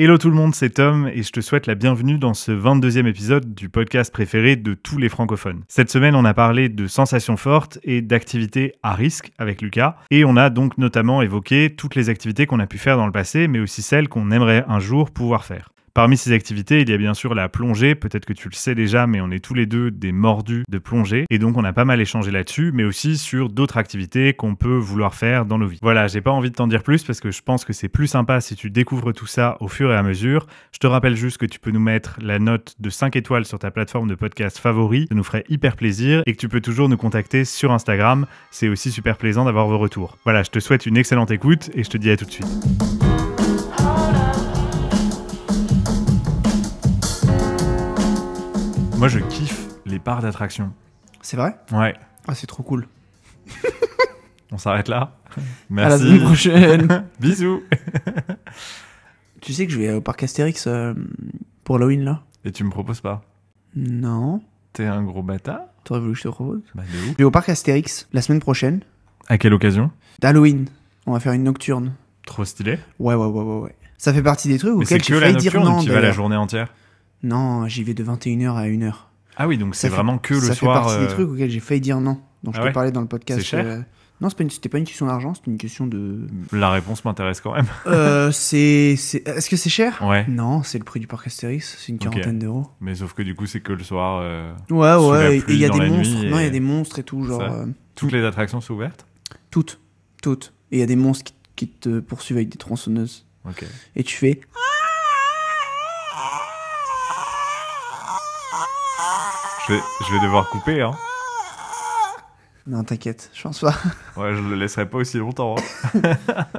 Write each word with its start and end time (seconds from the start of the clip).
Hello 0.00 0.16
tout 0.16 0.30
le 0.30 0.36
monde, 0.36 0.54
c'est 0.54 0.70
Tom 0.70 1.10
et 1.12 1.24
je 1.24 1.32
te 1.32 1.40
souhaite 1.40 1.66
la 1.66 1.74
bienvenue 1.74 2.18
dans 2.18 2.32
ce 2.32 2.52
22e 2.52 3.08
épisode 3.08 3.52
du 3.52 3.68
podcast 3.68 4.12
préféré 4.12 4.54
de 4.54 4.74
tous 4.74 4.96
les 4.96 5.08
francophones. 5.08 5.64
Cette 5.66 5.90
semaine, 5.90 6.14
on 6.14 6.24
a 6.24 6.34
parlé 6.34 6.68
de 6.68 6.86
sensations 6.86 7.36
fortes 7.36 7.80
et 7.82 8.00
d'activités 8.00 8.74
à 8.84 8.94
risque 8.94 9.32
avec 9.38 9.60
Lucas 9.60 9.96
et 10.12 10.24
on 10.24 10.36
a 10.36 10.50
donc 10.50 10.78
notamment 10.78 11.20
évoqué 11.20 11.74
toutes 11.76 11.96
les 11.96 12.10
activités 12.10 12.46
qu'on 12.46 12.60
a 12.60 12.68
pu 12.68 12.78
faire 12.78 12.96
dans 12.96 13.06
le 13.06 13.12
passé 13.12 13.48
mais 13.48 13.58
aussi 13.58 13.82
celles 13.82 14.08
qu'on 14.08 14.30
aimerait 14.30 14.64
un 14.68 14.78
jour 14.78 15.10
pouvoir 15.10 15.44
faire. 15.44 15.70
Parmi 15.98 16.16
ces 16.16 16.30
activités, 16.30 16.82
il 16.82 16.88
y 16.88 16.92
a 16.92 16.96
bien 16.96 17.12
sûr 17.12 17.34
la 17.34 17.48
plongée. 17.48 17.96
Peut-être 17.96 18.24
que 18.24 18.32
tu 18.32 18.48
le 18.48 18.54
sais 18.54 18.76
déjà, 18.76 19.08
mais 19.08 19.20
on 19.20 19.32
est 19.32 19.44
tous 19.44 19.54
les 19.54 19.66
deux 19.66 19.90
des 19.90 20.12
mordus 20.12 20.62
de 20.70 20.78
plongée. 20.78 21.26
Et 21.28 21.40
donc, 21.40 21.56
on 21.56 21.64
a 21.64 21.72
pas 21.72 21.84
mal 21.84 22.00
échangé 22.00 22.30
là-dessus, 22.30 22.70
mais 22.72 22.84
aussi 22.84 23.18
sur 23.18 23.48
d'autres 23.48 23.78
activités 23.78 24.32
qu'on 24.32 24.54
peut 24.54 24.76
vouloir 24.76 25.16
faire 25.16 25.44
dans 25.44 25.58
nos 25.58 25.66
vies. 25.66 25.80
Voilà, 25.82 26.06
j'ai 26.06 26.20
pas 26.20 26.30
envie 26.30 26.50
de 26.50 26.54
t'en 26.54 26.68
dire 26.68 26.84
plus 26.84 27.02
parce 27.02 27.18
que 27.18 27.32
je 27.32 27.42
pense 27.42 27.64
que 27.64 27.72
c'est 27.72 27.88
plus 27.88 28.06
sympa 28.06 28.40
si 28.40 28.54
tu 28.54 28.70
découvres 28.70 29.12
tout 29.12 29.26
ça 29.26 29.56
au 29.58 29.66
fur 29.66 29.90
et 29.90 29.96
à 29.96 30.04
mesure. 30.04 30.46
Je 30.70 30.78
te 30.78 30.86
rappelle 30.86 31.16
juste 31.16 31.38
que 31.38 31.46
tu 31.46 31.58
peux 31.58 31.72
nous 31.72 31.80
mettre 31.80 32.16
la 32.22 32.38
note 32.38 32.76
de 32.78 32.90
5 32.90 33.16
étoiles 33.16 33.44
sur 33.44 33.58
ta 33.58 33.72
plateforme 33.72 34.08
de 34.08 34.14
podcast 34.14 34.58
favori. 34.58 35.06
Ça 35.08 35.16
nous 35.16 35.24
ferait 35.24 35.42
hyper 35.48 35.74
plaisir 35.74 36.22
et 36.26 36.32
que 36.32 36.38
tu 36.38 36.48
peux 36.48 36.60
toujours 36.60 36.88
nous 36.88 36.96
contacter 36.96 37.44
sur 37.44 37.72
Instagram. 37.72 38.26
C'est 38.52 38.68
aussi 38.68 38.92
super 38.92 39.16
plaisant 39.16 39.46
d'avoir 39.46 39.66
vos 39.66 39.78
retours. 39.78 40.16
Voilà, 40.22 40.44
je 40.44 40.50
te 40.50 40.60
souhaite 40.60 40.86
une 40.86 40.96
excellente 40.96 41.32
écoute 41.32 41.70
et 41.74 41.82
je 41.82 41.90
te 41.90 41.96
dis 41.96 42.12
à 42.12 42.16
tout 42.16 42.24
de 42.24 42.30
suite. 42.30 43.07
Moi, 48.98 49.06
je 49.06 49.20
kiffe 49.20 49.68
les 49.86 50.00
parcs 50.00 50.22
d'attractions. 50.22 50.72
C'est 51.22 51.36
vrai? 51.36 51.56
Ouais. 51.72 51.94
Ah, 52.26 52.34
c'est 52.34 52.48
trop 52.48 52.64
cool. 52.64 52.88
On 54.52 54.58
s'arrête 54.58 54.88
là. 54.88 55.16
À 55.30 55.36
la 55.36 55.42
Merci. 55.70 56.02
semaine 56.04 56.20
prochaine. 56.20 57.04
Bisous. 57.20 57.62
tu 59.40 59.52
sais 59.52 59.66
que 59.66 59.72
je 59.72 59.78
vais 59.78 59.92
au 59.92 60.00
parc 60.00 60.24
Astérix 60.24 60.66
euh, 60.66 60.94
pour 61.62 61.76
Halloween 61.76 62.02
là? 62.04 62.22
Et 62.44 62.50
tu 62.50 62.64
me 62.64 62.70
proposes 62.70 63.00
pas? 63.00 63.22
Non. 63.76 64.42
T'es 64.72 64.86
un 64.86 65.04
gros 65.04 65.22
bâtard 65.22 65.60
T'aurais 65.84 66.00
voulu 66.00 66.12
que 66.12 66.18
je 66.18 66.22
te 66.24 66.28
propose? 66.28 66.62
Bah, 66.74 66.82
de 66.82 66.98
ouf. 66.98 67.12
Je 67.12 67.18
vais 67.18 67.24
au 67.24 67.30
parc 67.30 67.48
Astérix 67.50 68.08
la 68.12 68.20
semaine 68.20 68.40
prochaine. 68.40 68.80
À 69.28 69.38
quelle 69.38 69.54
occasion? 69.54 69.92
D'Halloween. 70.20 70.66
On 71.06 71.12
va 71.12 71.20
faire 71.20 71.32
une 71.32 71.44
nocturne. 71.44 71.92
Trop 72.26 72.44
stylé. 72.44 72.78
Ouais, 72.98 73.14
ouais, 73.14 73.26
ouais, 73.26 73.42
ouais. 73.42 73.60
ouais. 73.60 73.74
Ça 73.96 74.12
fait 74.12 74.22
partie 74.22 74.48
des 74.48 74.58
trucs 74.58 74.76
Mais 74.76 74.84
c'est 74.84 74.94
auxquels 74.96 75.06
que 75.06 75.14
j'ai 75.14 75.20
la 75.20 75.26
failli 75.28 75.36
dire 75.36 75.52
nocturne 75.54 75.76
non. 75.76 75.82
tu 75.82 75.88
vas 75.88 75.94
la 75.96 76.00
d'ailleurs. 76.00 76.14
journée 76.14 76.36
entière 76.36 76.68
Non, 77.22 77.66
j'y 77.66 77.82
vais 77.84 77.94
de 77.94 78.04
21h 78.04 78.54
à 78.56 78.66
1h. 78.66 78.92
Ah 79.36 79.46
oui, 79.48 79.58
donc 79.58 79.74
c'est 79.74 79.88
vraiment 79.88 80.18
que 80.18 80.34
le 80.34 80.40
ça 80.40 80.54
soir. 80.54 80.76
fait 80.76 80.82
partie 80.88 81.02
euh, 81.04 81.06
des 81.06 81.12
trucs 81.14 81.28
auxquels 81.28 81.50
j'ai 81.50 81.60
failli 81.60 81.80
dire 81.80 82.00
non. 82.00 82.20
Donc 82.42 82.54
je 82.54 82.58
Ah 82.60 82.62
te 82.62 82.66
ouais 82.68 82.72
parlais 82.72 82.92
dans 82.92 83.00
le 83.00 83.06
podcast. 83.08 83.40
C'est 83.40 83.46
cher 83.46 83.64
euh, 83.66 83.80
Non, 84.20 84.28
c'était 84.30 84.68
pas 84.68 84.78
une 84.78 84.84
question 84.84 85.06
d'argent, 85.06 85.34
c'était 85.34 85.50
une 85.50 85.58
question 85.58 85.86
de. 85.86 86.26
La 86.52 86.70
réponse 86.70 87.04
m'intéresse 87.04 87.40
quand 87.40 87.54
même. 87.54 87.66
euh, 87.86 88.30
c'est. 88.32 88.92
Est-ce 88.94 89.48
que 89.48 89.56
c'est 89.56 89.70
cher? 89.70 90.00
Ouais. 90.04 90.24
Non, 90.28 90.62
c'est 90.64 90.78
le 90.78 90.84
prix 90.84 90.98
du 91.00 91.06
parc 91.06 91.26
Astérix, 91.28 91.76
c'est 91.78 91.92
une 91.92 91.98
quarantaine 91.98 92.38
d'euros. 92.38 92.66
Mais 92.80 92.94
sauf 92.96 93.12
que 93.14 93.22
du 93.22 93.34
coup, 93.34 93.46
c'est 93.46 93.60
que 93.60 93.72
le 93.72 93.82
soir. 93.84 94.20
euh, 94.22 94.52
Ouais, 94.52 94.68
Sous 94.68 94.80
la 94.80 95.00
ouais, 95.00 95.38
et 95.38 95.42
il 95.48 95.56
y 95.58 95.64
a 95.64 95.68
des 95.70 95.80
monstres. 95.88 96.14
nuit, 96.20 96.30
Non, 96.30 96.38
il 96.38 96.42
y 96.42 96.44
et- 96.44 96.48
a 96.48 96.50
des 96.50 96.60
monstres 96.60 96.98
et 96.98 97.04
tout, 97.04 97.22
genre. 97.24 97.40
Ça. 97.40 97.52
euh, 97.52 97.66
Toutes 97.94 98.12
les 98.12 98.24
attractions 98.24 98.60
sont 98.60 98.74
ouvertes? 98.74 99.06
Toutes, 99.50 99.80
toutes. 100.22 100.52
Et 100.72 100.76
il 100.78 100.80
y 100.80 100.82
a 100.82 100.86
des 100.86 100.96
monstres 100.96 101.24
qui, 101.24 101.34
qui 101.54 101.68
te 101.68 102.00
poursuivent 102.00 102.36
avec 102.38 102.48
des 102.48 102.58
tronçonneuses. 102.58 103.24
Ok. 103.48 103.64
Et 103.96 104.02
tu 104.04 104.16
fais. 104.16 104.40
Je 109.68 109.74
vais, 109.74 109.80
je 110.08 110.14
vais 110.14 110.20
devoir 110.20 110.48
couper, 110.48 110.80
hein. 110.82 110.92
Non, 112.66 112.84
t'inquiète, 112.84 113.30
je 113.34 113.42
pense 113.42 113.60
pas. 113.60 113.74
Ouais, 114.16 114.34
je 114.34 114.40
le 114.42 114.56
laisserai 114.56 114.88
pas 114.88 114.98
aussi 114.98 115.16
longtemps. 115.18 115.54
hein. 115.94 116.02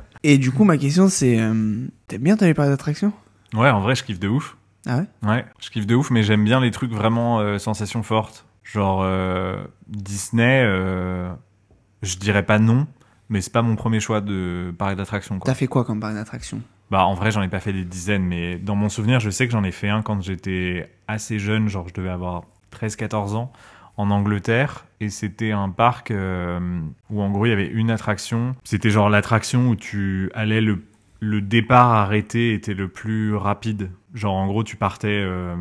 Et 0.24 0.38
du 0.38 0.52
coup, 0.52 0.64
ma 0.64 0.78
question 0.78 1.08
c'est. 1.10 1.40
euh, 1.40 1.86
T'aimes 2.08 2.22
bien 2.22 2.38
t'aller 2.38 2.54
parler 2.54 2.72
d'attraction 2.72 3.12
Ouais, 3.54 3.70
en 3.70 3.82
vrai, 3.82 3.96
je 3.96 4.04
kiffe 4.04 4.20
de 4.20 4.28
ouf. 4.28 4.56
Ah 4.88 4.98
ouais? 5.00 5.06
Ouais, 5.30 5.46
je 5.60 5.70
kiffe 5.70 5.86
de 5.86 5.96
ouf, 5.96 6.10
mais 6.10 6.24
j'aime 6.24 6.44
bien 6.46 6.62
les 6.62 6.72
trucs 6.72 6.92
vraiment 6.92 7.40
euh, 7.40 7.58
sensations 7.58 8.02
fortes. 8.04 8.46
Genre 8.64 9.02
euh, 9.04 9.58
Disney, 9.88 10.64
euh, 10.64 11.32
je 12.02 12.16
dirais 12.18 12.44
pas 12.46 12.60
non, 12.60 12.88
mais 13.30 13.42
c'est 13.42 13.52
pas 13.52 13.62
mon 13.62 13.76
premier 13.76 14.00
choix 14.00 14.22
de 14.22 14.74
parc 14.78 14.96
d'attraction. 14.96 15.38
quoi. 15.40 15.46
T'as 15.52 15.56
fait 15.58 15.68
quoi 15.68 15.84
comme 15.84 16.00
parc 16.00 16.14
d'attraction? 16.14 16.62
Bah 16.92 17.04
en 17.06 17.14
vrai, 17.14 17.30
j'en 17.32 17.42
ai 17.44 17.50
pas 17.50 17.60
fait 17.60 17.74
des 17.74 17.86
dizaines, 17.86 18.24
mais 18.24 18.58
dans 18.58 18.76
mon 18.76 18.90
souvenir, 18.90 19.20
je 19.20 19.30
sais 19.30 19.46
que 19.48 19.52
j'en 19.52 19.64
ai 19.64 19.72
fait 19.72 19.90
un 19.90 20.02
quand 20.02 20.22
j'étais 20.22 20.90
assez 21.08 21.38
jeune, 21.40 21.68
genre 21.68 21.88
je 21.88 21.94
devais 21.94 22.10
avoir 22.10 22.44
13-14 22.72 23.36
ans, 23.36 23.52
en 23.98 24.12
Angleterre, 24.12 24.86
et 25.02 25.10
c'était 25.10 25.52
un 25.52 25.70
parc 25.70 26.12
euh, 26.12 26.80
où 27.10 27.22
en 27.22 27.30
gros 27.32 27.46
il 27.46 27.50
y 27.50 27.52
avait 27.52 27.68
une 27.68 27.92
attraction. 27.92 28.56
C'était 28.64 28.90
genre 28.92 29.10
l'attraction 29.10 29.68
où 29.68 29.76
tu 29.76 30.32
allais 30.34 30.62
le 30.62 30.84
le 31.22 31.42
départ 31.42 31.92
arrêté 31.92 32.54
était 32.54 32.74
le 32.74 32.88
plus 32.88 33.36
rapide. 33.36 33.92
Genre 34.14 34.34
en 34.34 34.48
gros 34.48 34.64
tu 34.64 34.78
partais 34.78 35.08
euh, 35.22 35.54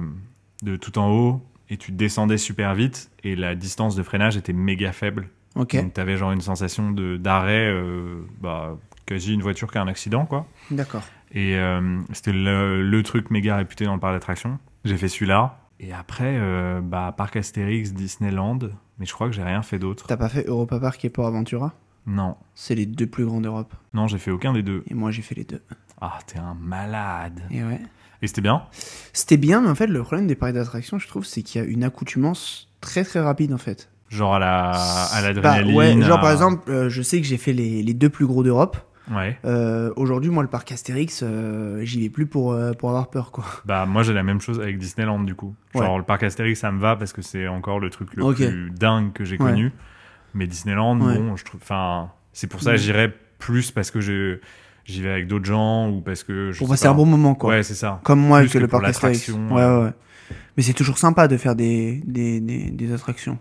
de 0.63 0.77
tout 0.77 0.99
en 0.99 1.11
haut 1.11 1.43
et 1.69 1.77
tu 1.77 1.91
descendais 1.91 2.39
super 2.39 2.77
vite 2.77 3.11
et 3.25 3.35
la 3.35 3.57
distance 3.57 3.97
de 3.97 4.05
freinage 4.05 4.37
était 4.37 4.53
méga 4.53 4.93
faible. 4.93 5.31
Ok, 5.57 5.75
Donc 5.75 5.95
t'avais 5.95 6.17
genre 6.17 6.31
une 6.31 6.41
sensation 6.41 6.93
de 6.93 7.17
d'arrêt, 7.17 7.67
euh, 7.69 8.21
bah, 8.41 8.79
quasi 9.05 9.35
une 9.35 9.43
voiture 9.43 9.69
qui 9.73 9.79
a 9.79 9.83
un 9.83 9.89
accident 9.89 10.27
quoi. 10.27 10.47
d'accord. 10.71 11.03
Et 11.33 11.59
c'était 12.13 12.33
le, 12.33 12.83
le 12.89 13.03
truc 13.03 13.31
méga 13.31 13.57
réputé 13.57 13.85
dans 13.85 13.93
le 13.95 14.01
parc 14.01 14.15
d'attractions. 14.15 14.59
J'ai 14.85 14.97
fait 14.97 15.09
celui-là. 15.09 15.59
Et 15.81 15.93
après, 15.93 16.37
euh, 16.39 16.81
bah, 16.83 17.15
parc 17.17 17.37
Astérix, 17.37 17.93
Disneyland. 17.93 18.59
Mais 18.99 19.07
je 19.07 19.13
crois 19.13 19.29
que 19.29 19.35
j'ai 19.35 19.43
rien 19.45 19.63
fait 19.63 19.79
d'autre. 19.79 20.07
T'as 20.09 20.17
pas 20.17 20.29
fait 20.29 20.45
Europa 20.47 20.81
Park 20.81 21.05
et 21.05 21.09
Port 21.11 21.27
Aventura? 21.27 21.73
Non. 22.07 22.37
C'est 22.55 22.75
les 22.75 22.87
deux 22.87 23.07
plus 23.07 23.25
grands 23.27 23.41
d'Europe. 23.41 23.73
Non, 23.95 24.07
j'ai 24.09 24.19
fait 24.19 24.31
aucun 24.31 24.53
des 24.53 24.63
deux. 24.63 24.83
Et 24.89 24.95
moi, 24.95 25.11
j'ai 25.11 25.23
fait 25.23 25.35
les 25.37 25.45
deux. 25.45 25.63
Ah, 26.01 26.19
t'es 26.27 26.39
un 26.39 26.55
malade. 26.55 27.43
Et 27.51 27.63
ouais. 27.63 27.81
Et 28.23 28.27
c'était 28.27 28.41
bien? 28.41 28.63
C'était 29.13 29.37
bien, 29.37 29.61
mais 29.61 29.69
en 29.69 29.75
fait, 29.77 29.87
le 29.87 30.03
problème 30.03 30.27
des 30.27 30.35
parcs 30.35 30.55
d'attraction, 30.55 30.99
je 30.99 31.07
trouve, 31.07 31.25
c'est 31.25 31.43
qu'il 31.43 31.61
y 31.61 31.65
a 31.65 31.69
une 31.69 31.85
accoutumance 31.85 32.69
très 32.81 33.05
très 33.05 33.21
rapide 33.21 33.53
en 33.53 33.59
fait. 33.59 33.91
Genre 34.09 34.35
à 34.35 34.39
la 34.39 34.71
à 34.73 35.21
Bah, 35.21 35.29
l'adrénaline 35.29 35.77
ouais, 35.77 36.03
genre 36.03 36.19
à- 36.19 36.21
par 36.21 36.33
exemple, 36.33 36.69
euh, 36.71 36.89
je 36.89 37.03
sais 37.03 37.21
que 37.21 37.27
j'ai 37.27 37.37
fait 37.37 37.53
les, 37.53 37.83
les 37.83 37.95
deux 37.95 38.09
plus 38.09 38.27
gros 38.27 38.43
d'Europe. 38.43 38.77
Ouais. 39.11 39.39
Euh, 39.45 39.93
Aujourd'hui, 39.97 40.31
moi, 40.31 40.43
le 40.43 40.49
parc 40.49 40.71
Astérix, 40.73 41.21
euh, 41.23 41.81
j'y 41.85 42.01
vais 42.03 42.09
plus 42.11 42.27
pour, 42.27 42.53
euh, 42.53 42.73
pour 42.73 42.91
avoir 42.91 43.09
peur, 43.11 43.31
quoi. 43.31 43.45
Bah, 43.65 43.87
moi, 43.87 44.03
j'ai 44.03 44.13
la 44.13 44.23
même 44.23 44.41
chose 44.41 44.61
avec 44.61 44.79
Disneyland, 44.79 45.21
du 45.21 45.35
coup. 45.35 45.55
Genre, 45.75 45.99
le 45.99 46.05
parc 46.05 46.23
Astérix, 46.23 46.61
ça 46.61 46.71
me 46.73 46.79
va 46.81 46.97
parce 46.97 47.13
que 47.13 47.23
c'est 47.23 47.49
encore 47.49 47.81
le 47.81 47.91
truc 47.91 48.15
le 48.15 48.33
plus 48.35 48.71
dingue 48.71 49.13
que 49.13 49.25
j'ai 49.25 49.37
Ouais. 49.39 49.51
connu. 49.51 49.73
Mais 50.35 50.47
Disneyland, 50.47 50.97
bon, 50.97 51.37
je 51.37 51.45
trouve. 51.45 51.61
Enfin, 51.63 52.11
c'est 52.33 52.47
pour 52.49 52.63
ça 52.63 52.73
que 52.73 52.77
j'irais 52.79 53.13
plus 53.39 53.71
parce 53.71 53.91
que 53.91 54.01
je 54.01 54.39
j'y 54.85 55.03
vais 55.03 55.11
avec 55.11 55.27
d'autres 55.27 55.45
gens 55.47 55.89
ou 55.91 56.01
parce 56.01 56.23
que. 56.23 56.51
Je 56.53 56.59
Pour 56.59 56.69
passer 56.69 56.85
pas. 56.87 56.91
un 56.93 56.95
bon 56.95 57.07
moment, 57.07 57.35
quoi. 57.35 57.51
Ouais, 57.51 57.63
c'est 57.63 57.75
ça. 57.75 58.01
Comme 58.05 58.21
moi 58.21 58.39
avec 58.39 58.51
que 58.51 58.59
le 58.59 58.69
parc 58.69 58.85
Astérix. 58.85 59.29
Ouais, 59.29 59.35
ouais, 59.51 59.83
ouais. 59.85 59.91
Mais 60.57 60.63
c'est 60.63 60.73
toujours 60.75 60.99
sympa 60.99 61.29
de 61.29 61.37
faire 61.37 61.55
des, 61.55 62.03
des, 62.05 62.41
des, 62.41 62.71
des 62.71 62.93
attractions. 62.93 63.39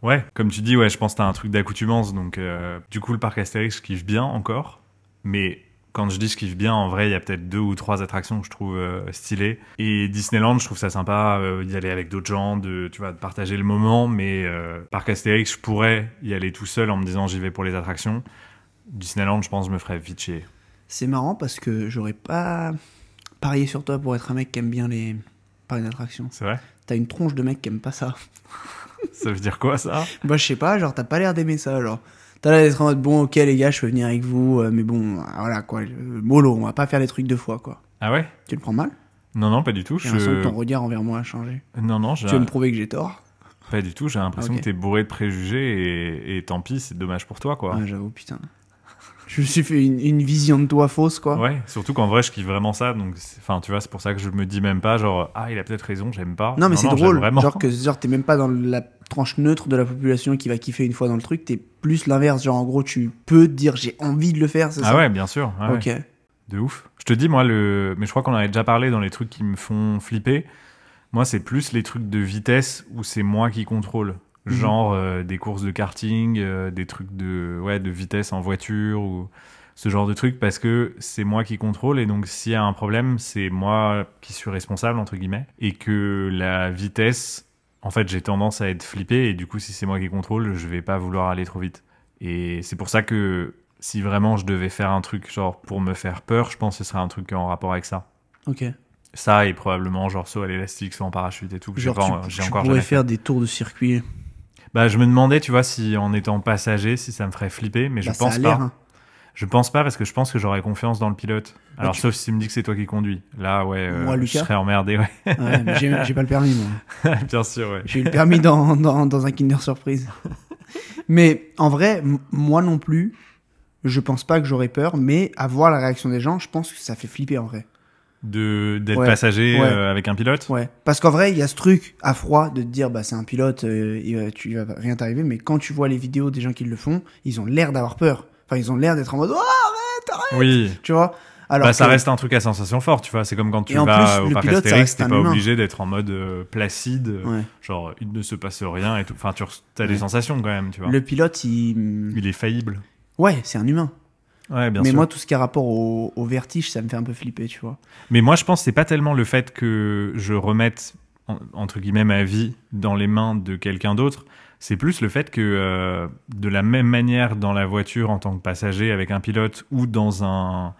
Ouais, 0.00 0.24
comme 0.34 0.48
tu 0.48 0.62
dis, 0.62 0.76
ouais, 0.76 0.88
je 0.88 0.96
pense 0.98 1.12
que 1.14 1.18
t'as 1.18 1.24
un 1.26 1.32
truc 1.32 1.50
d'accoutumance. 1.50 2.14
Donc, 2.14 2.38
euh, 2.38 2.78
du 2.90 3.00
coup, 3.00 3.12
le 3.12 3.18
parc 3.18 3.38
Astérix, 3.38 3.76
je 3.76 3.82
kiffe 3.82 4.04
bien 4.04 4.22
encore. 4.24 4.80
Mais 5.24 5.62
quand 5.92 6.08
je 6.08 6.18
dis 6.18 6.28
je 6.28 6.36
kiffe 6.36 6.56
bien, 6.56 6.72
en 6.72 6.88
vrai, 6.88 7.08
il 7.08 7.12
y 7.12 7.14
a 7.14 7.20
peut-être 7.20 7.48
deux 7.48 7.58
ou 7.58 7.74
trois 7.74 8.02
attractions 8.02 8.40
que 8.40 8.46
je 8.46 8.50
trouve 8.50 8.76
euh, 8.76 9.10
stylées. 9.12 9.60
Et 9.78 10.08
Disneyland, 10.08 10.58
je 10.58 10.64
trouve 10.64 10.78
ça 10.78 10.90
sympa 10.90 11.38
euh, 11.40 11.64
d'y 11.64 11.76
aller 11.76 11.90
avec 11.90 12.08
d'autres 12.08 12.26
gens, 12.26 12.56
de, 12.56 12.88
tu 12.90 13.00
vois, 13.00 13.12
de 13.12 13.18
partager 13.18 13.56
le 13.56 13.64
moment. 13.64 14.08
Mais 14.08 14.44
euh, 14.44 14.80
parc 14.90 15.08
Astérix, 15.10 15.52
je 15.52 15.58
pourrais 15.58 16.10
y 16.22 16.34
aller 16.34 16.52
tout 16.52 16.66
seul 16.66 16.90
en 16.90 16.96
me 16.96 17.04
disant 17.04 17.26
j'y 17.26 17.40
vais 17.40 17.50
pour 17.50 17.64
les 17.64 17.74
attractions. 17.74 18.22
Disneyland, 18.86 19.42
je 19.42 19.48
pense, 19.48 19.66
je 19.66 19.70
me 19.70 19.78
ferais 19.78 19.98
vite 19.98 20.20
chier. 20.20 20.44
C'est 20.88 21.06
marrant 21.06 21.34
parce 21.34 21.60
que 21.60 21.88
j'aurais 21.88 22.12
pas 22.12 22.72
parié 23.40 23.66
sur 23.66 23.84
toi 23.84 23.98
pour 23.98 24.16
être 24.16 24.30
un 24.30 24.34
mec 24.34 24.52
qui 24.52 24.58
aime 24.58 24.70
bien 24.70 24.88
les 24.88 25.16
parcs 25.68 25.82
d'attractions. 25.82 26.28
C'est 26.30 26.44
vrai? 26.44 26.60
T'as 26.86 26.96
une 26.96 27.06
tronche 27.06 27.34
de 27.34 27.42
mec 27.42 27.62
qui 27.62 27.68
aime 27.68 27.80
pas 27.80 27.92
ça. 27.92 28.14
Ça 29.12 29.30
veut 29.30 29.40
dire 29.40 29.58
quoi, 29.58 29.78
ça? 29.78 30.04
Moi, 30.24 30.36
je 30.36 30.46
sais 30.46 30.56
pas, 30.56 30.78
genre, 30.78 30.94
t'as 30.94 31.04
pas 31.04 31.18
l'air 31.18 31.34
d'aimer 31.34 31.58
ça, 31.58 31.80
genre. 31.80 32.00
T'as 32.42 32.50
l'air 32.50 32.62
d'être 32.62 32.80
en 32.80 32.84
mode, 32.86 33.00
bon, 33.00 33.22
ok, 33.22 33.36
les 33.36 33.56
gars, 33.56 33.70
je 33.70 33.80
peux 33.80 33.86
venir 33.86 34.06
avec 34.06 34.24
vous, 34.24 34.60
euh, 34.60 34.70
mais 34.72 34.82
bon, 34.82 35.18
euh, 35.18 35.22
voilà, 35.38 35.62
quoi. 35.62 35.82
mollo, 35.96 36.54
on 36.54 36.64
va 36.66 36.72
pas 36.72 36.86
faire 36.86 36.98
les 37.00 37.06
trucs 37.06 37.26
deux 37.26 37.36
fois, 37.36 37.58
quoi. 37.60 37.80
Ah 38.00 38.10
ouais? 38.12 38.26
Tu 38.48 38.56
le 38.56 38.60
prends 38.60 38.72
mal? 38.72 38.90
Non, 39.34 39.48
non, 39.48 39.62
pas 39.62 39.72
du 39.72 39.84
tout. 39.84 39.98
J'ai 39.98 40.08
l'impression 40.08 40.32
que 40.32 40.38
Je... 40.38 40.42
ton 40.42 40.50
regard 40.54 40.82
envers 40.82 41.02
moi 41.04 41.20
a 41.20 41.22
changé. 41.22 41.62
Non, 41.80 42.00
non, 42.00 42.14
j'ai 42.16 42.26
Tu 42.26 42.34
veux 42.34 42.40
me 42.40 42.44
prouver 42.44 42.70
que 42.72 42.76
j'ai 42.76 42.88
tort? 42.88 43.22
Pas 43.70 43.80
du 43.80 43.94
tout. 43.94 44.08
J'ai 44.08 44.18
l'impression 44.18 44.52
Ok. 44.52 44.58
que 44.58 44.64
t'es 44.64 44.72
bourré 44.72 45.04
de 45.04 45.08
préjugés 45.08 46.26
et, 46.34 46.36
et 46.36 46.44
tant 46.44 46.60
pis, 46.60 46.80
c'est 46.80 46.98
dommage 46.98 47.26
pour 47.26 47.38
toi, 47.40 47.56
quoi. 47.56 47.76
Ouais, 47.76 47.86
j'avoue, 47.86 48.10
putain. 48.10 48.38
Je 49.28 49.40
me 49.40 49.46
suis 49.46 49.62
fait 49.62 49.82
une, 49.82 49.98
une 49.98 50.22
vision 50.22 50.58
de 50.58 50.66
toi 50.66 50.88
fausse, 50.88 51.18
quoi. 51.18 51.38
Ouais, 51.38 51.62
surtout 51.66 51.94
qu'en 51.94 52.06
vrai, 52.08 52.22
je 52.22 52.30
kiffe 52.32 52.44
vraiment 52.44 52.74
ça. 52.74 52.92
Donc, 52.92 53.14
enfin, 53.38 53.60
tu 53.60 53.70
vois, 53.70 53.80
c'est 53.80 53.90
pour 53.90 54.02
ça 54.02 54.12
que 54.12 54.20
je 54.20 54.28
me 54.28 54.44
dis 54.44 54.60
même 54.60 54.82
pas, 54.82 54.98
genre, 54.98 55.30
ah, 55.34 55.50
il 55.50 55.58
a 55.58 55.64
peut-être 55.64 55.82
raison, 55.82 56.12
j'aime 56.12 56.36
pas. 56.36 56.54
Non, 56.58 56.68
mais 56.68 56.76
c'est 56.76 56.88
drôle. 56.88 57.18
Vraiment. 57.18 57.40
Genre 57.40 57.56
que 57.56 57.70
genre 57.70 57.98
t'es 57.98 58.08
même 58.08 58.24
pas 58.24 58.36
dans 58.36 58.48
la 58.48 58.82
tranche 59.12 59.38
neutre 59.38 59.68
de 59.68 59.76
la 59.76 59.84
population 59.84 60.36
qui 60.36 60.48
va 60.48 60.58
kiffer 60.58 60.84
une 60.84 60.92
fois 60.92 61.08
dans 61.08 61.16
le 61.16 61.22
truc. 61.22 61.44
T'es 61.44 61.56
plus 61.56 62.06
l'inverse. 62.06 62.42
Genre 62.42 62.56
en 62.56 62.64
gros, 62.64 62.82
tu 62.82 63.10
peux 63.26 63.46
te 63.46 63.52
dire 63.52 63.76
j'ai 63.76 63.94
envie 63.98 64.32
de 64.32 64.40
le 64.40 64.46
faire. 64.46 64.72
C'est 64.72 64.80
Ah 64.84 64.88
ça 64.90 64.96
ouais, 64.96 65.08
bien 65.08 65.26
sûr. 65.26 65.52
Ok. 65.72 65.86
ouais. 65.86 66.04
De 66.48 66.58
ouf. 66.58 66.88
Je 66.98 67.04
te 67.04 67.12
dis, 67.12 67.28
moi, 67.28 67.44
le. 67.44 67.94
Mais 67.98 68.06
je 68.06 68.10
crois 68.10 68.22
qu'on 68.22 68.32
en 68.32 68.36
avait 68.36 68.48
déjà 68.48 68.64
parlé 68.64 68.90
dans 68.90 69.00
les 69.00 69.10
trucs 69.10 69.30
qui 69.30 69.44
me 69.44 69.56
font 69.56 70.00
flipper. 70.00 70.44
Moi, 71.12 71.24
c'est 71.24 71.40
plus 71.40 71.72
les 71.72 71.82
trucs 71.82 72.08
de 72.08 72.18
vitesse 72.18 72.86
où 72.94 73.04
c'est 73.04 73.22
moi 73.22 73.50
qui 73.50 73.64
contrôle. 73.64 74.16
Mhm. 74.46 74.52
Genre 74.54 74.92
euh, 74.92 75.22
des 75.22 75.38
courses 75.38 75.62
de 75.62 75.70
karting, 75.70 76.38
euh, 76.38 76.70
des 76.70 76.86
trucs 76.86 77.14
de, 77.14 77.60
ouais, 77.62 77.78
de 77.78 77.90
vitesse 77.90 78.32
en 78.32 78.40
voiture 78.40 79.00
ou, 79.00 79.28
ce 79.74 79.88
genre 79.88 80.06
de 80.06 80.14
truc 80.14 80.38
parce 80.38 80.58
que 80.58 80.94
c'est 80.98 81.24
moi 81.24 81.44
qui 81.44 81.58
contrôle 81.58 81.98
et 81.98 82.06
donc 82.06 82.26
s'il 82.26 82.52
y 82.52 82.54
a 82.54 82.62
un 82.62 82.72
problème, 82.72 83.18
c'est 83.18 83.50
moi 83.50 84.06
qui 84.20 84.32
suis 84.32 84.50
responsable 84.50 84.98
entre 84.98 85.16
guillemets 85.16 85.46
et 85.58 85.72
que 85.72 86.28
la 86.32 86.70
vitesse, 86.70 87.48
en 87.82 87.90
fait, 87.90 88.08
j'ai 88.08 88.20
tendance 88.22 88.60
à 88.60 88.68
être 88.68 88.82
flippé 88.84 89.28
et 89.28 89.34
du 89.34 89.46
coup, 89.46 89.58
si 89.58 89.72
c'est 89.72 89.86
moi 89.86 89.98
qui 89.98 90.08
contrôle, 90.08 90.54
je 90.54 90.68
vais 90.68 90.82
pas 90.82 90.98
vouloir 90.98 91.28
aller 91.30 91.44
trop 91.44 91.58
vite. 91.58 91.82
Et 92.20 92.62
c'est 92.62 92.76
pour 92.76 92.88
ça 92.88 93.02
que 93.02 93.54
si 93.80 94.00
vraiment 94.00 94.36
je 94.36 94.46
devais 94.46 94.68
faire 94.68 94.90
un 94.90 95.00
truc 95.00 95.32
genre 95.32 95.60
pour 95.60 95.80
me 95.80 95.92
faire 95.94 96.22
peur, 96.22 96.50
je 96.50 96.56
pense 96.56 96.78
que 96.78 96.84
ce 96.84 96.88
serait 96.90 97.00
un 97.00 97.08
truc 97.08 97.32
en 97.32 97.48
rapport 97.48 97.72
avec 97.72 97.84
ça. 97.84 98.08
Ok. 98.46 98.64
Ça 99.14 99.46
et 99.46 99.52
probablement 99.52 100.08
genre 100.08 100.26
saut 100.28 100.42
à 100.42 100.46
l'élastique, 100.46 100.94
saut 100.94 101.04
en 101.04 101.10
parachute 101.10 101.52
et 101.52 101.60
tout. 101.60 101.72
que 101.72 101.80
j'ai 101.80 101.92
pas- 101.92 102.22
tu, 102.28 102.40
encore 102.42 102.62
pourrais 102.62 102.80
fait. 102.80 102.86
faire 102.86 103.04
des 103.04 103.18
tours 103.18 103.40
de 103.40 103.46
circuit. 103.46 104.02
Bah, 104.72 104.88
je 104.88 104.96
me 104.96 105.04
demandais, 105.04 105.40
tu 105.40 105.50
vois, 105.50 105.62
si 105.62 105.96
en 105.98 106.14
étant 106.14 106.40
passager, 106.40 106.96
si 106.96 107.12
ça 107.12 107.26
me 107.26 107.32
ferait 107.32 107.50
flipper, 107.50 107.88
mais 107.90 108.00
je 108.00 108.08
Bah, 108.08 108.14
pense 108.18 108.38
pas. 108.38 108.54
hein. 108.54 108.72
Je 109.34 109.46
pense 109.46 109.72
pas 109.72 109.82
parce 109.82 109.96
que 109.96 110.04
je 110.04 110.12
pense 110.12 110.30
que 110.30 110.38
j'aurais 110.38 110.60
confiance 110.60 110.98
dans 110.98 111.08
le 111.08 111.14
pilote. 111.14 111.54
Alors, 111.78 111.94
tu- 111.94 112.02
sauf 112.02 112.14
si 112.14 112.26
tu 112.26 112.32
me 112.32 112.38
dis 112.40 112.46
que 112.48 112.52
c'est 112.52 112.62
toi 112.62 112.76
qui 112.76 112.84
conduis. 112.84 113.22
Là, 113.38 113.64
ouais, 113.64 113.78
euh, 113.78 114.04
Moi, 114.04 114.16
je 114.16 114.20
Lucas 114.20 114.40
serais 114.40 114.54
emmerdé, 114.54 114.98
ouais. 114.98 115.08
Ouais, 115.26 115.62
mais 115.64 115.76
j'ai 115.78 115.96
j'ai 116.04 116.12
pas 116.14 116.20
le 116.22 116.28
permis, 116.28 116.54
moi. 116.54 117.16
Bien 117.28 117.42
sûr, 117.42 117.70
ouais. 117.70 117.82
J'ai 117.86 118.00
eu 118.00 118.04
le 118.04 118.10
permis 118.10 118.40
dans, 118.40 118.76
dans, 118.76 119.06
dans 119.06 119.26
un 119.26 119.30
Kinder 119.30 119.60
Surprise. 119.62 120.08
Mais 121.08 121.50
en 121.58 121.68
vrai, 121.68 121.98
m- 121.98 122.18
moi 122.30 122.62
non 122.62 122.78
plus, 122.78 123.14
je 123.84 124.00
pense 124.00 124.24
pas 124.24 124.40
que 124.40 124.46
j'aurais 124.46 124.68
peur, 124.68 124.96
mais 124.96 125.32
à 125.36 125.46
voir 125.48 125.70
la 125.70 125.78
réaction 125.78 126.08
des 126.08 126.20
gens, 126.20 126.38
je 126.38 126.48
pense 126.48 126.72
que 126.72 126.78
ça 126.78 126.94
fait 126.94 127.08
flipper 127.08 127.38
en 127.38 127.46
vrai. 127.46 127.66
De 128.22 128.78
d'être 128.80 128.98
Ouais. 129.00 129.06
passager 129.06 129.58
Ouais. 129.58 129.66
euh, 129.66 129.90
avec 129.90 130.06
un 130.06 130.14
pilote? 130.14 130.46
Ouais. 130.48 130.68
Parce 130.84 131.00
qu'en 131.00 131.10
vrai, 131.10 131.32
il 131.32 131.38
y 131.38 131.42
a 131.42 131.48
ce 131.48 131.56
truc 131.56 131.96
à 132.02 132.14
froid 132.14 132.50
de 132.50 132.62
te 132.62 132.66
dire, 132.68 132.88
bah 132.88 133.02
c'est 133.02 133.16
un 133.16 133.24
pilote, 133.24 133.64
euh, 133.64 134.00
il 134.04 134.16
va, 134.16 134.30
tu, 134.30 134.50
il 134.52 134.58
va 134.58 134.74
rien 134.76 134.94
t'arriver, 134.94 135.24
mais 135.24 135.38
quand 135.38 135.58
tu 135.58 135.72
vois 135.72 135.88
les 135.88 135.96
vidéos 135.96 136.30
des 136.30 136.40
gens 136.40 136.52
qui 136.52 136.64
le 136.64 136.76
font, 136.76 137.02
ils 137.24 137.40
ont 137.40 137.46
l'air 137.46 137.72
d'avoir 137.72 137.96
peur. 137.96 138.26
Enfin, 138.52 138.60
ils 138.60 138.70
ont 138.70 138.76
l'air 138.76 138.94
d'être 138.96 139.14
en 139.14 139.16
mode, 139.16 139.30
oh, 139.32 139.38
arrête, 139.38 140.10
arrête, 140.12 140.38
Oui. 140.38 140.70
tu 140.82 140.92
vois? 140.92 141.14
Alors 141.48 141.66
bah, 141.68 141.72
ça 141.72 141.86
que- 141.86 141.90
reste 141.90 142.06
un 142.08 142.16
truc 142.16 142.32
à 142.34 142.40
sensation 142.40 142.80
forte, 142.80 143.04
tu 143.04 143.10
vois. 143.10 143.24
C'est 143.24 143.34
comme 143.36 143.50
quand 143.50 143.62
tu 143.62 143.74
vas 143.74 143.84
plus, 144.18 144.26
au 144.26 144.30
parc 144.30 144.46
pilote, 144.46 144.64
Astérix, 144.64 144.96
t'es 144.96 145.04
pas 145.08 145.16
humain. 145.16 145.30
obligé 145.30 145.56
d'être 145.56 145.80
en 145.80 145.86
mode 145.86 146.10
euh, 146.10 146.44
placide. 146.44 147.08
Ouais. 147.24 147.40
Genre, 147.62 147.94
il 148.00 148.12
ne 148.12 148.20
se 148.22 148.34
passe 148.34 148.62
rien 148.62 148.96
et 148.98 149.04
tout. 149.04 149.14
Enfin, 149.14 149.32
tu 149.32 149.42
as 149.82 149.86
des 149.86 149.98
sensations 149.98 150.36
quand 150.36 150.48
même, 150.48 150.70
tu 150.70 150.80
vois. 150.82 150.90
Le 150.90 151.00
pilote, 151.00 151.44
il. 151.44 152.12
Il 152.16 152.26
est 152.26 152.32
faillible. 152.32 152.80
Ouais, 153.18 153.38
c'est 153.42 153.58
un 153.58 153.66
humain. 153.66 153.90
Ouais, 154.50 154.70
bien 154.70 154.82
mais 154.82 154.88
sûr. 154.90 154.96
moi, 154.96 155.06
tout 155.06 155.18
ce 155.18 155.26
qui 155.26 155.34
a 155.34 155.38
rapport 155.38 155.64
au, 155.66 156.12
au 156.16 156.24
vertige, 156.26 156.70
ça 156.70 156.82
me 156.82 156.88
fait 156.88 156.96
un 156.96 157.02
peu 157.02 157.12
flipper, 157.14 157.46
tu 157.46 157.60
vois. 157.60 157.78
Mais 158.10 158.20
moi, 158.22 158.36
je 158.36 158.44
pense 158.44 158.60
que 158.60 158.64
c'est 158.64 158.72
pas 158.72 158.84
tellement 158.84 159.14
le 159.14 159.24
fait 159.24 159.52
que 159.52 160.12
je 160.16 160.34
remette 160.34 160.94
en- 161.28 161.38
entre 161.54 161.80
guillemets 161.80 162.04
ma 162.04 162.22
vie 162.24 162.54
dans 162.72 162.94
les 162.94 163.06
mains 163.06 163.34
de 163.34 163.56
quelqu'un 163.56 163.94
d'autre. 163.94 164.24
C'est 164.64 164.76
plus 164.76 165.00
le 165.00 165.08
fait 165.08 165.28
que 165.32 165.40
euh, 165.40 166.06
de 166.36 166.48
la 166.48 166.62
même 166.62 166.86
manière 166.86 167.34
dans 167.34 167.52
la 167.52 167.66
voiture 167.66 168.10
en 168.10 168.20
tant 168.20 168.36
que 168.36 168.40
passager 168.40 168.92
avec 168.92 169.10
un 169.10 169.18
pilote 169.18 169.66
ou 169.72 169.88
dans 169.88 170.22
un 170.22 170.74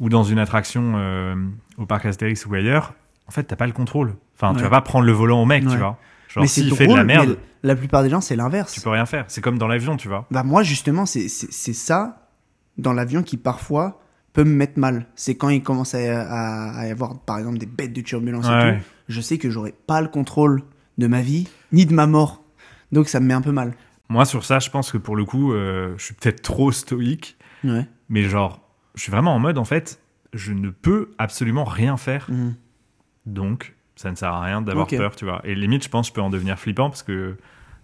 ou 0.00 0.08
dans 0.08 0.24
une 0.24 0.40
attraction 0.40 0.94
euh, 0.96 1.36
au 1.78 1.86
parc 1.86 2.04
Astérix 2.06 2.44
ou 2.46 2.54
ailleurs, 2.54 2.94
en 3.28 3.30
fait, 3.30 3.44
t'as 3.44 3.54
pas 3.54 3.68
le 3.68 3.72
contrôle. 3.72 4.16
Enfin, 4.34 4.50
tu 4.50 4.56
Ouais. 4.56 4.62
vas 4.64 4.70
pas 4.70 4.80
prendre 4.80 5.04
le 5.06 5.12
volant 5.12 5.40
au 5.40 5.44
mec, 5.46 5.62
tu 5.62 5.76
vois. 5.76 5.98
Genre, 6.28 6.42
mais 6.42 6.48
s'il 6.48 6.66
drôle, 6.66 6.78
fait 6.78 6.86
de 6.88 6.94
la 6.96 7.04
merde, 7.04 7.28
mais 7.28 7.68
la 7.68 7.76
plupart 7.76 8.02
des 8.02 8.10
gens, 8.10 8.20
c'est 8.20 8.34
l'inverse. 8.34 8.72
tu 8.72 8.80
peux 8.80 8.90
rien 8.90 9.06
faire. 9.06 9.24
C'est 9.28 9.40
comme 9.40 9.56
dans 9.58 9.68
l'avion, 9.68 9.96
tu 9.96 10.08
vois. 10.08 10.26
Bah 10.32 10.42
moi 10.42 10.64
justement 10.64 11.06
c'est 11.06 11.28
c'est 11.28 11.52
c'est 11.52 11.74
ça 11.74 12.28
dans 12.76 12.92
l'avion 12.92 13.22
qui 13.22 13.36
parfois 13.36 14.00
peut 14.32 14.42
me 14.42 14.52
mettre 14.52 14.80
mal. 14.80 15.06
C'est 15.14 15.36
quand 15.36 15.50
il 15.50 15.62
commence 15.62 15.94
à, 15.94 15.98
à, 15.98 16.70
à 16.80 16.86
y 16.88 16.90
avoir 16.90 17.20
par 17.20 17.38
exemple 17.38 17.58
des 17.58 17.66
bêtes 17.66 17.92
de 17.92 18.00
turbulence 18.00 18.48
Ouais. 18.48 18.70
et 18.70 18.72
tout. 18.78 18.84
Je 19.08 19.20
sais 19.20 19.38
que 19.38 19.48
j'aurai 19.48 19.74
pas 19.86 20.00
le 20.00 20.08
contrôle 20.08 20.62
de 20.98 21.06
ma 21.06 21.20
vie 21.20 21.46
ni 21.70 21.86
de 21.86 21.94
ma 21.94 22.08
mort. 22.08 22.41
Donc 22.92 23.08
ça 23.08 23.20
me 23.20 23.26
met 23.26 23.34
un 23.34 23.42
peu 23.42 23.52
mal. 23.52 23.74
Moi, 24.08 24.24
sur 24.26 24.44
ça, 24.44 24.58
je 24.58 24.70
pense 24.70 24.92
que 24.92 24.98
pour 24.98 25.16
le 25.16 25.24
coup, 25.24 25.52
euh, 25.52 25.94
je 25.96 26.04
suis 26.04 26.14
peut-être 26.14 26.42
trop 26.42 26.70
stoïque. 26.70 27.36
Ouais. 27.64 27.86
Mais 28.08 28.24
genre, 28.24 28.60
je 28.94 29.02
suis 29.02 29.10
vraiment 29.10 29.34
en 29.34 29.38
mode, 29.38 29.58
en 29.58 29.64
fait, 29.64 30.00
je 30.34 30.52
ne 30.52 30.70
peux 30.70 31.10
absolument 31.18 31.64
rien 31.64 31.96
faire. 31.96 32.26
Mhm. 32.30 32.54
Donc, 33.26 33.74
ça 33.96 34.10
ne 34.10 34.16
sert 34.16 34.32
à 34.32 34.42
rien 34.42 34.62
d'avoir 34.62 34.86
peur, 34.86 35.16
tu 35.16 35.24
vois. 35.24 35.40
Et 35.44 35.54
limite, 35.54 35.84
je 35.84 35.88
pense 35.88 36.06
que 36.06 36.10
je 36.10 36.14
peux 36.14 36.20
en 36.20 36.30
devenir 36.30 36.58
flippant 36.58 36.90
parce 36.90 37.02
que, 37.02 37.36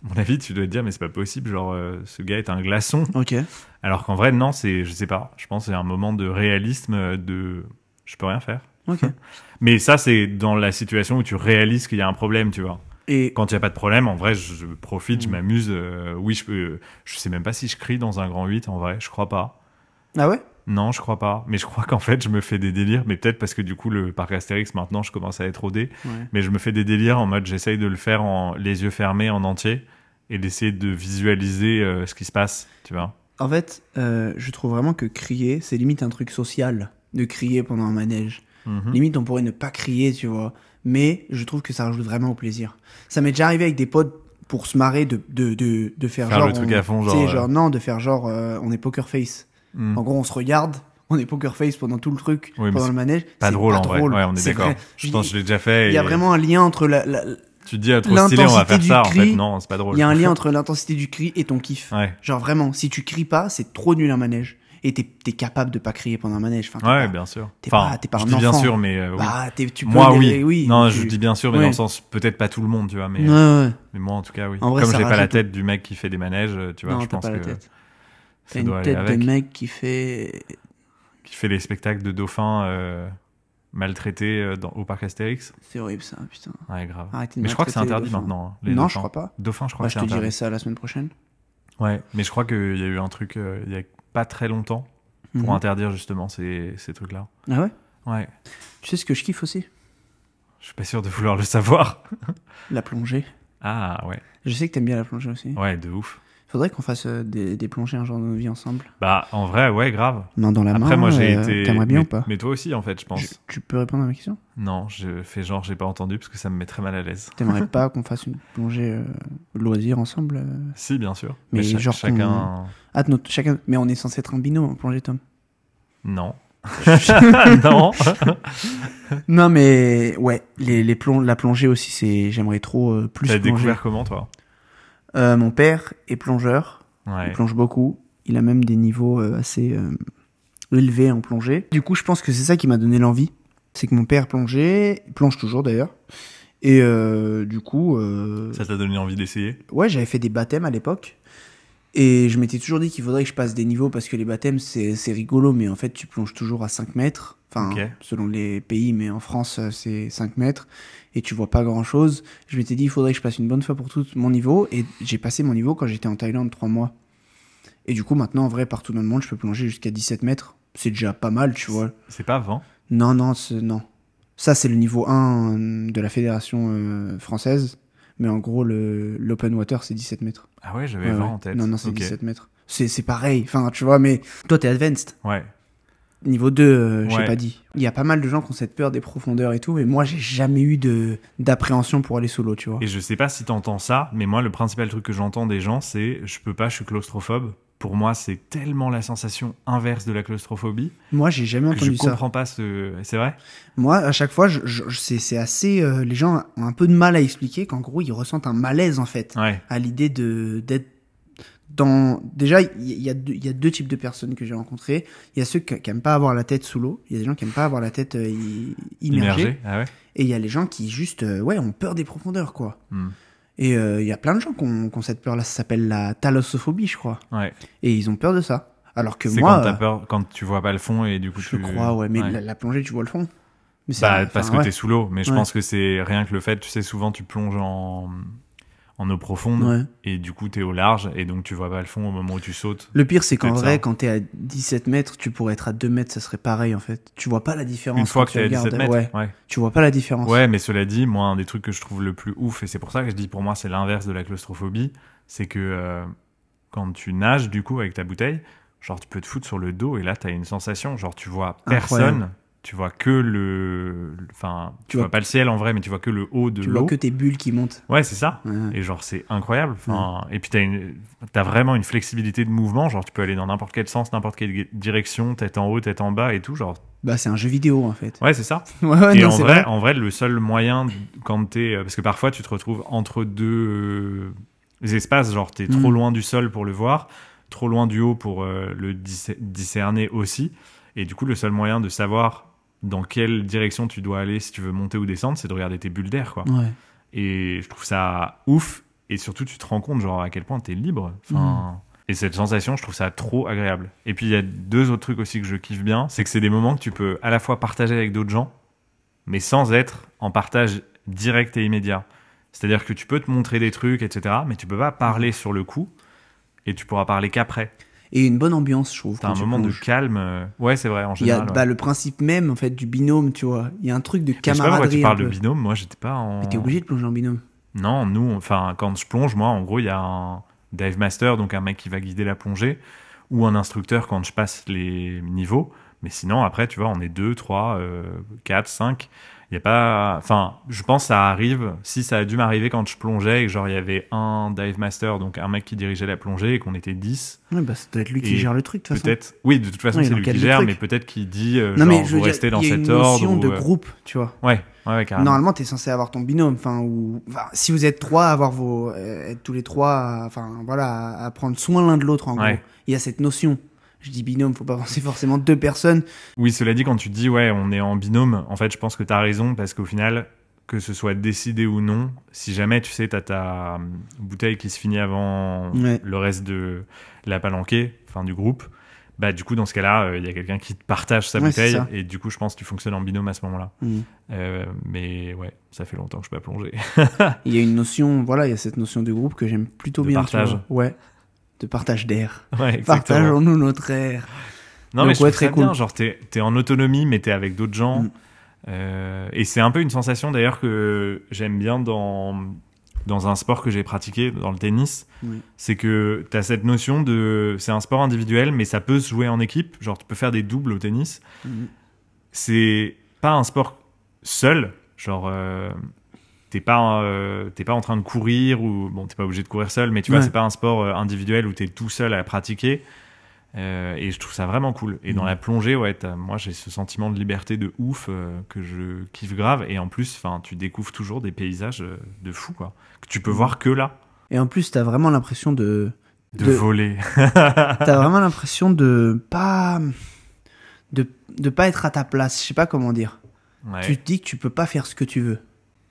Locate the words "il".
13.51-13.55, 55.89-55.95, 59.97-59.99, 93.67-93.73, 137.29-137.33, 138.27-138.37, 145.07-145.13, 162.85-162.91, 187.77-187.81, 212.63-212.69, 213.35-213.45, 215.37-215.39, 217.09-217.13, 220.23-220.29, 224.01-224.07, 304.27-304.33, 321.15-321.27, 323.83-323.87, 329.79-329.85, 339.51-339.55, 343.67-343.73, 362.87-362.93, 380.19-380.25, 387.45-387.53, 388.47-388.51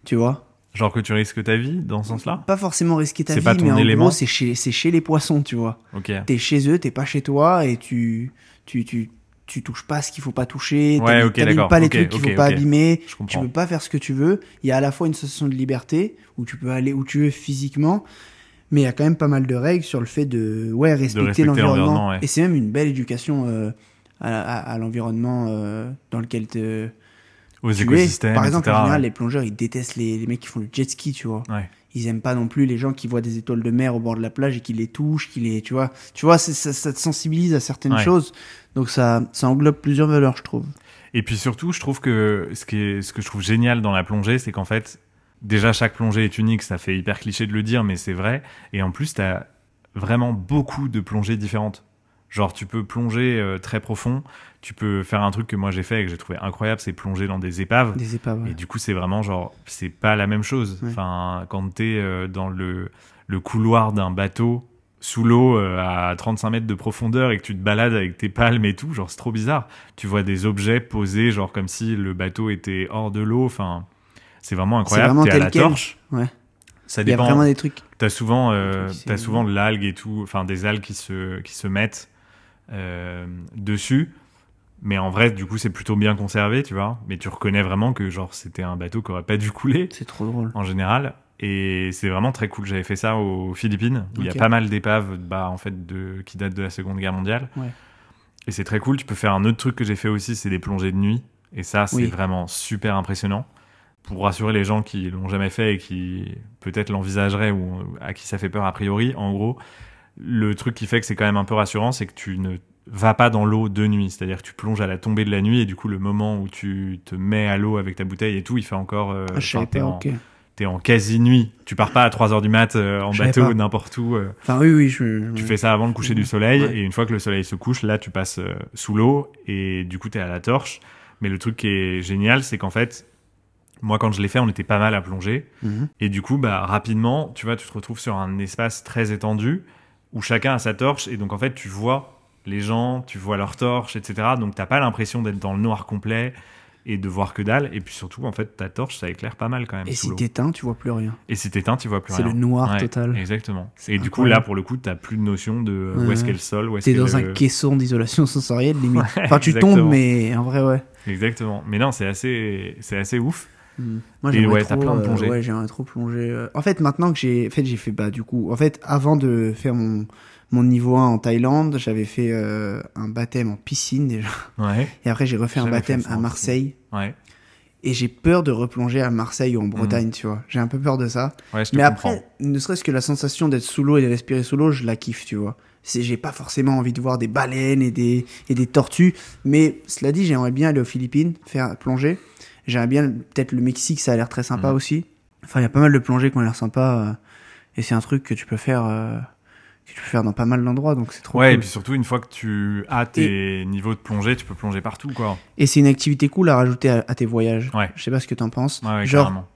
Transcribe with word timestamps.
Tu 0.05 0.15
vois? 0.15 0.46
Genre 0.77 0.93
que 0.93 1.00
tu 1.00 1.13
risques 1.13 1.43
ta 1.43 1.55
vie 1.57 1.79
dans 1.79 2.03
ce 2.03 2.10
sens-là? 2.10 2.43
Pas 2.48 2.57
forcément 2.57 2.96
risquer 2.96 3.24
ta 3.24 3.36
vie, 3.36 3.41
pas 3.41 3.55
ton 3.55 3.65
mais 3.65 3.72
en 3.72 3.77
élément. 3.77 4.05
gros, 4.05 4.12
c'est 4.12 4.25
chez, 4.25 4.91
les 4.91 5.01
poissons, 5.01 5.41
tu 5.43 5.55
vois. 5.55 5.79
Ok. 5.96 6.12
T'es 6.25 6.38
chez 6.38 6.69
eux, 6.69 6.77
t'es 6.79 6.91
pas 6.91 7.05
chez 7.05 7.22
toi 7.22 7.65
et 7.65 7.77
tu. 7.77 8.31
Tu, 8.65 8.84
tu, 8.86 9.10
tu 9.46 9.63
touches 9.63 9.84
pas 9.88 10.01
ce 10.01 10.12
qu'il 10.12 10.22
faut 10.22 10.34
pas 10.34 10.46
toucher. 10.46 11.00
Ouais, 11.00 11.05
t'abîmes- 11.05 11.27
ok, 11.27 11.34
t'abîmes 11.34 11.67
pas 11.69 11.79
les 11.79 11.88
trucs 11.89 12.10
qu'il 12.10 12.19
faut 12.22 12.36
pas 12.36 12.46
abîmer. 12.48 13.01
Je 13.07 13.15
Tu 13.27 13.39
peux 13.39 13.48
pas 13.48 13.65
faire 13.65 13.81
ce 13.81 13.89
que 13.89 13.98
tu 13.98 14.12
veux. 14.13 14.41
Il 14.62 14.67
y 14.67 14.72
a 14.74 14.77
à 14.77 14.81
la 14.81 14.91
fois 14.91 15.07
une 15.07 15.13
sensation 15.13 15.48
de 15.48 15.55
liberté 15.55 16.17
où 16.38 16.43
tu 16.46 16.57
peux 16.57 16.69
aller 16.72 16.91
où 16.93 17.05
tu 17.05 17.19
veux 17.19 17.29
physiquement, 17.29 18.03
Mais 18.72 18.81
il 18.81 18.84
y 18.84 18.88
a 18.88 18.91
quand 18.91 19.05
même 19.05 19.15
pas 19.15 19.29
mal 19.29 19.48
de 19.48 19.55
règles 19.55 19.86
sur 19.86 20.01
le 20.01 20.05
fait 20.05 20.25
de 20.25 20.72
ouais, 20.74 20.93
respecter, 20.93 21.19
respecter 21.27 21.43
l'environnement. 21.46 21.77
l'environnement, 21.86 22.10
ouais. 22.10 22.19
Et 22.22 22.27
c'est 22.27 22.41
même 22.41 22.55
une 22.55 22.69
belle 22.69 22.89
éducation 22.89 23.46
euh, 23.48 23.72
à, 24.19 24.41
à- 24.41 24.74
à 24.74 24.77
l'environnement 24.77 25.46
euh, 25.48 25.89
dans 26.12 26.19
lequel 26.19 26.48
te, 26.48 26.89
Aux 27.63 27.71
tu 27.73 27.79
es. 27.79 27.83
écosystèmes, 27.83 28.33
Par 28.35 28.45
exemple, 28.45 28.63
etc., 28.67 28.75
en 28.75 28.79
général, 28.83 29.01
ouais. 29.01 29.07
les 29.07 29.11
plongeurs, 29.11 29.43
ils 29.43 29.55
détestent 29.55 29.95
les, 29.95 30.17
les 30.17 30.27
mecs 30.27 30.39
qui 30.41 30.47
font 30.47 30.59
le 30.59 30.69
jet 30.71 30.89
ski, 30.89 31.11
tu 31.11 31.27
vois. 31.27 31.43
Ouais. 31.49 31.69
Ils 31.95 32.07
aiment 32.07 32.21
pas 32.21 32.35
non 32.35 32.47
plus 32.47 32.65
les 32.65 32.77
gens 32.77 32.93
qui 32.93 33.07
voient 33.07 33.21
des 33.21 33.37
étoiles 33.39 33.63
de 33.63 33.71
mer 33.71 33.95
au 33.95 33.99
bord 33.99 34.15
de 34.15 34.21
la 34.21 34.29
plage 34.29 34.57
et 34.57 34.59
qui 34.59 34.73
les 34.73 34.87
touchent, 34.87 35.29
qui 35.31 35.39
les, 35.39 35.61
tu 35.61 35.73
vois. 35.73 35.91
Tu 36.13 36.25
vois, 36.25 36.37
ça, 36.37 36.71
ça 36.73 36.93
te 36.93 36.99
sensibilise 36.99 37.53
à 37.55 37.59
certaines 37.59 37.93
Ouais. 37.93 38.03
choses. 38.03 38.33
Donc 38.75 38.89
ça, 38.89 39.23
ça 39.31 39.47
englobe 39.49 39.77
plusieurs 39.81 40.07
valeurs, 40.07 40.37
je 40.37 40.43
trouve. 40.43 40.65
Et 41.15 41.23
puis 41.23 41.37
surtout, 41.37 41.71
je 41.71 41.79
trouve 41.79 41.99
que 41.99 42.49
ce, 42.53 42.65
qui 42.65 42.77
est, 42.77 43.01
ce 43.01 43.13
que 43.13 43.21
je 43.23 43.27
trouve 43.27 43.41
génial 43.41 43.81
dans 43.81 43.91
la 43.93 44.03
plongée, 44.03 44.37
c'est 44.37 44.51
qu'en 44.51 44.65
fait, 44.65 44.99
déjà 45.41 45.73
chaque 45.73 45.95
plongée 45.95 46.25
est 46.25 46.37
unique, 46.37 46.61
ça 46.61 46.77
fait 46.77 46.95
hyper 46.95 47.19
cliché 47.19 47.47
de 47.47 47.53
le 47.53 47.63
dire, 47.63 47.83
mais 47.83 47.95
c'est 47.95 48.13
vrai. 48.13 48.43
Et 48.73 48.83
en 48.83 48.91
plus, 48.91 49.15
tu 49.15 49.21
as 49.21 49.47
vraiment 49.95 50.33
beaucoup 50.33 50.89
de 50.89 50.99
plongées 50.99 51.37
différentes. 51.37 51.83
Genre, 52.29 52.53
tu 52.53 52.65
peux 52.67 52.83
plonger 52.83 53.39
euh, 53.39 53.57
très 53.57 53.79
profond, 53.79 54.21
tu 54.67 54.74
peux 54.74 55.01
faire 55.03 55.24
un 55.24 55.31
truc 55.31 55.47
que 55.47 55.55
moi 55.55 55.71
j'ai 55.71 55.81
fait 55.83 56.01
et 56.01 56.03
que 56.03 56.09
j'ai 56.12 56.17
trouvé 56.17 56.38
incroyable, 56.41 56.81
c'est 56.81 56.91
plonger 56.91 57.25
dans 57.25 57.39
des 57.39 57.62
épaves. 57.62 57.95
Des 57.95 58.15
épaves. 58.15 58.41
ouais. 58.43 58.51
Et 58.51 58.53
du 58.53 58.67
coup, 58.67 58.79
c'est 58.79 58.91
vraiment 58.91 59.21
genre, 59.24 59.53
c'est 59.65 59.88
pas 59.88 60.17
la 60.17 60.27
même 60.27 60.43
chose. 60.43 60.77
Ouais. 60.83 60.89
Enfin, 60.91 61.45
quand 61.47 61.74
t'es 61.74 61.95
euh, 61.97 62.27
dans 62.27 62.50
le, 62.50 62.91
le 63.27 63.39
couloir 63.39 63.93
d'un 63.93 64.12
bateau 64.12 64.67
sous 65.00 65.24
l'eau 65.24 65.57
euh, 65.57 65.77
à 65.79 66.13
35 66.17 66.50
mètres 66.50 66.67
de 66.67 66.74
profondeur 66.74 67.31
et 67.31 67.38
que 67.38 67.43
tu 67.43 67.53
te 67.55 67.62
balades 67.63 67.93
avec 67.93 68.17
tes 68.17 68.27
palmes 68.27 68.65
et 68.65 68.75
tout, 68.75 68.91
genre 68.93 69.09
c'est 69.09 69.15
trop 69.15 69.31
bizarre. 69.31 69.69
Tu 69.95 70.05
vois 70.05 70.21
des 70.24 70.45
objets 70.45 70.81
posés, 70.81 71.31
genre 71.31 71.53
comme 71.53 71.69
si 71.69 71.95
le 71.95 72.13
bateau 72.13 72.50
était 72.50 72.88
hors 72.89 73.09
de 73.09 73.21
l'eau. 73.21 73.45
Enfin, 73.45 73.86
c'est 74.41 74.55
vraiment 74.55 74.79
incroyable. 74.79 75.13
vraiment 75.13 75.24
T'es 75.24 75.31
à 75.31 75.39
la 75.39 75.50
quel. 75.50 75.62
torche. 75.62 75.97
Ouais. 76.12 76.25
Ça 76.88 77.03
Il 77.03 77.07
y 77.07 77.13
a 77.13 77.15
dépend. 77.15 77.24
vraiment 77.25 77.45
des 77.45 77.55
trucs. 77.55 77.79
T'as 78.00 78.09
souvent, 78.09 78.51
euh, 78.51 78.89
se- 78.89 79.15
souvent 79.15 79.45
de 79.45 79.51
l'algue 79.53 79.86
et 79.86 79.93
tout, 79.93 80.19
enfin 80.24 80.43
des 80.43 80.65
algues 80.65 80.81
qui 80.81 80.93
se, 80.93 81.39
qui 81.39 81.53
se 81.53 81.67
mettent 81.69 82.09
euh, 82.74 83.25
dessus. 83.55 84.12
Mais 84.81 84.98
en 84.98 85.10
vrai, 85.10 85.31
du 85.31 85.46
coup, 85.46 85.57
c'est 85.57 85.72
plutôt 85.72 85.96
bien 85.96 86.15
conservé, 86.15 86.62
tu 86.63 86.74
vois. 86.75 87.00
Mais 87.07 87.17
tu 87.17 87.29
reconnais 87.29 87.62
vraiment 87.63 87.93
que 87.93 88.10
genre 88.10 88.34
c'était 88.34 88.63
un 88.63 88.75
bateau 88.75 89.01
qui 89.01 89.12
aurait 89.12 89.24
pas 89.24 89.38
dû 89.38 89.51
couler 89.51 89.89
C'est 89.91 90.05
trop 90.05 90.25
drôle. 90.25 90.51
en 90.53 90.63
général. 90.63 91.15
Et 91.39 91.91
c'est 91.91 92.10
vraiment 92.10 92.31
très 92.31 92.48
cool. 92.48 92.65
J'avais 92.65 92.84
fait 92.84 92.96
ça 92.96 93.15
aux 93.15 93.53
Philippines, 93.53 94.05
où 94.17 94.22
il 94.22 94.25
y 94.27 94.29
a 94.29 94.34
pas 94.34 94.50
mal 94.50 94.69
d'épaves 94.69 95.17
bah, 95.17 95.50
en 95.50 95.57
fait, 95.57 95.86
de, 95.86 96.22
qui 96.25 96.38
datent 96.38 96.53
de 96.55 96.63
la 96.63 96.69
Seconde 96.69 96.98
Guerre 96.98 97.13
mondiale. 97.13 97.50
Ouais. 97.57 97.69
Et 98.48 98.51
c'est 98.51 98.63
très 98.63 98.79
cool. 98.79 98.98
Tu 98.98 99.05
peux 99.05 99.13
faire 99.15 99.34
un 99.34 99.43
autre 99.46 99.57
truc 99.57 99.75
que 99.75 99.84
j'ai 99.84 99.96
fait 99.96 100.10
aussi, 100.10 100.36
c'est 100.36 100.50
des 100.50 100.60
plongées 100.60 100.91
de 100.91 100.98
nuit. 100.98 101.24
Et 101.53 101.63
ça, 101.63 101.86
c'est 101.88 101.96
Oui. 101.98 102.05
vraiment 102.05 102.48
super 102.48 102.96
impressionnant. 102.96 103.46
Pour 104.03 104.24
rassurer 104.24 104.53
les 104.53 104.63
gens 104.63 104.84
qui 104.84 105.10
l'ont 105.10 105.27
jamais 105.27 105.50
fait 105.50 105.74
et 105.75 105.77
qui 105.77 106.34
peut-être 106.62 106.89
l'envisageraient 106.89 107.51
ou 107.51 107.84
à 108.00 108.13
qui 108.13 108.25
ça 108.25 108.38
fait 108.38 108.50
peur 108.50 108.65
a 108.65 108.72
priori, 108.72 109.13
en 109.17 109.31
gros, 109.34 109.57
le 110.17 110.55
truc 110.55 110.75
qui 110.75 110.88
fait 110.88 111.00
que 111.01 111.05
c'est 111.05 111.15
quand 111.15 111.25
même 111.25 111.38
un 111.38 111.46
peu 111.46 111.55
rassurant, 111.55 111.91
c'est 111.91 112.05
que 112.07 112.13
tu 112.13 112.38
ne 112.38 112.57
vas 112.89 113.13
pas 113.13 113.29
dans 113.29 113.46
l'eau 113.46 113.70
de 113.70 113.86
nuit. 113.88 114.10
C'est-à-dire 114.10 114.38
que 114.38 114.48
tu 114.48 114.53
plonges 114.53 114.82
à 114.82 114.88
la 114.88 114.98
tombée 114.98 115.25
de 115.25 115.32
la 115.32 115.41
nuit 115.41 115.62
et 115.62 115.65
du 115.65 115.75
coup, 115.75 115.88
le 115.88 116.00
moment 116.00 116.39
où 116.39 116.48
tu 116.48 117.00
te 117.06 117.15
mets 117.15 117.48
à 117.48 117.58
l'eau 117.58 117.77
avec 117.77 117.96
ta 117.96 118.03
bouteille 118.03 118.38
et 118.38 118.44
tout, 118.44 118.58
il 118.58 118.63
fait 118.63 118.75
encore. 118.75 119.12
euh, 119.12 119.25
Ah, 119.36 119.39
je 119.39 119.58
t'es 119.65 119.82
en- 119.82 120.00
en 120.65 120.79
quasi 120.79 121.20
nuit. 121.20 121.51
Tu 121.65 121.75
pars 121.75 121.91
pas 121.91 122.03
à 122.03 122.10
3 122.10 122.34
heures 122.34 122.41
du 122.41 122.50
mat 122.50 122.75
euh, 122.75 123.01
en 123.01 123.12
bateau 123.12 123.53
n'importe 123.53 123.96
où. 123.98 124.15
euh. 124.15 124.29
Enfin, 124.41 124.58
oui, 124.60 124.72
oui, 124.74 124.89
je. 124.89 125.32
Tu 125.34 125.44
fais 125.44 125.58
ça 125.58 125.72
avant 125.72 125.86
le 125.88 125.94
coucher 125.94 126.15
du 126.15 126.25
soleil 126.25 126.62
Ouais. 126.63 126.77
et 126.77 126.82
une 126.82 126.91
fois 126.91 127.06
que 127.06 127.13
le 127.13 127.20
soleil 127.20 127.44
se 127.44 127.53
couche, 127.56 127.84
là 127.84 127.98
tu 128.00 128.10
passes 128.10 128.39
sous 128.74 128.96
l'eau 128.96 129.32
et 129.46 129.84
du 129.84 130.00
coup 130.00 130.10
t'es 130.10 130.20
à 130.20 130.27
la 130.27 130.39
torche. 130.39 130.79
Mais 131.22 131.29
le 131.29 131.38
truc 131.38 131.58
qui 131.58 131.67
est 131.67 132.01
génial, 132.01 132.44
c'est 132.44 132.58
qu'en 132.58 132.70
fait, 132.72 133.06
moi 133.84 134.00
quand 134.00 134.12
je 134.12 134.22
l'ai 134.22 134.27
fait, 134.27 134.39
on 134.39 134.50
était 134.50 134.63
pas 134.63 134.79
mal 134.79 134.96
à 134.96 135.01
plonger 135.01 135.46
Mhm. 135.62 135.89
et 136.00 136.10
du 136.10 136.22
coup 136.24 136.38
bah 136.39 136.65
rapidement, 136.65 137.32
tu 137.36 137.46
vois, 137.46 137.56
tu 137.56 137.67
te 137.67 137.74
retrouves 137.74 138.00
sur 138.00 138.15
un 138.15 138.39
espace 138.39 138.84
très 138.84 139.12
étendu 139.12 139.63
où 140.13 140.22
chacun 140.24 140.56
a 140.56 140.60
sa 140.60 140.74
torche 140.74 141.08
et 141.08 141.17
donc 141.17 141.34
en 141.34 141.38
fait 141.38 141.53
tu 141.53 141.67
vois 141.67 142.16
les 142.47 142.61
gens, 142.61 143.01
tu 143.05 143.17
vois 143.19 143.37
leurs 143.37 143.55
torches, 143.55 143.95
etc. 143.95 144.29
Donc 144.39 144.55
t'as 144.55 144.65
pas 144.65 144.79
l'impression 144.79 145.21
d'être 145.21 145.37
dans 145.39 145.53
le 145.53 145.59
noir 145.59 145.85
complet 145.85 146.33
et 146.89 146.97
de 146.97 147.09
voir 147.09 147.33
que 147.33 147.41
dalle. 147.41 147.69
Et 147.73 147.81
puis 147.81 147.93
surtout, 147.93 148.23
en 148.25 148.31
fait, 148.31 148.55
ta 148.55 148.69
torche, 148.69 148.97
ça 148.97 149.09
éclaire 149.09 149.35
pas 149.35 149.49
mal 149.49 149.67
quand 149.67 149.75
même 149.75 149.87
Et 149.89 149.91
si 149.93 150.15
t'éteins, 150.15 150.51
tu 150.53 150.63
vois 150.65 150.75
plus 150.75 150.91
rien. 150.91 151.13
Et 151.27 151.35
si 151.35 151.51
t'éteins, 151.51 151.75
tu 151.75 151.89
vois 151.89 152.01
plus 152.01 152.13
C'est 152.13 152.23
rien. 152.23 152.31
le 152.31 152.39
noir 152.39 152.71
Ouais, 152.71 152.79
total. 152.79 153.17
Exactement. 153.17 153.69
C'est 153.75 153.93
Et 153.95 153.99
du 153.99 154.10
coup, 154.10 154.23
là, 154.23 154.39
pour 154.39 154.55
le 154.55 154.62
coup, 154.62 154.77
t'as 154.77 154.95
plus 154.95 155.17
de 155.17 155.21
notion 155.21 155.62
de 155.62 155.93
Ouais, 155.97 156.05
où 156.07 156.12
est-ce 156.13 156.23
qu'est 156.23 156.31
le 156.31 156.38
sol, 156.38 156.69
où 156.69 156.77
est-ce 156.77 156.86
T'es 156.86 156.93
dans 156.93 157.05
le- 157.05 157.13
un 157.15 157.33
caisson 157.33 157.75
d'isolation 157.75 158.25
sensorielle, 158.25 158.77
limite. 158.81 159.01
Ouais, 159.17 159.23
enfin, 159.25 159.39
tu 159.39 159.49
exactement. 159.49 159.75
tombes, 159.75 159.89
mais 159.89 160.33
en 160.38 160.43
vrai, 160.43 160.63
ouais. 160.63 160.81
Exactement. 161.07 161.62
Mais 161.67 161.77
non, 161.77 161.91
c'est 161.91 162.05
assez, 162.07 162.77
c'est 162.79 162.97
assez 162.97 163.19
ouf. 163.19 163.49
Mm. 163.79 163.97
Moi, 164.23 164.31
Et 164.33 164.36
j'aimerais 164.39 164.53
ouais, 164.53 164.62
trop, 164.63 164.77
plein 164.77 164.95
de 164.95 165.01
euh, 165.01 165.03
plongées. 165.03 165.29
ouais, 165.29 165.41
j'aimerais 165.41 165.67
trop 165.67 165.83
plonger. 165.83 166.29
euh. 166.31 166.47
En 166.55 166.62
fait, 166.62 166.79
maintenant 166.79 167.12
que 167.12 167.19
j'ai, 167.19 167.47
en 167.47 167.49
fait, 167.53 167.65
j'ai 167.65 167.75
fait, 167.77 167.91
bah, 167.91 168.10
du 168.12 168.23
coup, 168.23 168.49
en 168.51 168.55
fait, 168.55 168.79
avant 168.83 169.17
de 169.17 169.51
faire 169.53 169.75
mon, 169.75 170.07
mon 170.51 170.63
niveau 170.63 170.95
1 170.97 171.05
en 171.07 171.17
Thaïlande, 171.17 171.77
j'avais 171.77 172.05
fait 172.05 172.31
euh, 172.31 172.81
un 172.95 173.10
baptême 173.10 173.51
en 173.51 173.55
piscine 173.57 174.07
déjà. 174.07 174.29
Ouais. 174.57 174.88
Et 175.05 175.10
après, 175.10 175.25
j'ai 175.25 175.38
refait 175.38 175.60
un 175.60 175.67
baptême 175.69 176.03
à 176.10 176.17
Marseille. 176.17 176.75
Ouais. 176.93 177.13
Et 177.83 177.93
j'ai 177.93 178.07
peur 178.07 178.43
de 178.43 178.51
replonger 178.51 179.01
à 179.01 179.10
Marseille 179.12 179.55
ou 179.55 179.62
en 179.62 179.67
Bretagne, 179.67 180.10
tu 180.10 180.25
vois. 180.27 180.41
J'ai 180.49 180.60
un 180.60 180.67
peu 180.67 180.79
peur 180.79 180.97
de 180.97 181.07
ça. 181.07 181.33
Ouais, 181.53 181.63
je 181.63 181.71
te 181.71 181.75
Mais 181.75 181.83
comprends. 181.83 182.10
après, 182.12 182.27
ne 182.39 182.57
serait-ce 182.60 182.83
que 182.83 182.91
la 182.91 183.01
sensation 183.01 183.49
d'être 183.49 183.62
sous 183.63 183.83
l'eau 183.83 183.97
et 183.97 184.01
de 184.01 184.07
respirer 184.07 184.41
sous 184.43 184.57
l'eau, 184.57 184.71
je 184.71 184.83
la 184.83 184.95
kiffe, 184.95 185.25
tu 185.25 185.36
vois. 185.36 185.57
C'est, 185.83 186.01
j'ai 186.01 186.17
pas 186.17 186.31
forcément 186.31 186.77
envie 186.77 186.91
de 186.91 186.99
voir 186.99 187.17
des 187.17 187.27
baleines 187.27 187.81
et 187.81 187.91
des, 187.91 188.25
et 188.49 188.55
des 188.55 188.65
tortues. 188.67 189.13
Mais 189.45 189.79
cela 189.86 190.12
dit, 190.12 190.25
j'aimerais 190.25 190.51
bien 190.51 190.69
aller 190.69 190.81
aux 190.81 190.86
Philippines, 190.86 191.36
faire 191.45 191.77
plonger. 191.77 192.17
J'aimerais 192.65 192.88
bien, 192.88 193.10
peut-être 193.10 193.51
le 193.53 193.62
Mexique, 193.62 193.99
ça 194.01 194.13
a 194.13 194.15
l'air 194.17 194.27
très 194.27 194.43
sympa 194.43 194.69
Mhm. 194.69 194.75
aussi. 194.75 195.05
Enfin, 195.45 195.60
il 195.60 195.63
y 195.63 195.65
a 195.67 195.69
pas 195.69 195.79
mal 195.79 195.93
de 195.93 195.99
plongées 195.99 196.31
qui 196.31 196.38
ont 196.38 196.41
l'air 196.41 196.55
sympas. 196.55 196.99
euh, 197.10 197.13
et 197.77 197.83
c'est 197.83 197.93
un 197.95 198.01
truc 198.01 198.23
que 198.23 198.33
tu 198.33 198.45
peux 198.47 198.57
faire, 198.57 198.86
euh, 198.86 199.17
tu 199.88 199.95
peux 199.95 200.02
faire 200.02 200.23
dans 200.23 200.34
pas 200.34 200.45
mal 200.45 200.63
d'endroits, 200.63 200.95
donc 200.95 201.13
c'est 201.13 201.21
trop 201.21 201.39
Ouais, 201.39 201.54
et 201.54 201.58
puis 201.58 201.67
surtout, 201.67 201.93
une 201.93 202.04
fois 202.04 202.19
que 202.19 202.28
tu 202.30 202.86
as 202.89 203.06
tes 203.06 203.63
niveaux 203.65 203.93
de 203.93 204.00
plongée, 204.00 204.36
tu 204.36 204.45
peux 204.45 204.54
plonger 204.54 204.82
partout, 204.82 205.10
quoi. 205.15 205.38
Et 205.58 205.65
c'est 205.65 205.80
une 205.80 205.88
activité 205.88 206.30
cool 206.30 206.50
à 206.50 206.56
rajouter 206.58 206.89
à, 206.89 207.06
à 207.08 207.15
tes 207.15 207.26
voyages. 207.26 207.71
Ouais. 207.73 207.89
Je 207.95 208.04
sais 208.04 208.12
pas 208.12 208.19
ce 208.19 208.28
que 208.28 208.36
t'en 208.36 208.50
penses. 208.50 208.82
Ouais, 208.84 208.89
ouais, 208.91 209.06
Genre, 209.06 209.26
carrément. 209.26 209.47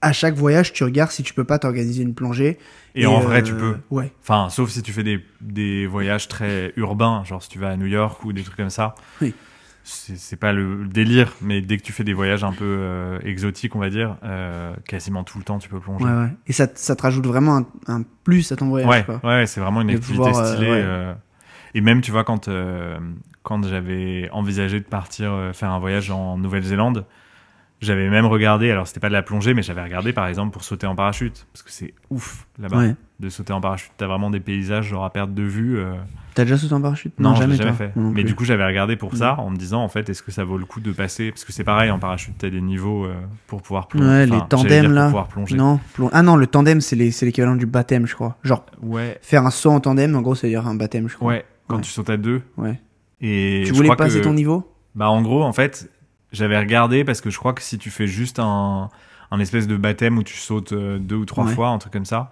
à 0.00 0.12
chaque 0.12 0.34
voyage, 0.34 0.72
tu 0.72 0.84
regardes 0.84 1.10
si 1.10 1.22
tu 1.22 1.34
peux 1.34 1.44
pas 1.44 1.58
t'organiser 1.58 2.02
une 2.02 2.14
plongée. 2.14 2.58
Et, 2.94 3.06
en 3.06 3.20
euh, 3.20 3.22
vrai, 3.24 3.42
tu 3.42 3.54
peux. 3.54 3.76
Ouais. 3.90 4.12
Enfin, 4.22 4.48
sauf 4.50 4.70
si 4.70 4.82
tu 4.82 4.92
fais 4.92 5.02
des, 5.02 5.24
des 5.40 5.86
voyages 5.86 6.28
très 6.28 6.72
urbains, 6.76 7.22
genre 7.24 7.42
si 7.42 7.48
tu 7.48 7.58
vas 7.58 7.70
à 7.70 7.76
New 7.76 7.86
York 7.86 8.24
ou 8.24 8.32
des 8.32 8.42
trucs 8.42 8.56
comme 8.56 8.70
ça. 8.70 8.94
Oui. 9.20 9.34
C'est 9.82 10.36
pas 10.36 10.52
le 10.52 10.86
délire, 10.86 11.32
mais 11.40 11.62
dès 11.62 11.76
que 11.76 11.82
tu 11.82 11.92
fais 11.92 12.04
des 12.04 12.12
voyages 12.12 12.44
un 12.44 12.52
peu 12.52 12.64
euh, 12.64 13.18
exotiques, 13.24 13.74
on 13.74 13.78
va 13.80 13.90
dire, 13.90 14.16
euh, 14.22 14.72
quasiment 14.86 15.24
tout 15.24 15.38
le 15.38 15.44
temps, 15.44 15.58
tu 15.58 15.68
peux 15.68 15.80
plonger. 15.80 16.04
Ouais, 16.04 16.10
ouais. 16.10 16.28
Et 16.46 16.52
ça, 16.52 16.68
ça 16.74 16.94
te 16.94 17.02
rajoute 17.02 17.26
vraiment 17.26 17.56
un, 17.56 17.66
un 17.88 18.02
plus 18.22 18.52
à 18.52 18.56
ton 18.56 18.68
voyage. 18.68 18.88
Ouais, 18.88 19.04
quoi. 19.04 19.20
ouais, 19.24 19.46
c'est 19.46 19.60
vraiment 19.60 19.80
une 19.80 19.88
De 19.88 19.94
activité 19.96 20.24
pouvoir, 20.24 20.44
euh, 20.44 20.54
stylée. 20.54 20.70
ouais. 20.70 21.14
et 21.74 21.80
même, 21.80 22.02
tu 22.02 22.10
vois, 22.12 22.24
quand, 22.24 22.48
quand 23.42 23.66
j'avais 23.66 24.28
envisagé 24.32 24.78
de 24.80 24.84
partir 24.84 25.50
faire 25.54 25.70
un 25.70 25.78
voyage 25.80 26.10
en 26.10 26.36
Nouvelle-Zélande, 26.38 27.06
j'avais 27.80 28.08
même 28.10 28.26
regardé, 28.26 28.70
alors 28.70 28.86
c'était 28.86 29.00
pas 29.00 29.08
de 29.08 29.14
la 29.14 29.22
plongée, 29.22 29.54
mais 29.54 29.62
j'avais 29.62 29.82
regardé 29.82 30.12
par 30.12 30.26
exemple 30.26 30.52
pour 30.52 30.64
sauter 30.64 30.86
en 30.86 30.94
parachute, 30.94 31.46
parce 31.52 31.62
que 31.62 31.70
c'est 31.70 31.94
ouf 32.10 32.46
là-bas 32.58 32.76
Ouais. 32.78 32.94
de 33.20 33.28
sauter 33.28 33.52
en 33.52 33.60
parachute. 33.60 33.90
T'as 33.96 34.06
vraiment 34.06 34.30
des 34.30 34.40
paysages 34.40 34.86
genre 34.88 35.04
à 35.04 35.10
perte 35.10 35.32
de 35.34 35.42
vue. 35.42 35.78
euh, 35.78 35.94
T'as 36.34 36.44
déjà 36.44 36.56
sauté 36.56 36.74
en 36.74 36.80
parachute? 36.80 37.18
Non, 37.18 37.32
l'ai 37.32 37.40
jamais, 37.40 37.56
jamais 37.56 37.72
fait. 37.72 37.92
Non 37.96 38.10
Mais 38.10 38.22
du 38.22 38.34
coup, 38.34 38.44
j'avais 38.44 38.64
regardé 38.64 38.96
pour 38.96 39.16
ça 39.16 39.34
Mm. 39.34 39.40
en 39.40 39.50
me 39.50 39.56
disant 39.56 39.82
en 39.82 39.88
fait, 39.88 40.08
est-ce 40.08 40.22
que 40.22 40.30
ça 40.30 40.44
vaut 40.44 40.58
le 40.58 40.64
coup 40.64 40.80
de 40.80 40.92
passer? 40.92 41.30
Parce 41.30 41.44
que 41.44 41.52
c'est 41.52 41.64
pareil 41.64 41.90
en 41.90 41.98
parachute, 41.98 42.34
t'as 42.38 42.50
des 42.50 42.60
niveaux 42.60 43.04
euh, 43.04 43.14
pour 43.46 43.62
pouvoir 43.62 43.88
plonger. 43.88 44.06
Ouais, 44.06 44.24
Enfin, 44.30 44.34
les 44.42 44.48
tandems, 44.48 44.84
pour 44.86 44.94
là. 44.94 45.04
pouvoir 45.06 45.28
plonger. 45.28 45.56
Non. 45.56 45.80
Ah 46.12 46.22
non, 46.22 46.36
le 46.36 46.46
tandem, 46.46 46.80
c'est 46.80 46.96
l'équivalent 46.96 47.56
du 47.56 47.66
baptême, 47.66 48.06
je 48.06 48.14
crois. 48.14 48.36
Genre, 48.44 48.64
Ouais, 48.82 49.18
faire 49.22 49.44
un 49.46 49.50
saut 49.50 49.70
en 49.70 49.80
tandem, 49.80 50.14
en 50.14 50.22
gros, 50.22 50.34
c'est 50.34 50.48
dire 50.48 50.66
un 50.66 50.74
baptême, 50.74 51.08
je 51.08 51.16
crois. 51.16 51.28
ouais. 51.28 51.44
Quand 51.66 51.76
Ouais. 51.76 51.82
tu 51.82 51.90
sautes 51.90 52.10
à 52.10 52.16
deux. 52.16 52.42
Ouais. 52.56 52.80
Et 53.20 53.62
tu 53.66 53.72
voulais 53.72 53.94
passer 53.96 54.18
que- 54.20 54.24
ton 54.24 54.32
niveau? 54.32 54.66
Bah 54.94 55.10
en 55.10 55.20
gros, 55.22 55.42
en 55.42 55.52
fait, 55.52 55.90
j'avais 56.32 56.58
regardé 56.58 57.04
parce 57.04 57.20
que 57.20 57.30
je 57.30 57.38
crois 57.38 57.52
que 57.52 57.62
si 57.62 57.78
tu 57.78 57.90
fais 57.90 58.06
juste 58.06 58.38
un, 58.38 58.88
un 59.30 59.40
espèce 59.40 59.66
de 59.66 59.76
baptême 59.76 60.18
où 60.18 60.22
tu 60.22 60.36
sautes 60.36 60.72
euh, 60.72 60.98
deux 60.98 61.16
ou 61.16 61.24
trois 61.24 61.44
Ouais. 61.44 61.54
fois, 61.54 61.68
un 61.68 61.78
truc 61.78 61.92
comme 61.92 62.04
ça, 62.04 62.30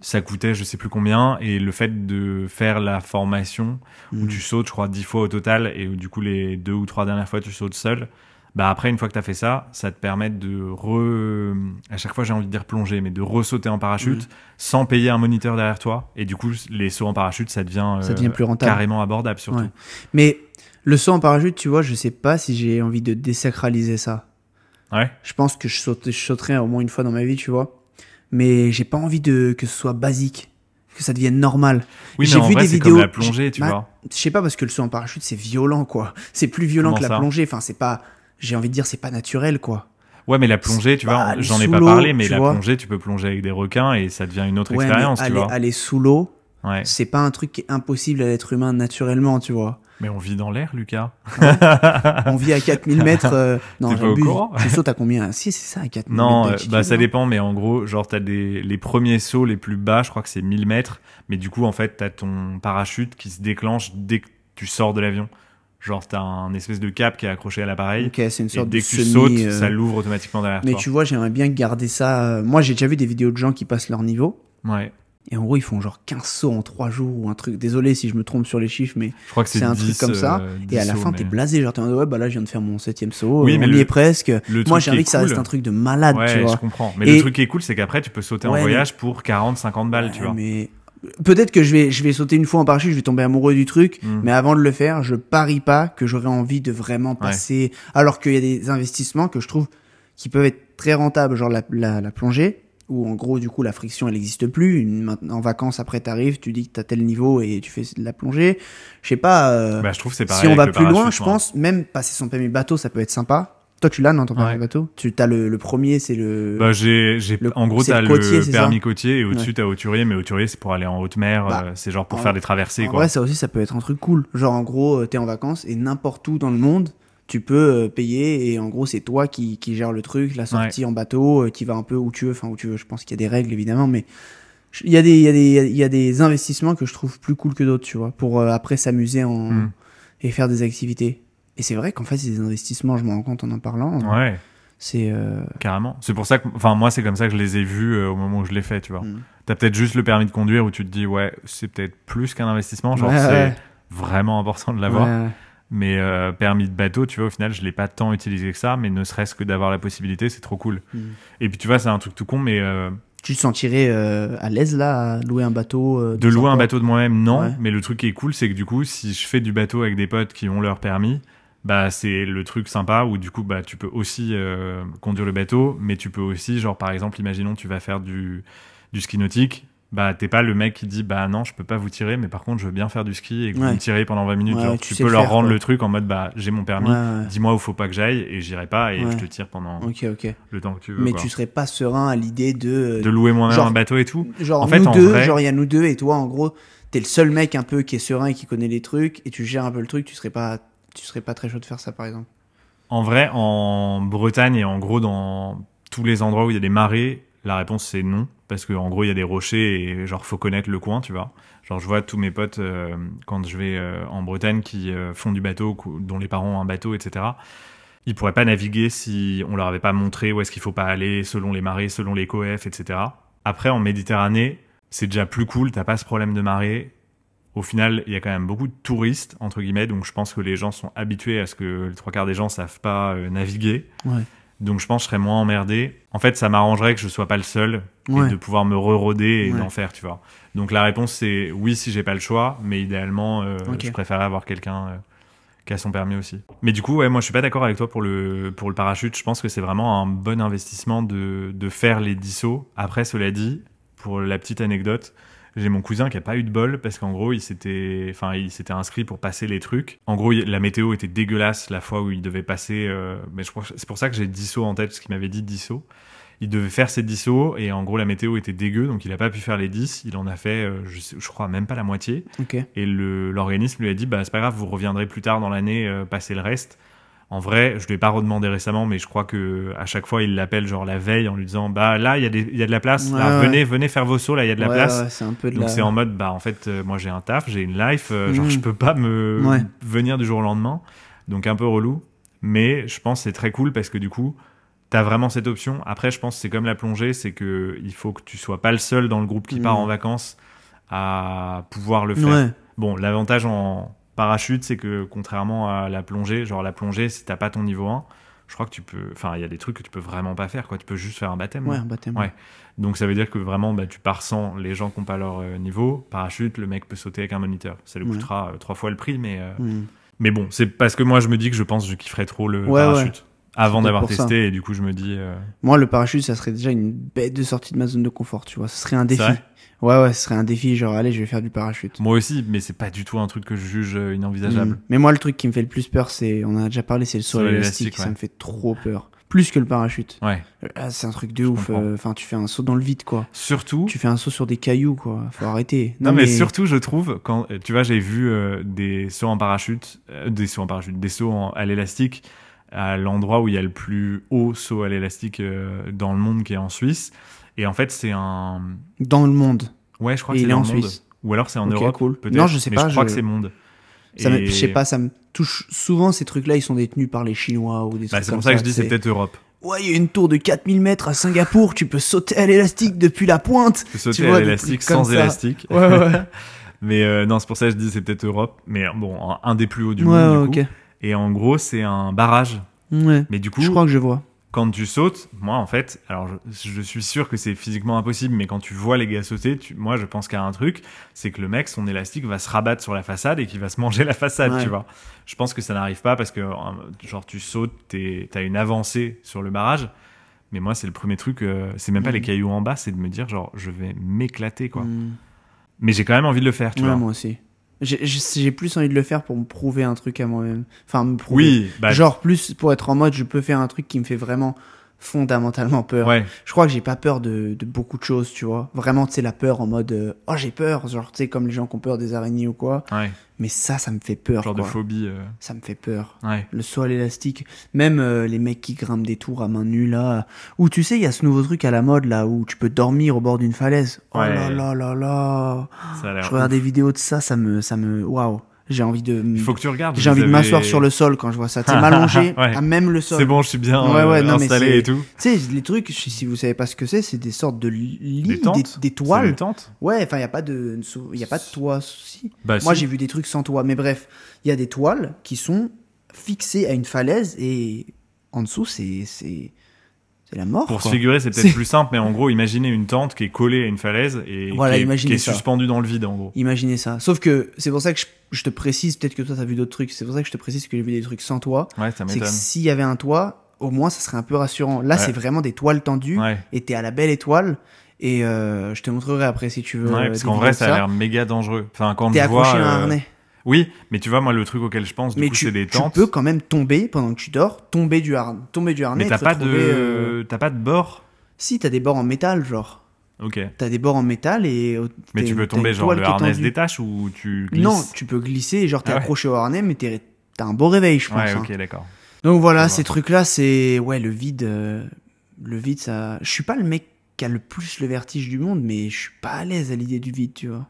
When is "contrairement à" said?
305.04-305.88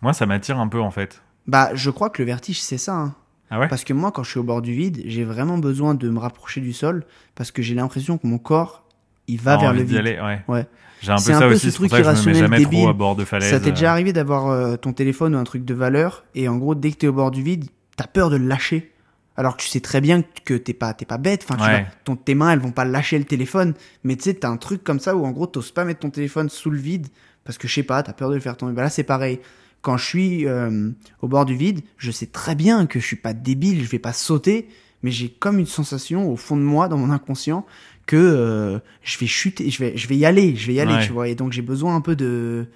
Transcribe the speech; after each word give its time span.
Moi, 0.00 0.12
ça 0.14 0.24
m'attire 0.26 0.58
un 0.58 0.68
peu, 0.68 0.80
en 0.80 0.90
fait. 0.90 1.20
Bah, 1.46 1.70
je 1.74 1.90
crois 1.90 2.10
que 2.10 2.22
le 2.22 2.26
vertige, 2.26 2.60
c'est 2.62 2.78
ça. 2.78 2.94
hein. 2.94 3.14
Ah 3.50 3.60
ouais? 3.60 3.68
Parce 3.68 3.84
que 3.84 3.92
moi, 3.92 4.10
quand 4.10 4.22
je 4.22 4.30
suis 4.30 4.40
au 4.40 4.44
bord 4.44 4.62
du 4.62 4.72
vide, 4.72 5.02
j'ai 5.06 5.24
vraiment 5.24 5.58
besoin 5.58 5.94
de 5.94 6.08
me 6.08 6.18
rapprocher 6.18 6.60
du 6.60 6.72
sol 6.72 7.04
parce 7.34 7.50
que 7.50 7.60
j'ai 7.62 7.74
l'impression 7.74 8.16
que 8.18 8.26
mon 8.26 8.38
corps, 8.38 8.84
il 9.28 9.40
va 9.40 9.54
Ah, 9.54 9.56
vers 9.58 9.72
le 9.74 9.82
vide. 9.82 9.98
aller, 9.98 10.18
ouais. 10.20 10.42
Ouais. 10.48 10.66
J'ai 11.02 11.12
un 11.12 11.16
peu 11.16 11.20
C'est 11.22 11.32
un 11.34 11.40
ça 11.40 11.46
peu 11.48 11.52
aussi, 11.54 11.66
ce 11.66 11.70
c'est 11.70 11.76
pour 11.78 11.88
truc 11.88 12.04
ça 12.04 12.12
que 12.14 12.18
je 12.18 12.28
me 12.28 12.32
mets 12.34 12.38
jamais 12.40 12.58
débile. 12.58 12.78
trop 12.80 12.88
à 12.88 12.92
bord 12.94 13.14
de 13.16 13.24
falaise. 13.24 13.50
Ça 13.50 13.60
t'est 13.60 13.70
déjà 13.72 13.88
euh. 13.88 13.92
arrivé 13.92 14.12
d'avoir 14.14 14.48
euh, 14.48 14.76
ton 14.76 14.92
téléphone 14.94 15.34
ou 15.34 15.38
un 15.38 15.44
truc 15.44 15.64
de 15.64 15.74
valeur 15.74 16.24
et 16.34 16.48
en 16.48 16.56
gros, 16.56 16.74
dès 16.74 16.90
que 16.92 16.96
t'es 16.96 17.06
au 17.08 17.12
bord 17.12 17.30
du 17.30 17.42
vide, 17.42 17.66
t'as 17.96 18.06
peur 18.06 18.30
de 18.30 18.36
le 18.36 18.46
lâcher. 18.46 18.90
Alors 19.36 19.56
que 19.56 19.62
tu 19.62 19.68
sais 19.68 19.80
très 19.80 20.00
bien 20.00 20.22
que 20.44 20.54
t'es 20.54 20.72
pas, 20.74 20.94
t'es 20.94 21.04
pas 21.04 21.18
bête. 21.18 21.44
Enfin, 21.46 21.56
tu 21.56 21.64
Ouais. 21.68 21.82
vas- 21.82 21.88
ton, 22.04 22.16
tes 22.16 22.34
mains, 22.34 22.52
elles 22.52 22.60
vont 22.60 22.70
pas 22.70 22.84
lâcher 22.86 23.18
le 23.18 23.24
téléphone. 23.24 23.74
Mais 24.04 24.16
tu 24.16 24.22
sais, 24.22 24.34
t'as 24.34 24.48
un 24.48 24.56
truc 24.56 24.82
comme 24.84 25.00
ça 25.00 25.14
où 25.16 25.26
en 25.26 25.30
gros, 25.32 25.46
t'oses 25.46 25.72
pas 25.72 25.84
mettre 25.84 26.00
ton 26.00 26.10
téléphone 26.10 26.48
sous 26.48 26.70
le 26.70 26.78
vide 26.78 27.08
parce 27.44 27.58
que 27.58 27.68
je 27.68 27.74
sais 27.74 27.82
pas, 27.82 28.02
t'as 28.02 28.12
peur 28.14 28.30
de 28.30 28.34
le 28.36 28.40
faire 28.40 28.56
tomber. 28.56 28.72
Bah 28.72 28.82
là, 28.82 28.90
c'est 28.90 29.02
pareil. 29.04 29.40
Quand 29.84 29.98
je 29.98 30.06
suis 30.06 30.46
euh, 30.46 30.90
au 31.20 31.28
bord 31.28 31.44
du 31.44 31.54
vide, 31.54 31.82
je 31.98 32.10
sais 32.10 32.24
très 32.26 32.54
bien 32.54 32.86
que 32.86 32.98
je 32.98 33.06
suis 33.06 33.16
pas 33.16 33.34
débile, 33.34 33.84
je 33.84 33.90
vais 33.90 33.98
pas 33.98 34.14
sauter, 34.14 34.66
mais 35.02 35.10
j'ai 35.10 35.28
comme 35.28 35.58
une 35.58 35.66
sensation 35.66 36.32
au 36.32 36.36
fond 36.36 36.56
de 36.56 36.62
moi, 36.62 36.88
dans 36.88 36.96
mon 36.96 37.10
inconscient, 37.10 37.66
que 38.06 38.16
euh, 38.16 38.78
je 39.02 39.18
vais 39.18 39.26
chuter, 39.26 39.68
je 39.68 39.78
vais, 39.84 39.94
je 39.94 40.08
vais 40.08 40.16
y 40.16 40.24
aller, 40.24 40.56
je 40.56 40.66
vais 40.68 40.74
y 40.74 40.80
aller, 40.80 40.94
Ouais. 40.94 41.06
tu 41.06 41.12
vois. 41.12 41.28
Et 41.28 41.34
donc 41.34 41.52
j'ai 41.52 41.60
besoin 41.60 41.94
un 41.94 42.00
peu 42.00 42.16
de, 42.16 42.66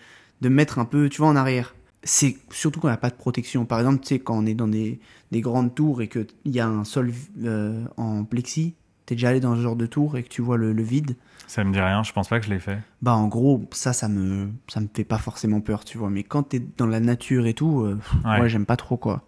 de 0.43 0.49
me 0.51 0.55
mettre 0.55 0.79
un 0.79 0.85
peu, 0.85 1.09
tu 1.09 1.19
vois, 1.23 1.29
en 1.29 1.37
arrière. 1.37 1.75
C'est 2.05 2.37
surtout 2.51 2.79
quand 2.79 2.89
il 2.89 2.93
n'y 2.93 2.95
a 2.97 2.99
pas 2.99 3.11
de 3.11 3.17
protection. 3.17 3.65
Par 3.65 3.79
exemple, 3.79 4.01
tu 4.03 4.09
sais, 4.09 4.19
quand 4.19 4.37
on 4.37 4.45
est 4.45 4.55
dans 4.55 4.69
des, 4.69 5.01
des 5.33 5.41
grandes 5.41 5.75
tours 5.75 6.03
et 6.03 6.09
qu'il 6.09 6.27
y 6.45 6.61
a 6.61 6.69
un 6.69 6.85
sol 6.85 7.11
euh, 7.43 7.85
en 7.97 8.25
plexi, 8.25 8.75
t'es 9.09 9.15
déjà 9.15 9.31
allé 9.31 9.41
dans 9.41 9.57
ce 9.57 9.61
genre 9.63 9.75
de 9.77 9.87
tour 9.87 10.17
et 10.19 10.23
que 10.23 10.29
tu 10.29 10.43
vois 10.43 10.57
le, 10.59 10.73
le 10.75 10.83
vide, 10.83 11.17
Ça 11.47 11.65
me 11.65 11.73
dit 11.73 11.81
rien, 11.81 12.03
je 12.03 12.13
pense 12.13 12.29
pas 12.29 12.39
que 12.41 12.45
je 12.47 12.51
l'ai 12.51 12.59
fait. 12.61 12.79
bah 13.01 13.15
en 13.15 13.27
gros, 13.27 13.65
ça, 13.73 13.93
ça 13.95 14.07
me, 14.09 14.49
ça 14.69 14.81
me 14.81 14.89
fait 14.95 15.05
pas 15.05 15.17
forcément 15.19 15.61
peur, 15.63 15.85
tu 15.85 15.97
vois. 15.97 16.11
Mais 16.11 16.23
quand 16.23 16.43
t'es 16.43 16.63
dans 16.77 16.87
la 16.87 17.01
nature 17.01 17.47
et 17.47 17.55
tout, 17.55 17.81
euh, 17.85 17.99
Ouais. 18.25 18.41
ouais, 18.43 18.49
j'aime 18.51 18.67
pas 18.67 18.77
trop, 18.77 18.97
quoi. 18.99 19.23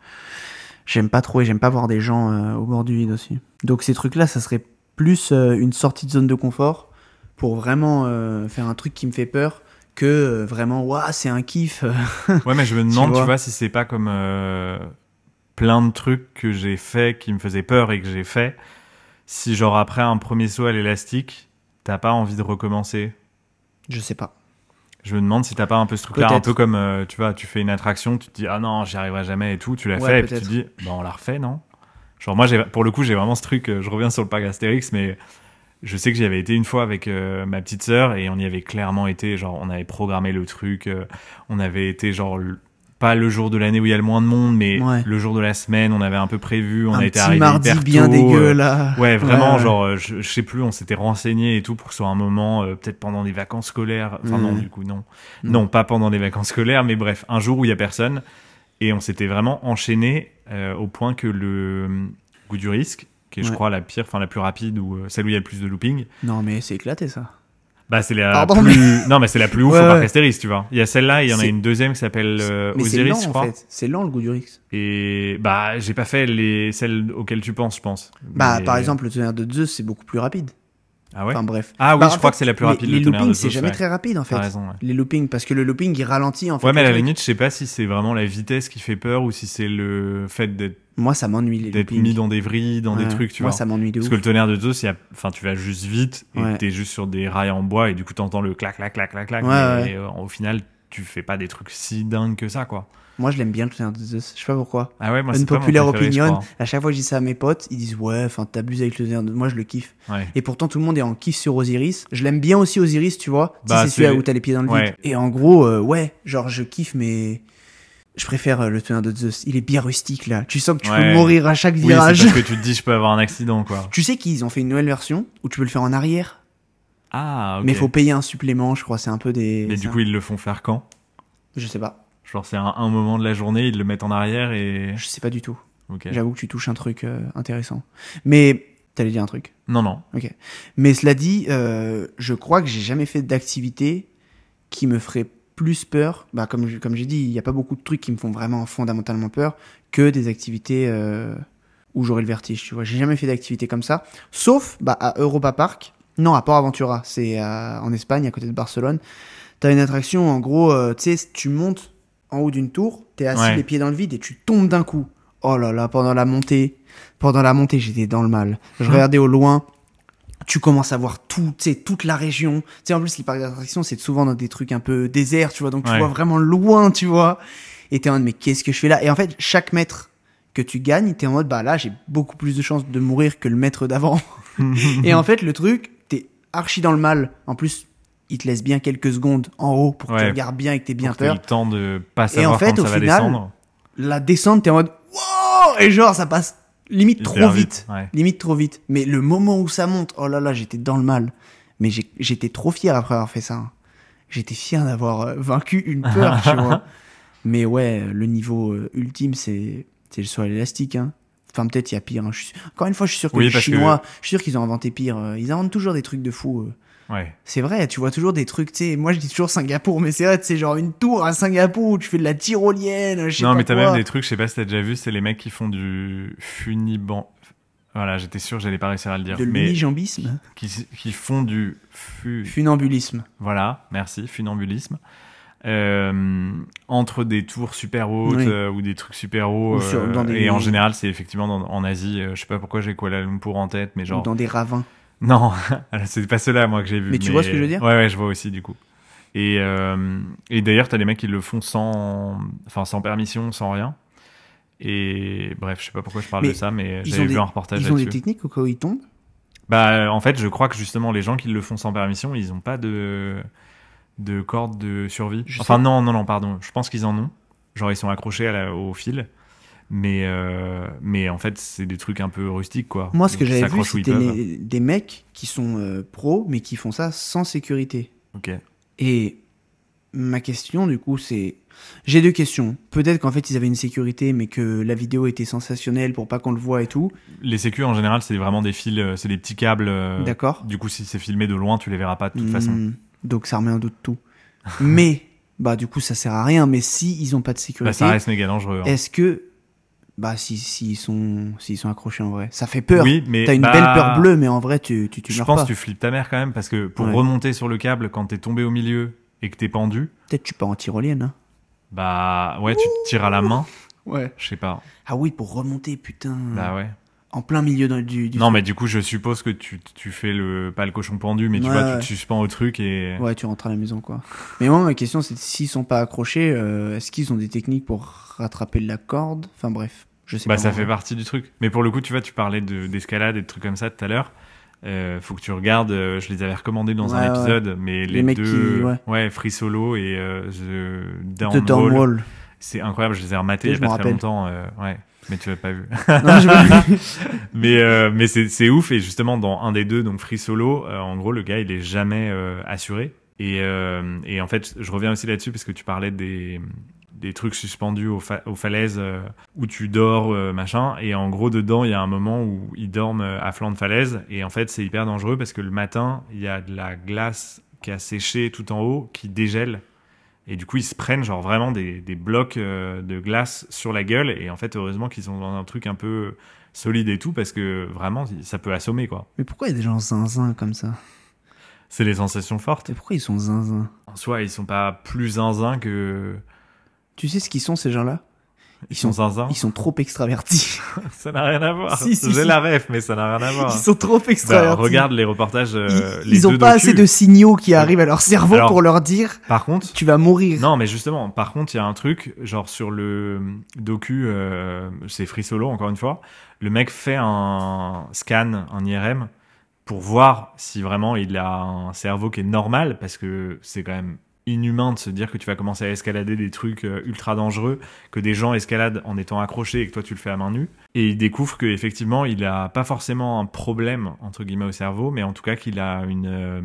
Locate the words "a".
43.95-43.97, 47.01-47.05, 57.73-57.77, 65.37-65.39, 70.81-70.87, 71.41-71.45, 94.85-94.95, 147.39-147.43, 211.99-212.01, 343.77-343.79, 361.93-362.01, 366.49-366.63, 367.91-367.99, 379.75-379.77, 401.81-401.85, 411.37-411.53, 422.45-422.69, 425.81-426.05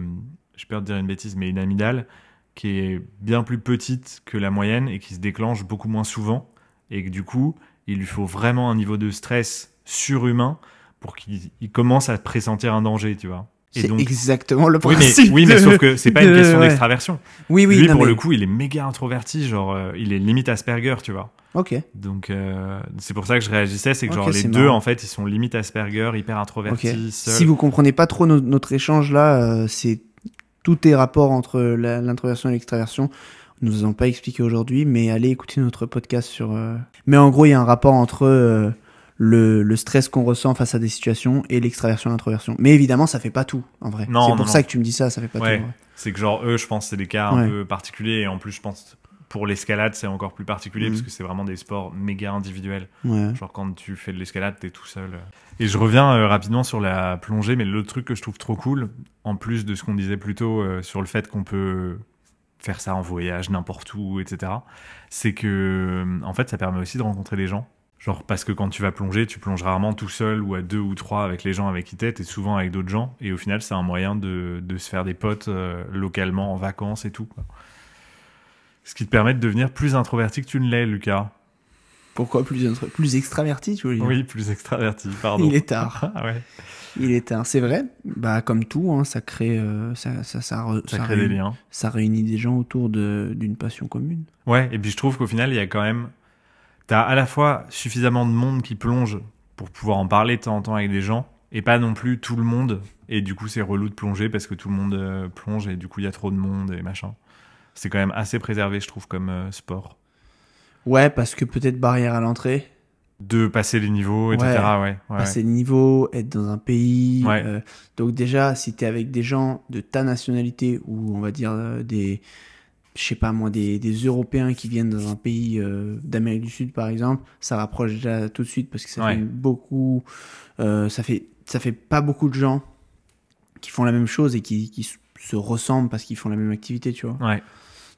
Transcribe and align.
je 0.55 0.65
peux 0.65 0.75
te 0.77 0.81
dire 0.81 0.97
une 0.97 1.07
bêtise, 1.07 1.35
mais 1.35 1.49
une 1.49 1.59
amygdale 1.59 2.07
qui 2.55 2.79
est 2.79 3.01
bien 3.19 3.43
plus 3.43 3.59
petite 3.59 4.21
que 4.25 4.37
la 4.37 4.49
moyenne 4.49 4.87
et 4.87 4.99
qui 4.99 5.13
se 5.13 5.19
déclenche 5.19 5.65
beaucoup 5.65 5.89
moins 5.89 6.05
souvent. 6.05 6.49
Et 6.89 7.03
que 7.03 7.09
du 7.09 7.23
coup, 7.23 7.55
il 7.87 7.97
lui 7.97 8.05
faut 8.05 8.25
vraiment 8.25 8.71
un 8.71 8.75
niveau 8.75 8.97
de 8.97 9.09
stress 9.09 9.75
surhumain 9.83 10.59
pour 10.99 11.15
qu'il 11.15 11.51
il 11.61 11.71
commence 11.71 12.09
à 12.09 12.17
pressentir 12.17 12.73
un 12.73 12.81
danger, 12.81 13.15
tu 13.15 13.27
vois. 13.27 13.47
C'est 13.81 13.87
donc, 13.87 13.99
exactement 13.99 14.69
le 14.69 14.79
oui, 14.83 14.95
mais, 14.97 15.05
principe. 15.05 15.33
oui, 15.33 15.45
mais 15.45 15.57
sauf 15.59 15.77
que 15.77 15.95
c'est 15.97 16.11
pas 16.11 16.23
une 16.23 16.35
question 16.35 16.59
ouais. 16.59 16.67
d'extraversion. 16.67 17.19
Oui, 17.49 17.65
oui, 17.65 17.77
Lui, 17.79 17.87
non, 17.87 17.93
pour 17.93 18.03
mais- 18.03 18.09
le 18.09 18.15
coup, 18.15 18.31
il 18.31 18.41
est 18.43 18.47
méga 18.47 18.85
introverti, 18.85 19.47
genre, 19.47 19.73
euh, 19.73 19.91
il 19.97 20.13
est 20.13 20.19
limite 20.19 20.49
Asperger, 20.49 20.95
tu 21.03 21.11
vois. 21.11 21.31
Ok. 21.53 21.73
Donc, 21.93 22.29
euh, 22.29 22.79
c'est 22.97 23.13
pour 23.13 23.25
ça 23.27 23.39
que 23.39 23.45
je 23.45 23.49
réagissais, 23.49 23.93
c'est 23.93 24.07
que 24.07 24.13
genre, 24.13 24.29
les 24.29 24.43
deux, 24.43 24.67
en 24.67 24.81
fait, 24.81 25.03
ils 25.03 25.07
sont 25.07 25.25
limite 25.25 25.55
Asperger, 25.55 26.11
hyper 26.15 26.37
introvertis, 26.37 27.11
seuls. 27.11 27.33
Si 27.33 27.45
vous 27.45 27.55
comprenez 27.55 27.91
pas 27.93 28.07
trop 28.07 28.25
no- 28.25 28.41
notre 28.41 28.73
échange 28.73 29.11
là, 29.11 29.41
euh, 29.41 29.67
c'est 29.67 30.01
tout 30.63 30.87
est 30.87 30.95
rapport 30.95 31.31
entre 31.31 31.61
l'introversion 31.61 32.49
et 32.49 32.53
l'extraversion. 32.53 33.09
Nous 33.61 33.71
n'avons 33.73 33.93
pas 33.93 34.07
expliqué 34.07 34.43
aujourd'hui, 34.43 34.83
mais 34.85 35.11
allez 35.11 35.29
écouter 35.29 35.61
notre 35.61 35.85
podcast 35.85 36.27
sur. 36.27 36.57
Mais 37.07 37.15
en 37.17 37.29
gros, 37.29 37.45
il 37.45 37.49
y 37.51 37.53
a 37.53 37.59
un 37.61 37.65
rapport 37.65 37.93
entre 37.93 38.73
le, 39.17 39.63
le 39.63 39.75
stress 39.75 40.09
qu'on 40.09 40.23
ressent 40.23 40.53
face 40.55 40.75
à 40.75 40.79
des 40.79 40.89
situations 40.89 41.43
et 41.49 41.59
l'extraversion 41.59 42.09
et 42.09 42.13
l'introversion. 42.13 42.55
Mais 42.59 42.73
évidemment, 42.73 43.07
ça 43.07 43.19
fait 43.19 43.29
pas 43.29 43.45
tout, 43.45 43.63
en 43.81 43.89
vrai. 43.89 44.05
Non, 44.09 44.21
C'est 44.29 44.35
pour 44.35 44.45
non. 44.45 44.51
ça 44.51 44.61
que 44.63 44.67
tu 44.67 44.77
me 44.77 44.83
dis 44.83 44.91
ça, 44.91 45.09
ça 45.09 45.21
fait 45.21 45.27
pas 45.27 45.39
Ouais. 45.39 45.59
tout. 45.59 45.65
C'est 45.95 46.11
que 46.11 46.19
genre 46.19 46.43
eux, 46.45 46.57
je 46.57 46.67
pense, 46.67 46.87
c'est 46.89 46.97
des 46.97 47.07
cas 47.07 47.29
un 47.29 47.47
peu 47.47 47.65
particuliers 47.65 48.21
et 48.21 48.27
en 48.27 48.37
plus, 48.37 48.51
je 48.51 48.61
pense 48.61 48.97
pour 49.29 49.47
l'escalade, 49.47 49.95
c'est 49.95 50.07
encore 50.07 50.33
plus 50.33 50.45
particulier 50.45 50.85
Mhm. 50.87 50.91
parce 50.93 51.01
que 51.01 51.09
c'est 51.09 51.23
vraiment 51.23 51.43
des 51.45 51.55
sports 51.55 51.93
méga 51.93 52.31
individuels. 52.33 52.87
Ouais. 53.05 53.33
Genre 53.35 53.51
quand 53.51 53.73
tu 53.73 53.95
fais 53.95 54.13
de 54.13 54.17
l'escalade, 54.17 54.55
t'es 54.59 54.69
tout 54.69 54.85
seul. 54.85 55.11
Et 55.59 55.67
je 55.67 55.77
reviens 55.77 56.13
euh, 56.13 56.27
rapidement 56.27 56.63
sur 56.63 56.79
la 56.81 57.17
plongée, 57.17 57.55
mais 57.55 57.65
l'autre 57.65 57.87
truc 57.87 58.05
que 58.05 58.15
je 58.15 58.21
trouve 58.21 58.37
trop 58.37 58.55
cool, 58.55 58.89
en 59.23 59.35
plus 59.37 59.65
de 59.65 59.73
ce 59.75 59.83
qu'on 59.83 59.95
disait 59.95 60.17
plus 60.17 60.35
tôt 60.35 60.61
euh, 60.61 60.81
sur 60.81 60.99
le 61.01 61.07
fait 61.07 61.27
qu'on 61.29 61.43
peut 61.43 61.97
faire 62.59 62.79
ça 62.81 62.95
en 62.95 63.01
voyage 63.01 63.49
n'importe 63.49 63.93
où, 63.93 64.19
etc. 64.19 64.51
C'est 65.09 65.33
que 65.33 66.05
en 66.23 66.33
fait, 66.33 66.49
ça 66.49 66.57
permet 66.57 66.79
aussi 66.79 66.97
de 66.97 67.03
rencontrer 67.03 67.35
des 67.37 67.47
gens. 67.47 67.67
Genre 67.99 68.23
parce 68.23 68.43
que 68.43 68.51
quand 68.51 68.69
tu 68.69 68.81
vas 68.83 68.91
plonger, 68.91 69.25
tu 69.25 69.39
plonges 69.39 69.63
rarement 69.63 69.93
tout 69.93 70.09
seul 70.09 70.41
ou 70.41 70.53
à 70.55 70.61
deux 70.61 70.79
ou 70.79 70.93
trois 70.95 71.23
avec 71.23 71.43
les 71.43 71.53
gens 71.53 71.67
avec 71.67 71.85
qui 71.85 71.95
t'es, 71.95 72.13
t'es 72.13 72.23
souvent 72.23 72.55
avec 72.57 72.69
d'autres 72.71 72.89
gens. 72.89 73.15
Et 73.21 73.31
au 73.31 73.37
final, 73.37 73.61
c'est 73.61 73.73
un 73.73 73.81
moyen 73.81 74.15
de, 74.15 74.59
de 74.61 74.77
se 74.77 74.89
faire 74.89 75.03
des 75.03 75.13
potes 75.15 75.47
euh, 75.47 75.83
localement 75.91 76.53
en 76.53 76.55
vacances 76.57 77.05
et 77.05 77.11
tout. 77.11 77.25
Quoi. 77.25 77.43
Ce 78.83 78.93
qui 78.93 79.05
te 79.05 79.09
permet 79.09 79.33
de 79.33 79.39
devenir 79.39 79.71
plus 79.71 79.95
introverti 79.95 80.41
que 80.41 80.47
tu 80.47 80.59
ne 80.59 80.69
l'es, 80.69 80.85
Lucas. 80.85 81.31
Pourquoi 82.13 82.45
plus, 82.45 82.71
plus 82.93 83.15
extraverti, 83.15 83.75
tu 83.75 83.87
veux 83.87 83.95
dire? 83.95 84.05
Oui, 84.05 84.23
plus 84.23 84.49
extraverti, 84.51 85.09
pardon. 85.21 85.43
Il 85.49 85.55
est 85.55 85.67
tard. 85.69 86.11
Ah 86.15 86.23
ouais. 86.25 86.41
Il 86.97 87.11
est 87.11 87.27
tard. 87.27 87.45
C'est 87.45 87.59
vrai? 87.59 87.83
Bah, 88.05 88.41
comme 88.41 88.63
tout, 88.63 88.93
hein, 88.93 89.03
ça 89.03 89.19
crée, 89.19 89.57
euh, 89.59 89.93
ça, 89.95 90.23
ça, 90.23 90.39
ça, 90.39 90.63
re- 90.63 90.87
Ça 90.89 90.97
ça 90.97 91.03
crée 91.03 91.17
des 91.17 91.27
liens. 91.27 91.53
ça 91.71 91.89
réunit 91.89 92.23
des 92.23 92.37
gens 92.37 92.55
autour 92.55 92.87
de- 92.89 93.33
d'une 93.35 93.57
passion 93.57 93.87
commune. 93.87 94.23
Ouais, 94.45 94.69
et 94.71 94.79
puis 94.79 94.91
je 94.91 94.95
trouve 94.97 95.17
qu'au 95.17 95.27
final, 95.27 95.49
il 95.49 95.55
y 95.55 95.59
a 95.59 95.67
quand 95.67 95.81
même. 95.81 96.07
T'as 96.87 97.01
à 97.01 97.15
la 97.15 97.25
fois 97.25 97.65
suffisamment 97.69 98.25
de 98.25 98.31
monde 98.31 98.61
qui 98.61 98.75
plonge 98.75 99.19
pour 99.55 99.69
pouvoir 99.69 99.97
en 99.97 100.07
parler 100.07 100.37
de 100.37 100.41
temps 100.43 100.57
en 100.57 100.61
temps 100.61 100.75
avec 100.75 100.91
des 100.91 101.01
gens, 101.01 101.27
et 101.51 101.61
pas 101.61 101.79
non 101.79 101.93
plus 101.93 102.19
tout 102.19 102.35
le 102.35 102.43
monde. 102.43 102.81
Et 103.07 103.21
du 103.21 103.35
coup, 103.35 103.47
c'est 103.47 103.61
relou 103.61 103.89
de 103.89 103.93
plonger 103.93 104.29
parce 104.29 104.47
que 104.47 104.55
tout 104.55 104.69
le 104.69 104.75
monde 104.75 104.93
euh, 104.93 105.27
plonge 105.29 105.67
et 105.67 105.75
du 105.75 105.87
coup, 105.87 105.99
il 106.01 106.03
y 106.03 106.07
a 106.07 106.11
trop 106.11 106.31
de 106.31 106.35
monde 106.35 106.71
et 106.71 106.81
machin. 106.81 107.13
C'est 107.73 107.89
quand 107.89 107.97
même 107.97 108.13
assez 108.15 108.39
préservé, 108.39 108.79
je 108.79 108.87
trouve, 108.87 109.07
comme 109.07 109.29
euh, 109.29 109.51
sport. 109.51 109.97
Ouais, 110.85 111.09
parce 111.09 111.35
que 111.35 111.45
peut-être 111.45 111.79
barrière 111.79 112.13
à 112.13 112.21
l'entrée, 112.21 112.69
De 113.19 113.47
passer 113.47 113.79
les 113.79 113.89
niveaux, 113.89 114.33
etc. 114.33 114.49
Ouais, 114.49 114.57
ouais, 114.57 114.97
ouais. 115.09 115.17
passer 115.17 115.41
le 115.41 115.49
niveau, 115.49 116.09
être 116.13 116.29
dans 116.29 116.49
un 116.49 116.57
pays. 116.57 117.23
Ouais. 117.25 117.43
euh, 117.45 117.59
donc 117.97 118.13
déjà, 118.13 118.53
si 118.55 118.73
t'es 118.73 118.85
avec 118.85 119.11
des 119.11 119.23
gens 119.23 119.63
de 119.69 119.81
ta 119.81 120.03
nationalité 120.03 120.79
ou 120.85 121.15
on 121.15 121.21
va 121.21 121.31
dire 121.31 121.53
des, 121.83 122.21
je 122.95 123.03
sais 123.03 123.15
pas 123.15 123.31
moi, 123.31 123.49
des, 123.49 123.77
des 123.79 123.93
Européens 123.93 124.53
qui 124.53 124.67
viennent 124.69 124.89
dans 124.89 125.11
un 125.11 125.15
pays 125.15 125.59
euh, 125.59 125.97
d'Amérique 126.03 126.41
du 126.43 126.49
Sud 126.49 126.71
par 126.73 126.87
exemple, 126.87 127.23
ça 127.39 127.57
rapproche 127.57 127.93
déjà 127.95 128.29
tout 128.29 128.43
de 128.43 128.47
suite 128.47 128.69
parce 128.69 128.85
que 128.85 128.89
ça 128.89 129.03
Ouais. 129.05 129.15
fait 129.15 129.21
beaucoup, 129.21 130.03
euh, 130.59 130.87
ça 130.89 131.03
fait 131.03 131.25
ça 131.45 131.59
fait 131.59 131.71
pas 131.73 132.01
beaucoup 132.01 132.29
de 132.29 132.33
gens 132.33 132.63
qui 133.61 133.69
font 133.71 133.83
la 133.83 133.91
même 133.91 134.07
chose 134.07 134.35
et 134.35 134.41
qui, 134.41 134.69
qui 134.71 134.83
se 135.19 135.35
ressemblent 135.35 135.89
parce 135.89 136.03
qu'ils 136.03 136.17
font 136.17 136.29
la 136.29 136.35
même 136.35 136.51
activité, 136.51 136.91
tu 136.93 137.05
vois. 137.07 137.17
Ouais. 137.27 137.43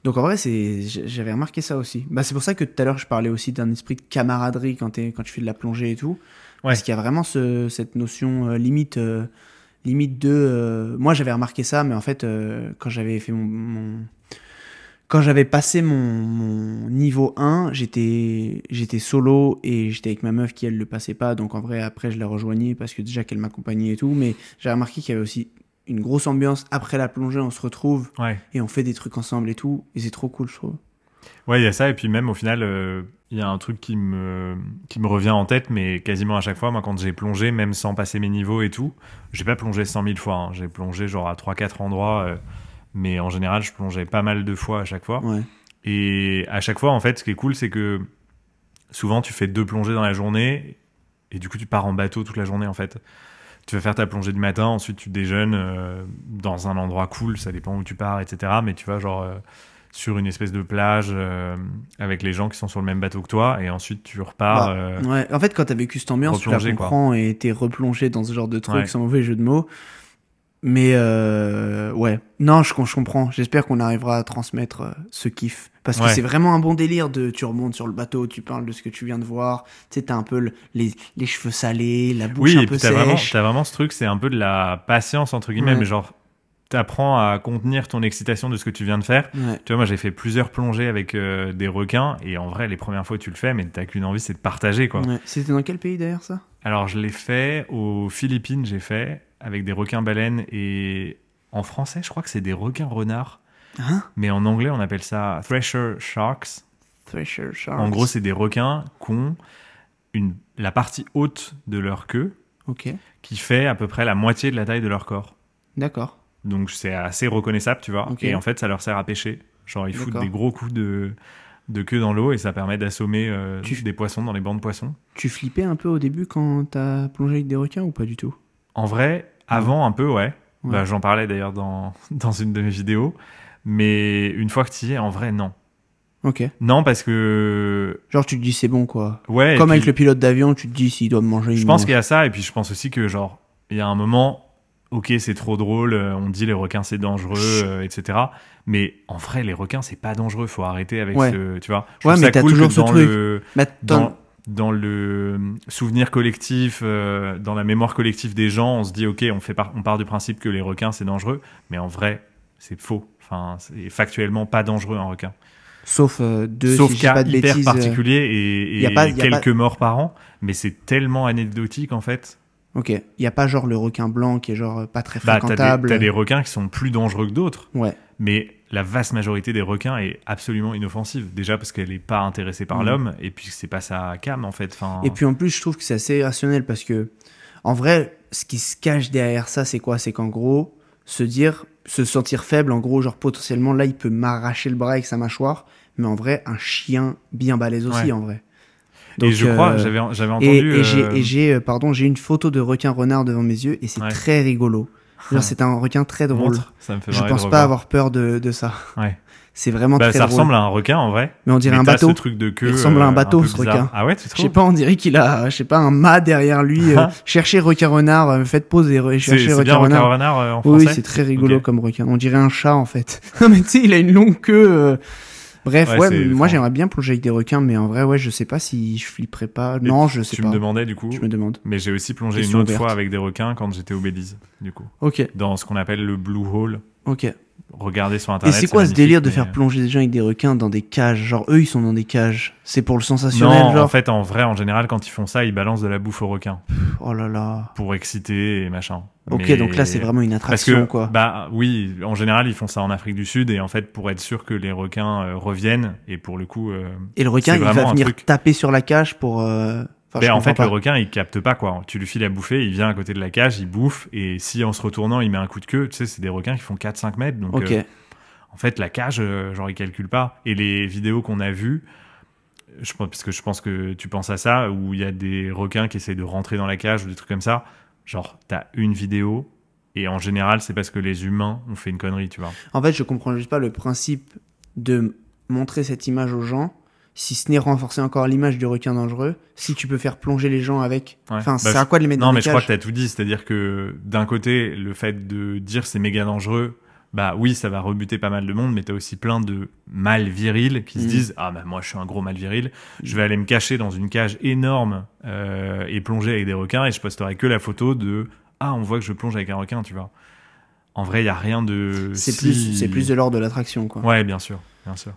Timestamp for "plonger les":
290.17-290.61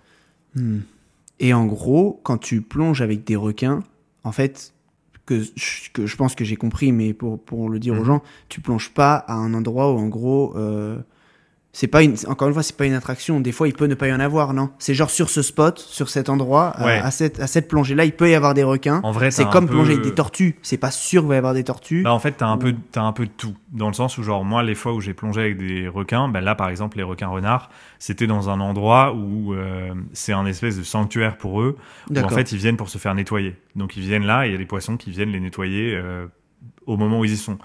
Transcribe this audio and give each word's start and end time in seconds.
Hmm. 0.55 0.79
Et 1.41 1.53
en 1.55 1.67
gros, 1.67 2.21
quand 2.23 2.39
tu 2.39 2.61
plonges 2.61 3.01
avec 3.03 3.25
des 3.25 3.35
requins, 3.37 3.83
en 4.25 4.33
fait, 4.33 4.73
que, 5.27 5.41
je- 5.43 5.91
que 5.93 6.07
je 6.07 6.17
pense 6.17 6.35
que 6.35 6.45
j'ai 6.45 6.57
compris, 6.57 6.93
mais 6.93 7.13
pour, 7.15 7.43
pour 7.43 7.69
le 7.71 7.79
dire 7.79 7.95
aux 7.95 8.01
Mhm. 8.01 8.05
gens, 8.05 8.23
tu 8.49 8.61
plonges 8.61 8.91
pas 8.91 9.15
à 9.15 9.35
un 9.35 9.55
endroit 9.55 9.93
où, 9.93 9.99
en 9.99 10.09
gros, 10.09 10.53
euh, 10.57 10.99
c'est 11.73 11.87
pas 11.87 12.03
une, 12.03 12.17
encore 12.27 12.49
une 12.49 12.55
fois, 12.55 12.65
c'est 12.65 12.77
pas 12.77 12.85
une 12.87 12.95
attraction. 12.95 13.39
Des 13.39 13.53
fois, 13.53 13.69
il 13.69 13.75
peut 13.75 13.87
ne 13.87 13.95
pas 13.95 14.09
y 14.09 14.13
en 14.13 14.19
avoir, 14.19 14.53
non? 14.55 14.71
C'est 14.81 14.93
genre 14.93 15.09
sur 15.09 15.31
ce 15.31 15.41
spot, 15.41 15.79
sur 15.79 16.09
cet 16.09 16.29
endroit, 16.29 16.69
à- 16.71 16.85
Ouais. 16.85 16.99
à, 16.99 17.13
cette, 17.13 17.39
à 17.39 17.47
cette 17.47 17.69
plongée-là, 17.69 18.05
il 18.05 18.13
peut 18.13 18.29
y 18.29 18.35
avoir 18.35 18.55
des 18.55 18.65
requins. 18.65 19.01
En 19.05 19.13
vrai, 19.13 19.31
C'est 19.31 19.49
comme 19.51 19.67
peu- 19.67 19.75
plonger 19.75 19.93
avec 19.93 20.05
des 20.05 20.13
tortues. 20.15 20.57
C'est 20.63 20.79
pas 20.79 20.91
sûr 20.91 21.23
qu'il 21.23 21.29
va 21.29 21.37
y 21.37 21.39
avoir 21.39 21.55
des 21.55 21.63
tortues. 21.63 22.03
Bah, 22.03 22.13
en 22.13 22.19
fait, 22.19 22.33
t'as 22.33 22.49
un, 22.49 22.57
peu, 22.59 22.75
un 22.97 23.13
peu 23.13 23.27
de 23.27 23.31
tout. 23.37 23.55
Dans 23.71 23.87
le 23.87 23.95
sens 23.95 24.19
où, 24.19 24.25
genre, 24.25 24.45
moi, 24.45 24.65
les 24.65 24.75
fois 24.75 24.95
où 24.95 25.01
j'ai 25.01 25.15
plongé 25.15 25.43
avec 25.43 25.59
des 25.59 25.87
requins, 25.87 26.27
bah, 26.29 26.41
là, 26.41 26.57
par 26.57 26.71
exemple, 26.71 26.97
les 26.97 27.05
requins 27.05 27.29
renards, 27.29 27.71
c'était 28.01 28.27
dans 28.27 28.51
un 28.51 28.59
endroit 28.61 29.15
où 29.15 29.55
euh, 29.55 29.95
c'est 30.13 30.33
un 30.33 30.47
espèce 30.47 30.77
de 30.77 30.83
sanctuaire 30.83 31.37
pour 31.39 31.61
eux, 31.63 31.77
où 32.11 32.19
en 32.19 32.29
fait, 32.31 32.51
ils 32.51 32.59
viennent 32.59 32.77
pour 32.79 32.89
se 32.89 32.99
faire 32.99 33.15
nettoyer. 33.15 33.55
Donc, 33.77 33.97
ils 33.97 34.03
viennent 34.03 34.27
là 34.27 34.45
et 34.45 34.49
il 34.49 34.53
y 34.53 34.55
a 34.57 34.59
des 34.59 34.67
poissons 34.67 34.97
qui 34.97 35.13
viennent 35.13 35.31
les 35.31 35.39
nettoyer 35.41 35.95
euh, 35.95 36.27
au 36.87 36.97
moment 36.97 37.21
où 37.21 37.25
ils 37.25 37.33
y 37.33 37.37
sont. 37.37 37.59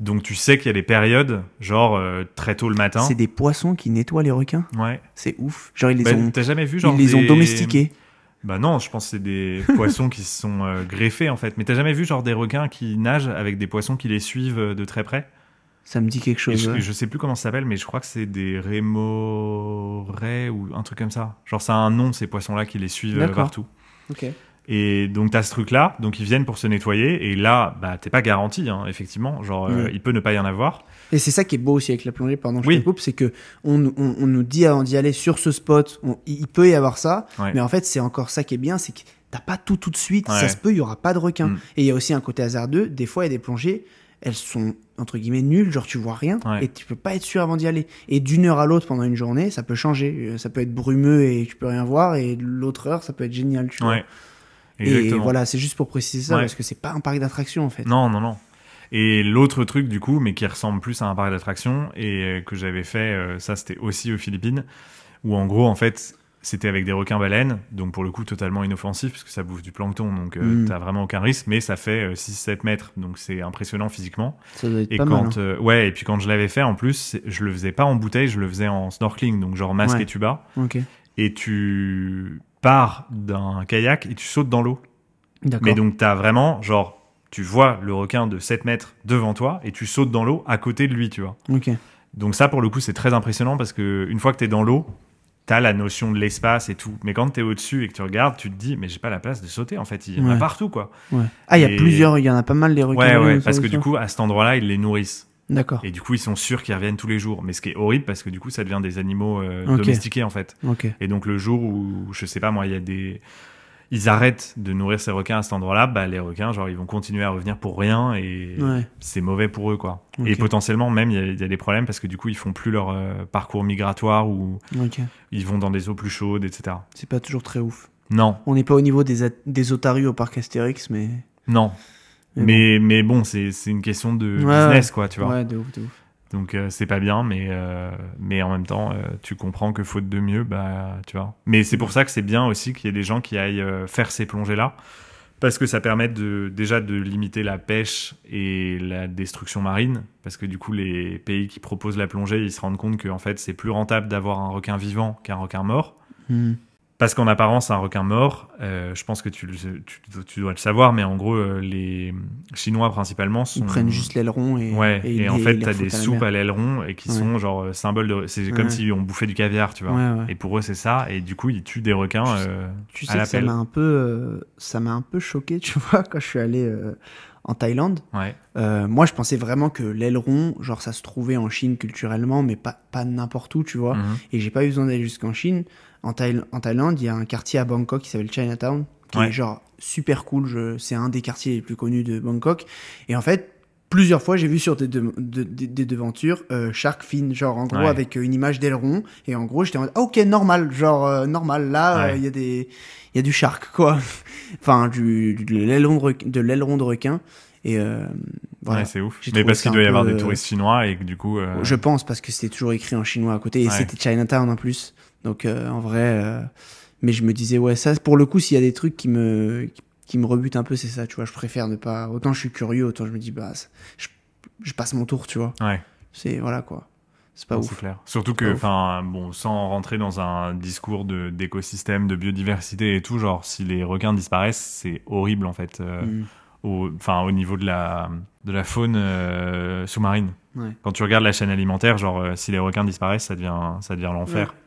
Donc, 0.00 0.22
tu 0.22 0.34
sais 0.34 0.56
qu'il 0.56 0.66
y 0.66 0.70
a 0.70 0.72
des 0.72 0.82
périodes, 0.82 1.42
genre, 1.60 1.96
euh, 1.96 2.24
très 2.34 2.54
tôt 2.54 2.68
le 2.70 2.74
matin. 2.74 3.00
c'est 3.00 3.14
des 3.14 3.28
poissons 3.28 3.74
qui 3.74 3.90
nettoient 3.90 4.22
les 4.22 4.30
requins. 4.30 4.66
Ouais. 4.78 5.00
C'est 5.14 5.34
ouf. 5.38 5.70
Genre, 5.74 5.90
ils 5.90 5.98
les 5.98 6.04
Bah, 6.04 6.14
ont, 6.14 6.30
T'as 6.30 6.42
jamais 6.42 6.64
vu, 6.64 6.80
genre. 6.80 6.94
ils 6.98 7.06
les 7.06 7.14
ont 7.14 7.22
domestiqués. 7.22 7.92
Bah 8.42 8.58
non, 8.58 8.78
je 8.78 8.88
pense 8.88 9.04
que 9.04 9.10
c'est 9.10 9.22
des 9.22 9.62
poissons 9.76 10.08
qui 10.08 10.22
se 10.22 10.40
sont 10.40 10.62
euh, 10.64 10.82
greffés, 10.84 11.28
en 11.28 11.36
fait. 11.36 11.58
Mais 11.58 11.64
t'as 11.64 11.74
jamais 11.74 11.92
vu, 11.92 12.06
genre, 12.06 12.22
des 12.22 12.32
requins 12.32 12.68
qui 12.68 12.96
nagent 12.96 13.28
avec 13.28 13.58
des 13.58 13.66
poissons 13.66 13.96
qui 13.98 14.08
les 14.08 14.20
suivent 14.20 14.58
euh, 14.58 14.74
de 14.74 14.84
très 14.86 15.04
près? 15.04 15.28
Ça 15.84 16.00
me 16.00 16.08
dit 16.08 16.20
quelque 16.20 16.38
chose. 16.38 16.56
je, 16.58 16.70
ouais. 16.70 16.80
je 16.80 16.92
sais 16.92 17.06
plus 17.06 17.18
comment 17.18 17.34
ça 17.34 17.44
s'appelle, 17.44 17.66
mais 17.66 17.76
je 17.76 17.84
crois 17.84 18.00
que 18.00 18.06
c'est 18.06 18.24
des 18.26 18.58
rémorais 18.58 20.48
ou 20.48 20.68
un 20.74 20.82
truc 20.82 20.98
comme 20.98 21.10
ça. 21.10 21.36
Genre, 21.44 21.60
ça 21.60 21.74
a 21.74 21.76
un 21.76 21.90
nom, 21.90 22.12
ces 22.12 22.26
poissons-là 22.26 22.64
qui 22.66 22.78
les 22.78 22.88
suivent 22.88 23.30
partout. 23.34 23.66
Ok. 24.10 24.24
Et 24.68 25.08
donc, 25.08 25.32
tu 25.32 25.36
as 25.36 25.42
ce 25.42 25.50
truc-là, 25.50 25.96
donc 26.00 26.20
ils 26.20 26.24
viennent 26.24 26.44
pour 26.44 26.56
se 26.58 26.66
nettoyer, 26.68 27.30
et 27.30 27.34
là, 27.34 27.76
bah, 27.82 27.98
t'es 27.98 28.08
pas 28.10 28.22
garanti, 28.22 28.68
hein, 28.68 28.84
effectivement. 28.86 29.42
Genre, 29.42 29.66
euh, 29.68 29.84
Ouais. 29.84 29.90
il 29.92 30.00
peut 30.00 30.12
ne 30.12 30.20
pas 30.20 30.32
y 30.32 30.38
en 30.38 30.44
avoir. 30.44 30.84
Et 31.12 31.18
c'est 31.18 31.32
ça 31.32 31.42
qui 31.44 31.56
est 31.56 31.58
beau 31.58 31.72
aussi 31.72 31.90
avec 31.90 32.04
la 32.04 32.12
plongée, 32.12 32.36
pardon, 32.36 32.62
je 32.62 32.68
Oui. 32.68 32.78
te 32.78 32.84
coupe, 32.84 33.00
c'est 33.00 33.12
que 33.14 33.32
on, 33.64 33.86
on, 33.96 34.14
on 34.20 34.26
nous 34.28 34.44
dit 34.44 34.66
avant 34.66 34.84
d'y 34.84 34.96
aller 34.96 35.12
sur 35.12 35.38
ce 35.40 35.50
spot, 35.50 35.98
on- 36.04 36.18
il 36.26 36.46
peut 36.46 36.68
y 36.68 36.74
avoir 36.74 36.98
ça, 36.98 37.26
Ouais. 37.40 37.50
mais 37.52 37.60
en 37.60 37.66
fait 37.68 37.84
c'est 37.84 37.98
encore 38.00 38.30
ça 38.30 38.44
qui 38.44 38.54
est 38.54 38.58
bien, 38.58 38.78
c'est 38.78 38.92
que 38.94 39.00
t'as 39.32 39.40
pas 39.40 39.56
tout 39.56 39.76
tout 39.76 39.90
de 39.90 39.96
suite, 39.96 40.28
Ouais. 40.28 40.38
ça 40.38 40.48
se 40.48 40.56
peut, 40.56 40.70
il 40.70 40.76
y 40.76 40.80
aura 40.80 40.94
pas 40.96 41.12
de 41.14 41.18
requin. 41.18 41.48
Mm. 41.48 41.58
Et 41.76 41.82
il 41.82 41.84
y 41.86 41.90
a 41.90 41.94
aussi 41.94 42.14
un 42.14 42.20
côté 42.20 42.42
hasardeux, 42.44 42.88
des 42.88 43.06
fois 43.06 43.24
il 43.24 43.26
y 43.26 43.30
a 43.30 43.36
des 43.36 43.40
plongées, 43.40 43.86
elles 44.20 44.34
sont 44.34 44.74
entre 44.98 45.18
guillemets 45.18 45.42
nulles, 45.42 45.72
genre 45.72 45.86
tu 45.86 45.98
vois 45.98 46.14
rien, 46.14 46.38
Ouais. 46.44 46.66
et 46.66 46.68
tu 46.68 46.84
peux 46.86 46.94
pas 46.94 47.16
être 47.16 47.22
sûr 47.24 47.42
avant 47.42 47.56
d'y 47.56 47.66
aller. 47.66 47.88
Et 48.08 48.20
d'une 48.20 48.46
heure 48.46 48.60
à 48.60 48.66
l'autre 48.66 48.86
pendant 48.86 49.02
une 49.02 49.16
journée, 49.16 49.50
ça 49.50 49.64
peut 49.64 49.74
changer, 49.74 50.14
Euh, 50.34 50.38
ça 50.38 50.48
peut 50.48 50.60
être 50.60 50.72
brumeux 50.74 51.24
et 51.24 51.44
tu 51.48 51.56
peux 51.56 51.66
rien 51.66 51.84
voir, 51.84 52.14
et 52.14 52.36
l'autre 52.36 52.86
heure 52.86 53.02
ça 53.02 53.12
peut 53.12 53.24
être 53.24 53.32
génial, 53.32 53.68
tu 53.70 53.78
vois. 53.82 53.96
Et 54.80 55.10
voilà, 55.12 55.44
c'est 55.46 55.58
juste 55.58 55.76
pour 55.76 55.88
préciser 55.88 56.24
ça, 56.24 56.36
Ouais. 56.36 56.42
parce 56.42 56.54
que 56.54 56.62
c'est 56.62 56.80
pas 56.80 56.92
un 56.92 57.00
parc 57.00 57.18
d'attractions 57.18 57.64
en 57.64 57.70
fait. 57.70 57.86
Non, 57.86 58.08
non, 58.08 58.20
non. 58.20 58.36
Et 58.92 59.22
l'autre 59.22 59.64
truc, 59.64 59.88
du 59.88 60.00
coup, 60.00 60.18
mais 60.18 60.34
qui 60.34 60.46
ressemble 60.46 60.80
plus 60.80 61.00
à 61.02 61.06
un 61.06 61.14
parc 61.14 61.30
d'attractions, 61.30 61.90
et 61.94 62.24
euh, 62.24 62.40
que 62.40 62.56
j'avais 62.56 62.82
fait, 62.84 62.98
euh, 63.14 63.38
ça 63.38 63.54
c'était 63.56 63.78
aussi 63.78 64.12
aux 64.12 64.18
Philippines, 64.18 64.64
où 65.22 65.36
en 65.36 65.46
gros, 65.46 65.66
en 65.68 65.76
fait, 65.76 66.14
c'était 66.42 66.68
avec 66.68 66.86
des 66.86 66.92
requins-baleines, 66.92 67.58
donc 67.70 67.92
pour 67.92 68.02
le 68.02 68.10
coup 68.10 68.24
totalement 68.24 68.64
inoffensif, 68.64 69.10
parce 69.12 69.22
que 69.24 69.30
ça 69.30 69.42
bouffe 69.42 69.60
du 69.62 69.70
plancton, 69.72 70.12
donc 70.12 70.36
euh, 70.38 70.62
Mm. 70.62 70.64
t'as 70.64 70.78
vraiment 70.78 71.02
aucun 71.04 71.20
risque, 71.20 71.46
mais 71.46 71.60
ça 71.60 71.76
fait 71.76 72.02
euh, 72.02 72.14
6-7 72.14 72.60
mètres, 72.64 72.92
donc 72.96 73.18
c'est 73.18 73.42
impressionnant 73.42 73.88
physiquement. 73.90 74.38
Ça 74.56 74.68
doit 74.68 74.80
être 74.80 74.90
Et 74.90 74.96
pas 74.96 75.04
quand, 75.04 75.22
mal. 75.22 75.26
hein. 75.26 75.38
euh, 75.38 75.58
ouais, 75.58 75.88
et 75.88 75.92
puis 75.92 76.04
quand 76.06 76.18
je 76.18 76.26
l'avais 76.28 76.48
fait, 76.48 76.62
en 76.62 76.74
plus, 76.74 77.16
je 77.26 77.44
le 77.44 77.52
faisais 77.52 77.72
pas 77.72 77.84
en 77.84 77.94
bouteille, 77.94 78.26
je 78.26 78.40
le 78.40 78.48
faisais 78.48 78.68
en 78.68 78.90
snorkeling, 78.90 79.38
donc 79.38 79.54
genre 79.54 79.74
masque 79.74 79.96
Ouais. 79.96 80.02
et 80.02 80.06
tuba, 80.06 80.46
Ok, 80.56 80.78
et 81.22 81.34
tu 81.34 82.40
pars 82.62 83.06
d'un 83.10 83.64
kayak 83.66 84.06
et 84.06 84.14
tu 84.14 84.24
sautes 84.26 84.48
dans 84.48 84.62
l'eau. 84.62 84.80
Mais 85.62 85.74
donc, 85.74 85.96
t'as 85.96 86.14
vraiment, 86.14 86.60
genre, 86.62 86.98
tu 87.30 87.42
vois 87.42 87.78
le 87.82 87.94
requin 87.94 88.26
de 88.26 88.38
7 88.38 88.64
mètres 88.64 88.94
devant 89.04 89.34
toi 89.34 89.60
et 89.64 89.70
tu 89.72 89.86
sautes 89.86 90.10
dans 90.10 90.24
l'eau 90.24 90.42
à 90.46 90.58
côté 90.58 90.88
de 90.88 90.94
lui, 90.94 91.10
tu 91.10 91.20
vois. 91.20 91.36
Donc, 92.14 92.34
ça, 92.34 92.48
pour 92.48 92.60
le 92.62 92.68
coup, 92.68 92.80
c'est 92.80 92.92
très 92.92 93.12
impressionnant 93.14 93.56
parce 93.56 93.72
que 93.72 94.06
une 94.10 94.18
fois 94.18 94.32
que 94.32 94.38
t'es 94.38 94.48
dans 94.48 94.62
l'eau, 94.62 94.86
t'as 95.46 95.60
la 95.60 95.72
notion 95.72 96.10
de 96.10 96.18
l'espace 96.18 96.68
et 96.68 96.74
tout. 96.74 96.94
Mais 97.04 97.12
quand 97.14 97.28
t'es 97.30 97.42
au-dessus 97.42 97.84
et 97.84 97.88
que 97.88 97.92
tu 97.94 98.02
regardes, 98.02 98.36
tu 98.36 98.50
te 98.50 98.56
dis, 98.56 98.76
mais 98.76 98.88
j'ai 98.88 98.98
pas 98.98 99.10
la 99.10 99.18
place 99.20 99.42
de 99.42 99.46
sauter, 99.46 99.78
en 99.78 99.84
fait. 99.84 100.08
Il 100.08 100.18
y 100.18 100.20
en 100.22 100.28
a 100.30 100.36
partout, 100.36 100.68
quoi. 100.68 100.90
Ouais. 101.12 101.24
Ah, 101.48 101.58
il 101.58 101.62
y 101.62 101.64
a 101.64 101.70
Et- 101.70 101.76
plusieurs, 101.76 102.18
il 102.18 102.24
y 102.24 102.30
en 102.30 102.36
a 102.36 102.42
pas 102.42 102.54
mal 102.54 102.72
les 102.74 102.82
requins. 102.82 103.00
Ouais, 103.20 103.24
ouais, 103.34 103.40
parce 103.40 103.60
que 103.60 103.66
du 103.66 103.78
coup, 103.78 103.96
à 103.96 104.08
cet 104.08 104.20
endroit-là, 104.20 104.56
ils 104.56 104.66
les 104.66 104.78
nourrissent. 104.78 105.28
D'accord. 105.50 105.80
Et 105.84 105.90
du 105.90 106.00
coup, 106.00 106.14
ils 106.14 106.18
sont 106.18 106.36
sûrs 106.36 106.62
qu'ils 106.62 106.74
reviennent 106.74 106.96
tous 106.96 107.06
les 107.08 107.18
jours. 107.18 107.42
Mais 107.42 107.52
ce 107.52 107.60
qui 107.60 107.68
est 107.70 107.76
horrible 107.76 108.04
parce 108.06 108.22
que 108.22 108.30
du 108.30 108.40
coup, 108.40 108.48
ça 108.50 108.64
devient 108.64 108.80
des 108.82 108.96
animaux 108.98 109.42
euh, 109.42 109.66
domestiqués, 109.76 110.22
en 110.22 110.30
fait. 110.30 110.56
Ok. 110.66 110.86
Et 111.00 111.08
donc, 111.08 111.26
le 111.26 111.36
jour 111.38 111.60
où, 111.62 112.12
je 112.12 112.24
sais 112.24 112.40
pas 112.40 112.50
moi, 112.50 112.66
il 112.66 112.72
y 112.72 112.76
a 112.76 112.80
des. 112.80 113.20
Ils 113.92 114.08
arrêtent 114.08 114.54
de 114.56 114.72
nourrir 114.72 115.00
ces 115.00 115.10
requins 115.10 115.38
à 115.38 115.42
cet 115.42 115.52
endroit-là, 115.52 115.88
bah, 115.88 116.06
les 116.06 116.20
requins, 116.20 116.52
genre, 116.52 116.68
ils 116.68 116.76
vont 116.76 116.86
continuer 116.86 117.24
à 117.24 117.30
revenir 117.30 117.56
pour 117.58 117.76
rien 117.76 118.14
et 118.14 118.54
Ouais. 118.60 118.86
c'est 119.00 119.20
mauvais 119.20 119.48
pour 119.48 119.72
eux, 119.72 119.76
quoi. 119.76 120.06
Ok. 120.16 120.28
Et 120.28 120.36
potentiellement, 120.36 120.90
même, 120.90 121.10
il 121.10 121.14
y, 121.14 121.18
a- 121.18 121.26
il 121.26 121.40
y 121.40 121.42
a 121.42 121.48
des 121.48 121.56
problèmes 121.56 121.86
parce 121.86 121.98
que 121.98 122.06
du 122.06 122.16
coup, 122.16 122.28
ils 122.28 122.36
font 122.36 122.52
plus 122.52 122.70
leur 122.70 122.90
euh, 122.90 123.24
parcours 123.32 123.64
migratoire 123.64 124.28
ou 124.28 124.60
ils 125.32 125.44
vont 125.44 125.58
dans 125.58 125.72
des 125.72 125.88
eaux 125.88 125.96
plus 125.96 126.08
chaudes, 126.08 126.44
etc. 126.44 126.76
C'est 126.94 127.08
pas 127.08 127.18
toujours 127.18 127.42
très 127.42 127.58
ouf. 127.58 127.90
Non, 128.10 128.36
On 128.46 128.54
n'est 128.54 128.62
pas 128.62 128.74
au 128.74 128.80
niveau 128.80 129.02
des, 129.02 129.28
des 129.46 129.72
otaries 129.72 130.06
au 130.06 130.12
parc 130.12 130.38
Astérix, 130.38 130.88
mais. 130.88 131.08
non. 131.48 131.72
Mais 132.36 132.44
Mais, 132.44 132.78
mais 132.80 133.02
bon, 133.02 133.24
c'est 133.24 133.52
c'est 133.52 133.70
une 133.70 133.82
question 133.82 134.14
de 134.14 134.44
Ouais, 134.44 134.44
business, 134.44 134.90
quoi, 134.90 135.08
tu 135.08 135.20
vois. 135.20 135.30
Ouais, 135.30 135.44
de 135.44 135.56
ouf, 135.56 135.70
de 135.72 135.82
ouf. 135.82 136.04
Donc 136.32 136.54
euh, 136.54 136.70
c'est 136.70 136.86
pas 136.86 137.00
bien, 137.00 137.24
mais 137.24 137.48
euh, 137.50 137.90
mais 138.18 138.40
en 138.42 138.50
même 138.50 138.66
temps, 138.66 138.92
euh, 138.92 139.02
tu 139.22 139.34
comprends 139.34 139.72
que 139.72 139.82
faute 139.82 140.08
de 140.08 140.20
mieux, 140.20 140.44
bah 140.44 140.98
tu 141.06 141.16
vois. 141.16 141.34
Mais 141.46 141.64
c'est 141.64 141.76
pour 141.76 141.90
ça 141.90 142.04
que 142.04 142.10
c'est 142.10 142.22
bien 142.22 142.46
aussi 142.46 142.72
qu'il 142.72 142.86
y 142.86 142.90
ait 142.90 142.92
des 142.92 143.02
gens 143.02 143.20
qui 143.20 143.36
aillent 143.36 143.60
euh, 143.60 143.86
faire 143.88 144.12
ces 144.12 144.26
plongées 144.26 144.54
là, 144.54 144.76
parce 145.40 145.58
que 145.58 145.66
ça 145.66 145.80
permet 145.80 146.08
de 146.08 146.48
déjà 146.54 146.80
de 146.80 146.94
limiter 146.94 147.42
la 147.42 147.58
pêche 147.58 148.14
et 148.30 148.78
la 148.78 149.08
destruction 149.08 149.60
marine, 149.60 150.04
parce 150.22 150.36
que 150.36 150.46
du 150.46 150.56
coup 150.58 150.72
les 150.72 151.18
pays 151.18 151.48
qui 151.48 151.58
proposent 151.58 151.98
la 151.98 152.06
plongée, 152.06 152.38
ils 152.38 152.52
se 152.52 152.60
rendent 152.60 152.76
compte 152.76 152.96
que 152.96 153.08
en 153.08 153.18
fait 153.18 153.40
c'est 153.40 153.54
plus 153.54 153.70
rentable 153.70 154.06
d'avoir 154.08 154.38
un 154.38 154.48
requin 154.50 154.76
vivant 154.76 155.18
qu'un 155.24 155.36
requin 155.36 155.64
mort. 155.64 155.96
Hmm. 156.28 156.52
Parce 157.00 157.14
qu'en 157.14 157.26
apparence, 157.26 157.70
un 157.72 157.78
requin 157.78 158.04
mort, 158.04 158.48
euh, 158.60 158.94
je 158.94 159.02
pense 159.04 159.22
que 159.22 159.28
tu, 159.28 159.46
le- 159.46 159.54
tu, 159.54 160.00
tu 160.26 160.40
dois 160.40 160.52
le 160.52 160.56
savoir, 160.58 160.92
mais 160.92 161.02
en 161.02 161.16
gros, 161.16 161.34
euh, 161.34 161.58
les 161.58 162.14
Chinois 162.54 162.90
principalement 162.92 163.44
sont. 163.44 163.60
Ils 163.60 163.66
prennent 163.66 163.88
juste 163.90 164.14
l'aileron 164.14 164.56
et. 164.58 164.72
Ouais, 164.72 165.00
et, 165.04 165.28
en 165.28 165.38
fait, 165.38 165.58
t'as 165.58 165.74
des 165.74 165.90
soupes 165.90 166.22
à 166.22 166.30
l'aileron 166.30 166.84
et 166.84 166.94
qui 166.94 167.08
Ouais. 167.08 167.14
sont 167.16 167.38
genre 167.38 167.62
euh, 167.62 167.72
symbole 167.72 168.06
de. 168.06 168.26
C'est 168.28 168.50
comme 168.52 168.70
si 168.70 168.92
on 168.92 169.00
bouffait 169.00 169.26
du 169.26 169.34
caviar, 169.34 169.74
tu 169.74 169.82
vois. 169.84 169.94
Ouais. 169.94 170.26
Et 170.28 170.34
pour 170.36 170.56
eux, 170.58 170.62
c'est 170.62 170.74
ça. 170.74 171.06
Et 171.10 171.20
du 171.20 171.34
coup, 171.34 171.48
ils 171.50 171.64
tuent 171.64 171.80
des 171.82 171.92
requins 171.92 172.24
Tu 172.24 172.30
sais- 172.36 172.46
euh, 172.48 172.68
Tu 172.92 173.06
à 173.10 173.22
que 173.22 173.24
ça 173.28 173.40
m'a 173.40 173.52
un 173.54 173.64
peu, 173.64 174.40
ça 174.58 174.78
m'a 174.78 174.92
un 174.92 175.02
peu 175.02 175.18
choqué, 175.18 175.58
tu 175.58 175.78
vois, 175.90 176.02
quand 176.02 176.20
je 176.20 176.26
suis 176.26 176.38
allé 176.38 176.70
en 177.44 177.54
Thaïlande. 177.54 178.00
Ouais. 178.12 178.34
Moi, 178.86 179.06
je 179.06 179.14
pensais 179.14 179.36
vraiment 179.38 179.70
que 179.70 179.82
l'aileron, 179.82 180.54
genre, 180.60 180.82
ça 180.82 180.92
se 180.92 181.00
trouvait 181.02 181.38
en 181.38 181.48
Chine 181.48 181.78
culturellement, 181.78 182.42
mais 182.42 182.56
pas, 182.56 182.78
pas 182.92 183.06
n'importe 183.06 183.54
où, 183.54 183.64
tu 183.64 183.78
vois. 183.78 183.94
Mhm. 183.94 184.16
Et 184.32 184.40
j'ai 184.40 184.50
pas 184.50 184.64
eu 184.64 184.68
besoin 184.68 184.84
d'aller 184.84 185.02
jusqu'en 185.02 185.32
Chine. 185.32 185.64
En, 186.02 186.12
Thaï- 186.12 186.42
en 186.52 186.60
Thaïlande, 186.60 187.00
il 187.00 187.04
y 187.04 187.08
a 187.08 187.14
un 187.14 187.24
quartier 187.24 187.58
à 187.58 187.64
Bangkok 187.64 188.02
qui 188.02 188.10
s'appelle 188.10 188.30
Chinatown, 188.32 188.84
qui 189.12 189.18
Ouais. 189.18 189.28
est 189.28 189.32
genre 189.32 189.60
super 189.78 190.24
cool. 190.24 190.76
C'est 190.78 190.94
un 190.94 191.08
des 191.08 191.20
quartiers 191.20 191.54
les 191.56 191.62
plus 191.62 191.76
connus 191.76 192.04
de 192.04 192.18
Bangkok. 192.20 192.64
Et 193.08 193.16
en 193.16 193.20
fait, 193.20 193.50
plusieurs 193.90 194.22
fois, 194.22 194.36
j'ai 194.36 194.46
vu 194.48 194.58
sur 194.58 194.76
des, 194.76 194.88
de- 194.88 195.12
de- 195.18 195.42
des- 195.42 195.66
des 195.66 195.84
devantures 195.84 196.42
euh, 196.52 196.72
shark 196.72 197.02
fin, 197.02 197.32
genre 197.34 197.58
en 197.58 197.66
gros 197.66 197.80
Ouais. 197.80 197.86
avec 197.88 198.16
euh, 198.16 198.22
une 198.22 198.32
image 198.32 198.60
d'aileron. 198.60 199.02
Et 199.26 199.34
en 199.34 199.44
gros, 199.44 199.64
j'étais 199.64 199.78
en 199.78 199.82
mode, 199.82 199.92
ah, 199.94 200.00
ok, 200.00 200.16
normal, 200.18 200.70
genre 200.72 201.06
euh, 201.06 201.26
normal. 201.26 201.70
Là, 201.70 202.12
il 202.14 202.18
Ouais. 202.18 202.20
y 202.20 202.26
a 202.28 202.30
des, 202.30 202.68
il 203.14 203.18
y 203.18 203.20
a 203.20 203.22
du 203.22 203.32
shark, 203.32 203.68
quoi. 203.74 203.98
enfin, 204.62 204.88
du, 204.88 205.34
du- 205.34 205.44
de 205.44 205.58
l'aileron 206.40 206.76
de, 206.76 206.82
requin-. 206.84 207.20
Et 207.64 207.78
euh, 207.78 208.06
voilà. 208.62 208.80
Ouais, 208.82 208.86
c'est 208.86 209.00
ouf. 209.00 209.20
Mais 209.34 209.44
parce 209.44 209.60
qu'il 209.60 209.70
doit 209.72 209.82
y 209.82 209.86
avoir 209.86 210.06
des 210.06 210.16
touristes 210.16 210.46
chinois 210.46 210.86
et 210.86 210.96
que 210.96 211.04
du 211.04 211.16
coup. 211.18 211.38
euh, 211.40 211.56
je 211.62 211.74
pense 211.74 212.04
parce 212.06 212.22
que 212.22 212.32
c'était 212.32 212.48
toujours 212.48 212.72
écrit 212.72 212.96
en 212.96 213.04
chinois 213.04 213.34
à 213.34 213.38
côté 213.38 213.62
et 213.62 213.66
Ouais. 213.68 213.74
c'était 213.76 213.96
Chinatown 213.98 214.48
en 214.48 214.56
plus. 214.56 214.94
Donc 215.24 215.44
euh, 215.44 215.68
en 215.68 215.80
vrai, 215.80 215.98
euh, 216.22 216.40
mais 217.02 217.12
je 217.12 217.22
me 217.24 217.32
disais 217.32 217.58
ouais 217.58 217.76
ça 217.76 217.94
pour 217.96 218.16
le 218.16 218.26
coup 218.26 218.38
s'il 218.40 218.54
y 218.54 218.58
a 218.58 218.60
des 218.60 218.72
trucs 218.72 218.96
qui 218.96 219.08
me 219.08 219.68
qui 220.06 220.18
me 220.18 220.26
rebutent 220.26 220.56
un 220.56 220.64
peu 220.64 220.76
c'est 220.76 220.88
ça 220.88 221.06
tu 221.06 221.16
vois 221.16 221.24
je 221.24 221.32
préfère 221.32 221.68
ne 221.68 221.76
pas 221.76 222.08
autant 222.08 222.32
je 222.32 222.40
suis 222.40 222.50
curieux 222.50 222.84
autant 222.86 223.06
je 223.06 223.12
me 223.12 223.18
dis 223.18 223.30
bah 223.30 223.52
je, 223.96 224.08
je 224.62 224.72
passe 224.72 224.92
mon 224.94 225.04
tour 225.04 225.26
tu 225.26 225.38
vois. 225.38 225.54
Ouais. 225.60 225.80
C'est 226.12 226.38
voilà 226.38 226.62
quoi. 226.62 226.88
C'est 227.34 227.48
pas 227.48 227.54
Non, 227.54 227.60
ouf. 227.62 227.78
Clair. 227.78 227.96
Surtout 228.04 228.34
que, 228.34 228.52
enfin, 228.52 229.02
bon, 229.02 229.32
sans 229.32 229.68
rentrer 229.68 229.96
dans 229.96 230.20
un 230.20 230.52
discours 230.52 231.04
de 231.06 231.30
d'écosystème, 231.30 232.06
de 232.06 232.14
biodiversité 232.16 232.96
et 232.96 233.00
tout, 233.02 233.18
genre, 233.18 233.46
si 233.46 233.64
les 233.64 233.82
requins 233.82 234.12
disparaissent, 234.12 234.58
c'est 234.82 235.00
horrible 235.06 235.46
en 235.46 235.52
fait. 235.54 235.80
euh, 235.80 236.02
Mm. 236.02 236.24
au, 236.64 237.30
niveau 237.32 237.56
de 237.56 237.64
la 237.64 238.10
de 238.44 238.52
la 238.52 238.64
faune 238.64 238.94
euh, 238.96 239.86
sous-marine. 239.86 240.32
Ouais. 240.54 240.76
Quand 240.82 240.92
tu 240.92 241.02
regardes 241.02 241.24
la 241.24 241.32
chaîne 241.32 241.48
alimentaire, 241.48 241.96
genre, 241.96 242.20
euh, 242.20 242.36
si 242.36 242.52
les 242.52 242.58
requins 242.58 242.84
disparaissent, 242.84 243.24
ça 243.24 243.36
devient 243.36 243.76
ça 243.80 243.94
devient 243.96 244.10
l'enfer. 244.12 244.48
Ouais. 244.48 244.59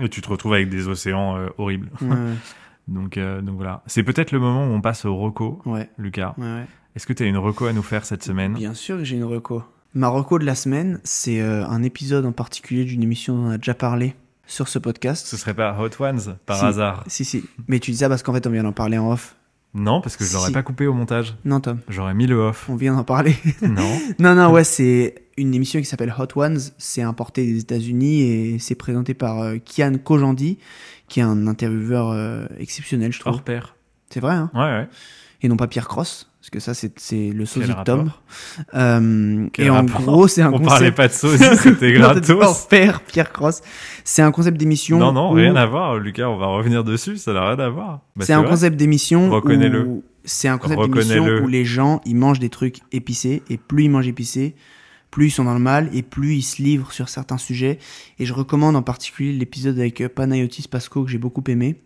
Et 0.00 0.08
tu 0.08 0.20
te 0.22 0.28
retrouves 0.28 0.54
avec 0.54 0.68
des 0.68 0.88
océans 0.88 1.36
euh, 1.36 1.48
horribles. 1.58 1.90
Ouais, 2.00 2.08
ouais, 2.08 2.16
Donc, 2.88 3.16
euh, 3.18 3.42
donc 3.42 3.56
voilà. 3.56 3.82
C'est 3.86 4.02
peut-être 4.02 4.32
le 4.32 4.38
moment 4.38 4.66
où 4.66 4.70
on 4.70 4.80
passe 4.80 5.04
au 5.04 5.16
reco, 5.16 5.60
ouais, 5.66 5.90
Lucas. 5.98 6.34
ouais, 6.38 6.44
ouais. 6.44 6.66
Est-ce 6.96 7.06
que 7.06 7.12
tu 7.12 7.22
as 7.22 7.26
une 7.26 7.36
reco 7.36 7.66
à 7.66 7.72
nous 7.72 7.82
faire 7.82 8.04
cette 8.04 8.22
semaine? 8.24 8.54
Bien 8.54 8.74
sûr 8.74 8.96
que 8.96 9.04
j'ai 9.04 9.16
une 9.16 9.24
reco. 9.24 9.62
Ma 9.94 10.08
reco 10.08 10.38
de 10.38 10.44
la 10.44 10.54
semaine, 10.54 11.00
c'est 11.04 11.40
euh, 11.40 11.66
un 11.66 11.82
épisode 11.82 12.24
en 12.26 12.32
particulier 12.32 12.84
d'une 12.84 13.02
émission 13.02 13.36
dont 13.36 13.48
on 13.48 13.50
a 13.50 13.58
déjà 13.58 13.74
parlé 13.74 14.14
sur 14.46 14.68
ce 14.68 14.78
podcast. 14.78 15.26
Ce 15.26 15.36
serait 15.36 15.54
pas 15.54 15.76
Hot 15.78 15.90
Ones 16.02 16.36
par 16.46 16.56
Si. 16.58 16.64
hasard 16.64 17.04
Si, 17.06 17.24
si. 17.24 17.44
Mais 17.68 17.78
tu 17.78 17.90
dis 17.92 17.98
ça 17.98 18.08
parce 18.08 18.22
qu'en 18.22 18.32
fait, 18.32 18.46
on 18.46 18.50
vient 18.50 18.62
d'en 18.64 18.72
parler 18.72 18.98
en 18.98 19.12
off. 19.12 19.36
Non, 19.74 20.00
parce 20.00 20.16
que 20.16 20.24
je 20.24 20.32
l'aurais 20.32 20.50
pas 20.50 20.62
coupé 20.62 20.86
au 20.86 20.94
montage. 20.94 21.36
Non, 21.44 21.60
Tom, 21.60 21.80
J'aurais 21.88 22.14
mis 22.14 22.26
le 22.26 22.36
off. 22.36 22.68
on 22.68 22.76
vient 22.76 22.94
d'en 22.96 23.04
parler. 23.04 23.36
non. 23.62 24.00
non, 24.18 24.34
non, 24.34 24.50
ouais, 24.50 24.64
c'est 24.64 25.14
une 25.36 25.54
émission 25.54 25.78
qui 25.78 25.86
s'appelle 25.86 26.14
Hot 26.18 26.28
Ones. 26.36 26.58
C'est 26.78 27.02
importé 27.02 27.44
des 27.46 27.60
États-Unis 27.60 28.22
et 28.22 28.58
c'est 28.58 28.74
présenté 28.74 29.14
par 29.14 29.40
euh, 29.40 29.56
Kian 29.58 29.92
Kojandi, 30.02 30.58
qui 31.08 31.20
est 31.20 31.24
un 31.24 31.46
intervieweur 31.46 32.10
euh, 32.10 32.46
exceptionnel, 32.58 33.12
je 33.12 33.20
trouve. 33.20 33.34
Hors 33.34 33.42
pair. 33.42 33.76
C'est 34.10 34.20
vrai, 34.20 34.34
hein? 34.34 34.50
Ouais, 34.54 34.60
ouais. 34.60 34.88
Et 35.42 35.48
non 35.48 35.56
pas 35.56 35.66
Pierre 35.68 35.86
Cross, 35.86 36.27
parce 36.50 36.64
que 36.64 36.72
ça, 36.74 36.88
c'est 36.96 37.30
le 37.30 37.44
sosie 37.44 37.68
de 37.68 37.84
Tom. 37.84 38.10
Euh, 38.74 39.46
et 39.58 39.68
en 39.70 39.74
rapport 39.74 40.00
gros, 40.02 40.28
c'est 40.28 40.40
un 40.42 40.48
On 40.48 40.52
concept. 40.52 40.68
parlait 40.68 40.92
pas 40.92 41.08
de 41.08 41.12
sosie, 41.12 41.44
c'était 41.62 41.92
gratos. 41.92 42.66
Pierre 43.06 43.32
Cross. 43.32 43.60
C'est 44.04 44.22
un 44.22 44.30
concept 44.30 44.56
d'émission. 44.56 44.98
Non, 44.98 45.12
non, 45.12 45.30
où- 45.32 45.34
rien 45.34 45.56
à 45.56 45.66
voir, 45.66 45.98
Lucas. 45.98 46.28
On 46.28 46.38
va 46.38 46.46
revenir 46.46 46.84
dessus. 46.84 47.18
Ça 47.18 47.32
n'a 47.32 47.46
rien 47.50 47.58
à 47.58 47.68
voir. 47.68 48.00
Bah, 48.16 48.24
c'est 48.24 48.32
un 48.32 48.40
vrai. 48.40 48.50
concept 48.50 48.76
d'émission. 48.76 49.30
Reconnais-le. 49.30 49.82
où- 49.84 50.04
C'est 50.24 50.48
un 50.48 50.56
concept 50.58 50.80
d'émission 50.82 51.26
où 51.42 51.48
les 51.48 51.64
gens 51.64 52.00
ils 52.06 52.16
mangent 52.16 52.38
des 52.40 52.48
trucs 52.50 52.78
épicés 52.92 53.42
et 53.50 53.56
plus 53.58 53.84
ils 53.84 53.90
mangent 53.90 54.08
épicés, 54.08 54.54
plus 55.10 55.26
ils 55.26 55.30
sont 55.30 55.44
dans 55.44 55.54
le 55.54 55.60
mal 55.60 55.90
et 55.92 56.02
plus 56.02 56.34
ils 56.36 56.42
se 56.42 56.62
livrent 56.62 56.92
sur 56.92 57.08
certains 57.10 57.38
sujets. 57.38 57.78
Et 58.18 58.24
je 58.26 58.32
recommande 58.32 58.74
en 58.76 58.82
particulier 58.82 59.32
l'épisode 59.32 59.78
avec 59.78 60.00
euh, 60.00 60.08
Panayotis 60.08 60.66
Pasco 60.70 61.04
que 61.04 61.10
j'ai 61.10 61.18
beaucoup 61.18 61.44
aimé. 61.48 61.76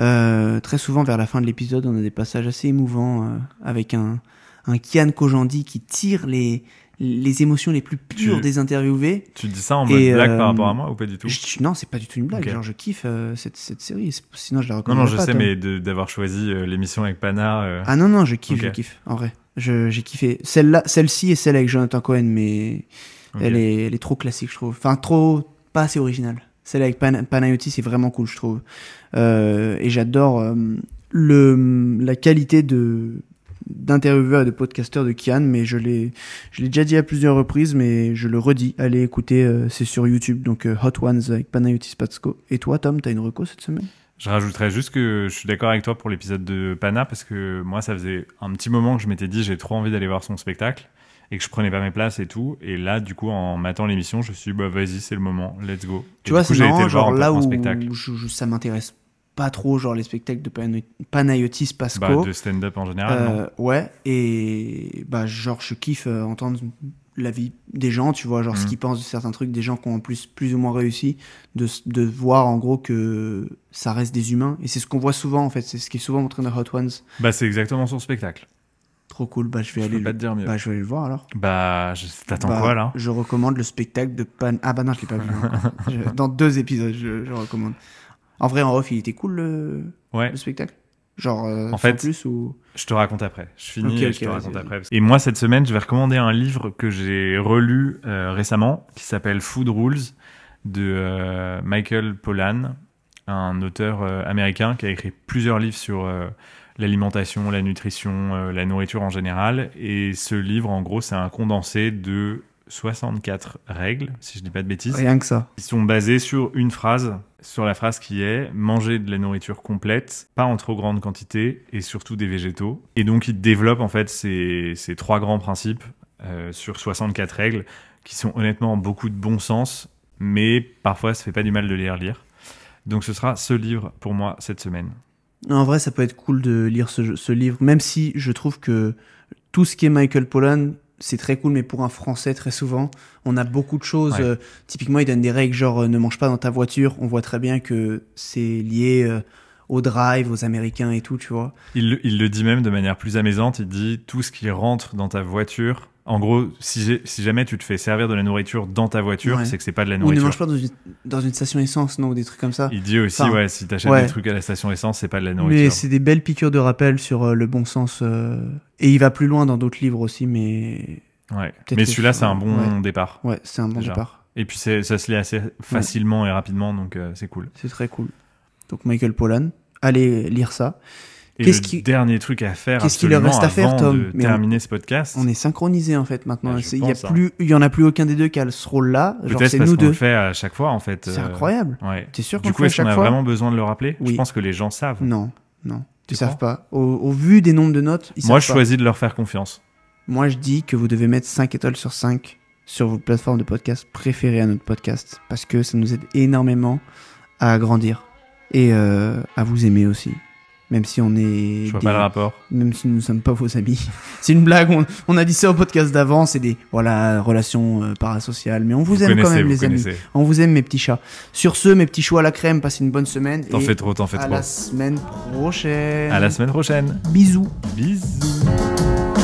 Euh, 0.00 0.60
très 0.60 0.78
souvent 0.78 1.04
vers 1.04 1.16
la 1.16 1.26
fin 1.26 1.40
de 1.40 1.46
l'épisode, 1.46 1.86
on 1.86 1.96
a 1.96 2.02
des 2.02 2.10
passages 2.10 2.46
assez 2.46 2.68
émouvants 2.68 3.24
euh, 3.24 3.38
avec 3.64 3.94
un 3.94 4.20
un 4.68 4.78
Kian 4.78 5.10
Kojandi 5.12 5.64
qui 5.64 5.80
tire 5.80 6.26
les 6.26 6.64
les 6.98 7.42
émotions 7.42 7.72
les 7.72 7.82
plus 7.82 7.98
pures 7.98 8.36
Tu- 8.36 8.40
des 8.40 8.58
interviewés. 8.58 9.24
Tu 9.34 9.48
dis 9.48 9.60
ça 9.60 9.76
en 9.76 9.84
mode 9.86 10.00
Et, 10.00 10.12
blague 10.14 10.30
euh, 10.30 10.36
par 10.38 10.46
rapport 10.48 10.68
à 10.68 10.74
moi 10.74 10.90
ou 10.90 10.94
pas 10.94 11.04
du 11.06 11.18
tout 11.18 11.28
Je- 11.28 11.38
je- 11.46 11.62
non, 11.62 11.74
c'est 11.74 11.88
pas 11.88 11.98
du 11.98 12.06
tout 12.06 12.18
une 12.18 12.26
blague. 12.26 12.48
Genre, 12.48 12.62
je 12.62 12.72
kiffe 12.72 13.02
euh, 13.04 13.36
cette, 13.36 13.56
cette 13.58 13.82
série. 13.82 14.10
Sinon, 14.32 14.62
je 14.62 14.68
la 14.70 14.76
Non, 14.76 14.80
recommande 14.80 15.04
non, 15.04 15.06
je 15.06 15.16
pas. 15.16 15.26
sais, 15.26 15.32
Tom. 15.32 15.38
mais 15.42 15.56
d'avoir 15.80 16.08
choisi 16.08 16.50
euh, 16.50 16.64
l'émission 16.66 17.04
avec 17.04 17.20
Pana. 17.20 17.62
euh, 17.64 17.82
Ah 17.86 17.96
non, 17.96 18.08
non, 18.08 18.24
je 18.24 18.34
kiffe, 18.34 18.62
je 18.62 18.68
kiffe. 18.68 18.98
En 19.06 19.14
vrai, 19.14 19.32
Je- 19.58 19.90
j'ai 19.90 20.02
kiffé. 20.02 20.38
Celle-là, 20.42 20.82
celle-ci 20.86 21.30
et 21.30 21.34
celle 21.34 21.56
avec 21.56 21.68
Jonathan 21.68 22.00
Cohen, 22.00 22.24
mais 22.24 22.86
elle, 23.40 23.56
est, 23.56 23.82
elle 23.84 23.94
est 23.94 23.98
trop 24.02 24.16
classique, 24.16 24.48
je 24.50 24.54
trouve. 24.54 24.70
Enfin, 24.76 24.96
trop, 24.96 25.46
pas 25.74 25.82
assez 25.82 25.98
originale. 26.00 26.42
Celle 26.66 26.82
avec 26.82 26.98
Pan 26.98 27.12
Panayotis, 27.22 27.70
c'est 27.70 27.80
vraiment 27.80 28.10
cool, 28.10 28.26
je 28.26 28.34
trouve. 28.34 28.60
Euh, 29.14 29.76
et 29.78 29.88
j'adore 29.88 30.40
euh, 30.40 30.54
le, 31.10 31.96
la 32.00 32.16
qualité 32.16 32.62
de 32.64 33.22
d'intervieweur 33.66 34.42
et 34.42 34.44
de 34.44 34.50
podcasteur 34.50 35.04
de 35.04 35.12
Kian, 35.12 35.40
mais 35.40 35.64
je 35.64 35.76
l'ai, 35.76 36.12
je 36.50 36.62
l'ai 36.62 36.68
déjà 36.68 36.84
dit 36.84 36.96
à 36.96 37.02
plusieurs 37.04 37.36
reprises, 37.36 37.74
mais 37.74 38.16
je 38.16 38.28
le 38.28 38.38
redis. 38.38 38.74
Allez 38.78 39.02
écouter, 39.02 39.44
euh, 39.44 39.68
c'est 39.68 39.84
sur 39.84 40.08
YouTube, 40.08 40.42
donc 40.42 40.66
Hot 40.82 41.04
Ones 41.04 41.22
avec 41.30 41.52
Panayotis 41.52 41.94
Patsko. 41.96 42.36
Et 42.50 42.58
toi, 42.58 42.80
Tom, 42.80 43.00
t'as 43.00 43.12
une 43.12 43.20
reco 43.20 43.44
cette 43.44 43.60
semaine? 43.60 43.86
Je 44.18 44.28
rajouterais 44.28 44.70
juste 44.70 44.90
que 44.90 45.28
je 45.30 45.34
suis 45.34 45.46
d'accord 45.46 45.70
avec 45.70 45.82
toi 45.82 45.96
pour 45.96 46.10
l'épisode 46.10 46.44
de 46.44 46.76
Pana 46.80 47.04
parce 47.04 47.22
que 47.22 47.62
moi, 47.62 47.80
ça 47.80 47.92
faisait 47.92 48.26
un 48.40 48.52
petit 48.52 48.70
moment 48.70 48.96
que 48.96 49.02
je 49.04 49.08
m'étais 49.08 49.28
dit 49.28 49.44
j'ai 49.44 49.56
trop 49.56 49.76
envie 49.76 49.92
d'aller 49.92 50.08
voir 50.08 50.24
son 50.24 50.36
spectacle 50.36 50.88
et 51.30 51.38
que 51.38 51.44
je 51.44 51.48
prenais 51.48 51.70
pas 51.70 51.80
mes 51.80 51.90
places 51.90 52.18
et 52.20 52.26
tout. 52.26 52.56
Et 52.60 52.76
là, 52.76 53.00
du 53.00 53.14
coup, 53.14 53.30
en 53.30 53.56
matant 53.56 53.86
l'émission, 53.86 54.22
je 54.22 54.30
me 54.30 54.34
suis 54.36 54.52
dit, 54.52 54.56
bah 54.58 54.68
vas-y, 54.68 55.00
c'est 55.00 55.14
le 55.14 55.20
moment, 55.20 55.56
let's 55.62 55.84
go. 55.86 56.04
Tu 56.22 56.30
Et 56.30 56.32
vois, 56.32 56.44
c'est 56.44 56.54
genre 56.54 57.06
en 57.08 57.10
là 57.10 57.32
où 57.32 57.42
spectacle. 57.42 57.88
je- 57.92 58.26
ça 58.28 58.46
m'intéresse 58.46 58.94
pas 59.34 59.50
trop, 59.50 59.78
genre 59.78 59.94
les 59.94 60.02
spectacles 60.02 60.40
de 60.40 60.48
Pana- 60.48 60.80
Panayotis 61.10 61.74
Pasco. 61.74 62.00
Bah, 62.00 62.24
de 62.26 62.32
stand-up 62.32 62.76
en 62.78 62.86
général. 62.86 63.24
non 63.24 63.38
Euh, 63.40 63.46
ouais, 63.58 63.90
et 64.04 65.04
bah, 65.08 65.26
genre, 65.26 65.60
je 65.60 65.74
kiffe 65.74 66.06
euh, 66.06 66.22
entendre 66.22 66.58
la 67.18 67.30
vie 67.30 67.52
des 67.72 67.90
gens, 67.90 68.12
tu 68.12 68.28
vois, 68.28 68.42
genre 68.42 68.56
ce 68.56 68.62
Mhm. 68.64 68.68
qu'ils 68.68 68.78
pensent 68.78 68.98
de 68.98 69.04
certains 69.04 69.30
trucs, 69.30 69.50
des 69.50 69.62
gens 69.62 69.76
qui 69.76 69.88
ont 69.88 69.94
en 69.94 70.00
plus, 70.00 70.26
plus 70.26 70.54
ou 70.54 70.58
moins 70.58 70.72
réussi, 70.72 71.16
de, 71.54 71.66
de 71.86 72.02
voir 72.02 72.46
en 72.46 72.58
gros 72.58 72.76
que 72.78 73.48
ça 73.70 73.92
reste 73.92 74.14
des 74.14 74.32
humains. 74.32 74.58
Et 74.62 74.68
c'est 74.68 74.80
ce 74.80 74.86
qu'on 74.86 74.98
voit 74.98 75.12
souvent, 75.14 75.42
en 75.44 75.50
fait, 75.50 75.62
c'est 75.62 75.78
ce 75.78 75.88
qui 75.90 75.96
est 75.96 76.00
souvent 76.00 76.20
montré 76.20 76.42
dans 76.42 76.54
Hot 76.56 76.64
Ones. 76.74 76.90
Bah, 77.20 77.32
c'est 77.32 77.46
exactement 77.46 77.86
son 77.86 77.98
spectacle. 77.98 78.46
Trop 79.16 79.26
cool, 79.26 79.48
bah, 79.48 79.62
je 79.62 79.72
vais 79.72 79.80
Je 79.80 79.86
aller 79.86 79.92
peux 79.94 79.98
le... 80.00 80.04
pas 80.04 80.12
te 80.12 80.18
dire 80.18 80.36
mieux. 80.36 80.44
Bah, 80.44 80.58
je 80.58 80.64
vais 80.66 80.72
aller 80.72 80.80
le 80.80 80.86
voir 80.86 81.04
alors. 81.04 81.26
Bah, 81.34 81.94
je- 81.94 82.04
t'attends 82.26 82.48
Bah, 82.48 82.60
quoi 82.60 82.74
là? 82.74 82.92
Je 82.96 83.08
recommande 83.08 83.56
le 83.56 83.62
spectacle 83.62 84.14
de 84.14 84.24
Pan. 84.24 84.56
Ah 84.62 84.74
bah 84.74 84.84
non, 84.84 84.92
je 84.92 85.00
l'ai 85.00 85.06
pas 85.06 85.16
vu. 85.16 85.30
Je- 85.88 86.10
Dans 86.12 86.28
deux 86.28 86.58
épisodes, 86.58 86.92
je, 86.92 87.24
je 87.24 87.32
recommande. 87.32 87.72
En 88.40 88.46
vrai, 88.46 88.60
en 88.60 88.74
off, 88.76 88.90
il 88.90 88.98
était 88.98 89.14
cool 89.14 89.32
le, 89.32 89.84
Ouais. 90.12 90.30
le 90.32 90.36
spectacle? 90.36 90.74
Genre, 91.16 91.46
euh, 91.46 91.70
En 91.72 91.78
fait, 91.78 91.94
plus 91.98 92.26
ou. 92.26 92.58
Je 92.74 92.84
te 92.84 92.92
raconte 92.92 93.22
après. 93.22 93.48
Je 93.56 93.64
finis 93.70 94.04
et 94.04 94.12
je 94.12 94.20
te 94.20 94.28
raconte 94.28 94.52
vas-y. 94.52 94.62
après. 94.64 94.82
Et 94.90 95.00
moi, 95.00 95.18
cette 95.18 95.38
semaine, 95.38 95.64
je 95.64 95.72
vais 95.72 95.78
recommander 95.78 96.18
un 96.18 96.30
livre 96.32 96.68
que 96.68 96.90
j'ai 96.90 97.38
relu 97.38 97.96
euh, 98.04 98.32
récemment 98.32 98.86
qui 98.96 99.04
s'appelle 99.04 99.40
Food 99.40 99.70
Rules 99.70 100.12
de 100.66 100.82
euh, 100.94 101.62
Michael 101.64 102.16
Pollan, 102.16 102.74
un 103.28 103.62
auteur 103.62 104.02
américain 104.26 104.74
qui 104.76 104.84
a 104.84 104.90
écrit 104.90 105.10
plusieurs 105.26 105.58
livres 105.58 105.74
sur 105.74 106.04
l'alimentation, 106.78 107.50
la 107.50 107.62
nutrition, 107.62 108.34
euh, 108.34 108.52
la 108.52 108.66
nourriture 108.66 109.02
en 109.02 109.10
général. 109.10 109.70
Et 109.78 110.12
ce 110.14 110.34
livre, 110.34 110.70
en 110.70 110.82
gros, 110.82 111.00
c'est 111.00 111.14
un 111.14 111.28
condensé 111.28 111.90
de 111.90 112.42
64 112.68 113.58
règles, 113.68 114.12
si 114.20 114.38
je 114.38 114.44
dis 114.44 114.50
pas 114.50 114.62
de 114.62 114.68
bêtises 114.68 114.94
Rien 114.96 115.18
que 115.18 115.26
ça. 115.26 115.48
qui 115.56 115.62
sont 115.62 115.82
basés 115.82 116.18
sur 116.18 116.50
une 116.54 116.70
phrase, 116.70 117.14
sur 117.40 117.64
la 117.64 117.74
phrase 117.74 117.98
qui 117.98 118.22
est 118.22 118.50
manger 118.52 118.98
de 118.98 119.10
la 119.10 119.18
nourriture 119.18 119.62
complète, 119.62 120.28
pas 120.34 120.44
en 120.44 120.56
trop 120.56 120.74
grande 120.74 121.00
quantité 121.00 121.64
et 121.72 121.80
surtout 121.80 122.16
des 122.16 122.26
végétaux. 122.26 122.82
Et 122.96 123.04
donc 123.04 123.28
il 123.28 123.40
développe 123.40 123.80
en 123.80 123.88
fait 123.88 124.08
ces, 124.08 124.72
ces 124.74 124.96
trois 124.96 125.20
grands 125.20 125.38
principes 125.38 125.84
euh, 126.24 126.50
sur 126.52 126.80
64 126.80 127.30
règles 127.32 127.64
qui 128.04 128.16
sont 128.16 128.32
honnêtement 128.34 128.76
beaucoup 128.76 129.10
de 129.10 129.14
bon 129.14 129.38
sens, 129.38 129.88
mais 130.18 130.60
parfois 130.60 131.14
ça 131.14 131.24
fait 131.24 131.32
pas 131.32 131.42
du 131.42 131.52
mal 131.52 131.68
de 131.68 131.74
les 131.74 131.90
relire. 131.90 132.24
Donc 132.86 133.04
ce 133.04 133.12
sera 133.12 133.36
ce 133.36 133.54
livre 133.54 133.92
pour 134.00 134.14
moi 134.14 134.36
cette 134.38 134.60
semaine. 134.60 134.90
En 135.50 135.64
vrai, 135.64 135.78
ça 135.78 135.90
peut 135.90 136.02
être 136.02 136.16
cool 136.16 136.42
de 136.42 136.64
lire 136.64 136.88
ce, 136.88 137.14
ce 137.16 137.32
livre, 137.32 137.58
même 137.60 137.80
si 137.80 138.12
je 138.16 138.32
trouve 138.32 138.58
que 138.58 138.94
tout 139.52 139.64
ce 139.64 139.76
qui 139.76 139.86
est 139.86 139.90
Michael 139.90 140.26
Pollan, 140.26 140.72
c'est 140.98 141.18
très 141.18 141.36
cool, 141.36 141.52
mais 141.52 141.62
pour 141.62 141.82
un 141.84 141.88
Français, 141.90 142.32
très 142.34 142.50
souvent, 142.50 142.90
on 143.24 143.36
a 143.36 143.44
beaucoup 143.44 143.78
de 143.78 143.84
choses. 143.84 144.14
Ouais. 144.14 144.22
euh, 144.24 144.36
typiquement, 144.66 144.98
il 144.98 145.04
donne 145.04 145.20
des 145.20 145.30
règles 145.30 145.54
genre 145.54 145.82
euh, 145.82 145.88
ne 145.88 145.98
mange 145.98 146.18
pas 146.18 146.28
dans 146.28 146.38
ta 146.38 146.50
voiture. 146.50 146.96
On 147.00 147.06
voit 147.06 147.22
très 147.22 147.38
bien 147.38 147.60
que 147.60 148.04
c'est 148.14 148.40
lié 148.62 149.04
euh, 149.06 149.20
au 149.68 149.82
drive, 149.82 150.30
aux 150.30 150.44
Américains 150.44 150.90
et 150.90 151.02
tout, 151.02 151.18
tu 151.18 151.32
vois. 151.34 151.54
Il, 151.74 151.90
le- 151.90 152.06
il 152.06 152.18
le 152.18 152.28
dit 152.30 152.44
même 152.44 152.62
de 152.62 152.70
manière 152.70 152.96
plus 152.96 153.16
amusante, 153.18 153.58
il 153.58 153.68
dit 153.68 154.00
tout 154.06 154.22
ce 154.22 154.32
qui 154.32 154.50
rentre 154.50 154.96
dans 154.96 155.08
ta 155.08 155.22
voiture. 155.22 155.90
En 156.08 156.20
gros, 156.20 156.44
si, 156.60 157.00
jamais 157.18 157.44
tu 157.44 157.58
te 157.58 157.64
fais 157.64 157.78
servir 157.78 158.06
de 158.06 158.14
la 158.14 158.22
nourriture 158.22 158.68
dans 158.68 158.86
ta 158.86 159.02
voiture, 159.02 159.38
Ouais. 159.38 159.44
c'est 159.44 159.58
que 159.58 159.64
c'est 159.64 159.72
pas 159.72 159.84
de 159.84 159.90
la 159.90 159.96
Ou 159.96 159.98
ne 159.98 160.04
nourriture. 160.04 160.24
mange 160.26 160.38
pas 160.38 160.46
dans 160.46 160.56
une, 160.56 160.68
dans 161.04 161.20
une 161.20 161.34
station 161.34 161.58
essence, 161.58 161.98
non, 161.98 162.08
ou 162.10 162.14
des 162.14 162.24
trucs 162.24 162.38
comme 162.40 162.52
ça. 162.52 162.68
Il 162.72 162.82
dit 162.82 163.00
aussi, 163.00 163.22
Enfin, 163.22 163.32
ouais, 163.32 163.48
si 163.48 163.66
t'achètes 163.66 163.90
ouais. 163.90 164.02
des 164.02 164.08
trucs 164.08 164.26
à 164.28 164.32
la 164.32 164.40
station 164.40 164.70
essence, 164.70 164.98
c'est 165.00 165.08
pas 165.08 165.18
de 165.18 165.24
la 165.24 165.34
Mais 165.34 165.42
nourriture. 165.42 165.72
c'est 165.72 165.88
des 165.88 165.98
belles 165.98 166.22
piqûres 166.22 166.52
de 166.52 166.58
rappel 166.60 167.00
sur 167.00 167.24
euh, 167.24 167.34
le 167.34 167.46
bon 167.48 167.64
sens. 167.64 168.00
euh, 168.02 168.40
Et 168.78 168.92
il 168.92 168.98
va 168.98 169.10
plus 169.10 169.26
loin 169.26 169.46
dans 169.46 169.56
d'autres 169.58 169.78
livres 169.80 170.00
aussi, 170.00 170.26
mais 170.26 171.02
Ouais. 171.34 171.52
Mais 171.76 171.84
celui-là, 171.84 172.12
c'est 172.12 172.24
un 172.24 172.36
bon 172.36 172.80
départ. 172.80 173.18
ouais, 173.24 173.40
c'est 173.42 173.60
un 173.60 173.68
bon 173.68 173.80
Déjà. 173.80 173.92
départ. 173.92 174.24
Et 174.36 174.44
puis 174.44 174.58
ça 174.58 174.82
se 174.82 175.10
lit 175.10 175.16
assez 175.16 175.40
facilement 175.60 176.24
et 176.24 176.30
rapidement, 176.30 176.72
donc 176.72 176.94
euh, 176.94 177.10
c'est 177.16 177.26
cool. 177.26 177.48
C'est 177.54 177.68
très 177.68 177.88
cool. 177.88 178.08
Donc 178.68 178.84
Michael 178.84 179.12
Pollan, 179.12 179.50
allez 179.82 180.30
lire 180.30 180.52
ça. 180.52 180.78
Et 181.38 181.44
Qu'est-ce 181.44 181.60
le 181.60 181.66
qui- 181.66 181.82
dernier 181.82 182.18
truc 182.18 182.40
à 182.40 182.54
faire, 182.54 182.80
qu'est-ce 182.80 182.98
qu'il 182.98 183.14
reste 183.14 183.42
à 183.42 183.48
faire, 183.50 183.76
Tom 183.76 183.98
de 183.98 184.10
Mais 184.14 184.24
on- 184.24 184.28
terminer 184.28 184.58
ce 184.58 184.68
podcast, 184.68 185.16
On 185.18 185.28
est 185.28 185.34
synchronisés 185.34 185.96
en 185.96 186.06
fait 186.06 186.24
maintenant. 186.24 186.56
C'est- 186.62 186.78
il 186.78 186.82
y 186.82 186.86
a 186.86 186.88
pense, 186.94 187.04
hein. 187.04 187.08
plus, 187.12 187.30
il 187.38 187.46
y 187.46 187.54
en 187.54 187.60
a 187.60 187.68
plus 187.68 187.84
aucun 187.84 188.06
des 188.06 188.14
deux 188.16 188.28
qui 188.28 188.40
a 188.40 188.50
ce 188.50 188.68
rôle-là. 188.68 189.18
Peut-être 189.22 189.48
c'est 189.50 189.58
parce 189.58 189.70
nous 189.70 189.76
qu'on 189.76 189.82
deux. 189.82 189.86
le 189.88 189.92
fait 189.92 190.14
à 190.14 190.32
chaque 190.32 190.54
fois, 190.54 190.70
en 190.70 190.80
fait. 190.80 191.04
C'est 191.10 191.20
euh, 191.20 191.26
incroyable. 191.26 191.76
Ouais. 191.82 192.08
T'es 192.12 192.22
sûr 192.22 192.40
qu'on 192.40 192.48
Du 192.48 192.54
coup, 192.54 192.64
est-ce 192.64 192.80
qu'on 192.80 192.88
a 192.88 192.94
fois 192.94 193.02
vraiment 193.04 193.22
besoin 193.22 193.50
de 193.50 193.56
le 193.56 193.62
rappeler? 193.62 193.96
Oui. 194.00 194.12
Je 194.12 194.16
pense 194.16 194.32
que 194.32 194.40
les 194.40 194.54
gens 194.54 194.70
savent. 194.70 195.02
Non, 195.02 195.30
non. 195.64 195.84
Tu 196.06 196.14
Ils 196.14 196.16
savent 196.16 196.38
pas. 196.38 196.68
Au, 196.70 196.80
au 196.80 197.10
vu 197.12 197.42
des 197.42 197.52
nombres 197.52 197.72
de 197.74 197.80
notes, 197.82 198.12
ils 198.16 198.24
Moi, 198.26 198.40
je 198.40 198.46
pas. 198.48 198.54
choisis 198.54 198.76
de 198.78 198.84
leur 198.84 198.96
faire 198.96 199.14
confiance. 199.14 199.60
Moi, 200.08 200.28
je 200.28 200.38
dis 200.38 200.62
que 200.62 200.76
vous 200.76 200.88
devez 200.88 201.08
mettre 201.08 201.26
5 201.26 201.54
étoiles 201.54 201.76
sur 201.76 201.92
5 201.92 202.38
sur 202.64 202.88
vos 202.88 202.98
plateformes 202.98 203.38
de 203.38 203.44
podcast 203.44 203.86
préférées 203.92 204.40
à 204.40 204.46
notre 204.46 204.64
podcast. 204.64 205.20
Parce 205.28 205.44
que 205.44 205.62
ça 205.62 205.76
nous 205.76 205.92
aide 205.92 206.02
énormément 206.14 206.78
à 207.40 207.58
grandir. 207.58 208.04
Et 208.52 208.72
euh, 208.72 209.20
à 209.36 209.42
vous 209.44 209.66
aimer 209.66 209.86
aussi. 209.86 210.12
Même 210.70 210.84
si 210.84 211.00
on 211.00 211.14
est. 211.14 211.66
Je 211.66 211.70
vois 211.70 211.80
des- 211.80 211.84
pas 211.84 211.92
le 211.92 211.98
rapport. 211.98 212.32
Même 212.50 212.72
si 212.72 212.88
nous 212.88 212.96
ne 212.96 213.00
sommes 213.00 213.20
pas 213.20 213.32
vos 213.32 213.56
amis. 213.56 213.88
C'est 214.20 214.32
une 214.32 214.42
blague, 214.42 214.70
on, 214.70 214.84
on 215.06 215.16
a 215.16 215.24
dit 215.24 215.32
ça 215.34 215.50
au 215.50 215.54
podcast 215.54 215.92
d'avant, 215.92 216.26
c'est 216.26 216.40
des 216.40 216.56
voilà, 216.72 217.22
relations 217.22 217.84
euh, 217.84 217.94
parasociales. 218.00 218.64
Mais 218.64 218.74
on 218.74 218.82
vous, 218.82 219.00
aime 219.04 219.20
quand 219.22 219.30
même, 219.30 219.46
les 219.46 219.62
amis. 219.64 219.84
On 220.14 220.24
vous 220.24 220.40
aime, 220.40 220.50
mes 220.50 220.62
petits 220.62 220.78
chats. 220.78 220.98
Sur 221.32 221.54
ce, 221.54 221.68
mes 221.68 221.86
petits 221.86 222.02
choux 222.02 222.18
à 222.18 222.22
la 222.22 222.32
crème, 222.32 222.60
passez 222.60 222.82
une 222.84 222.90
bonne 222.90 223.06
semaine. 223.06 223.44
T'en 223.44 223.60
fais 223.60 223.76
trop, 223.76 223.94
t'en 223.94 224.08
fais 224.08 224.16
à 224.16 224.24
trop. 224.24 224.32
la 224.32 224.42
semaine 224.42 224.98
prochaine. 225.32 226.10
À 226.10 226.18
la 226.18 226.30
semaine 226.30 226.50
prochaine. 226.50 226.98
Bisous. 227.10 227.46
Bisous. 227.76 229.15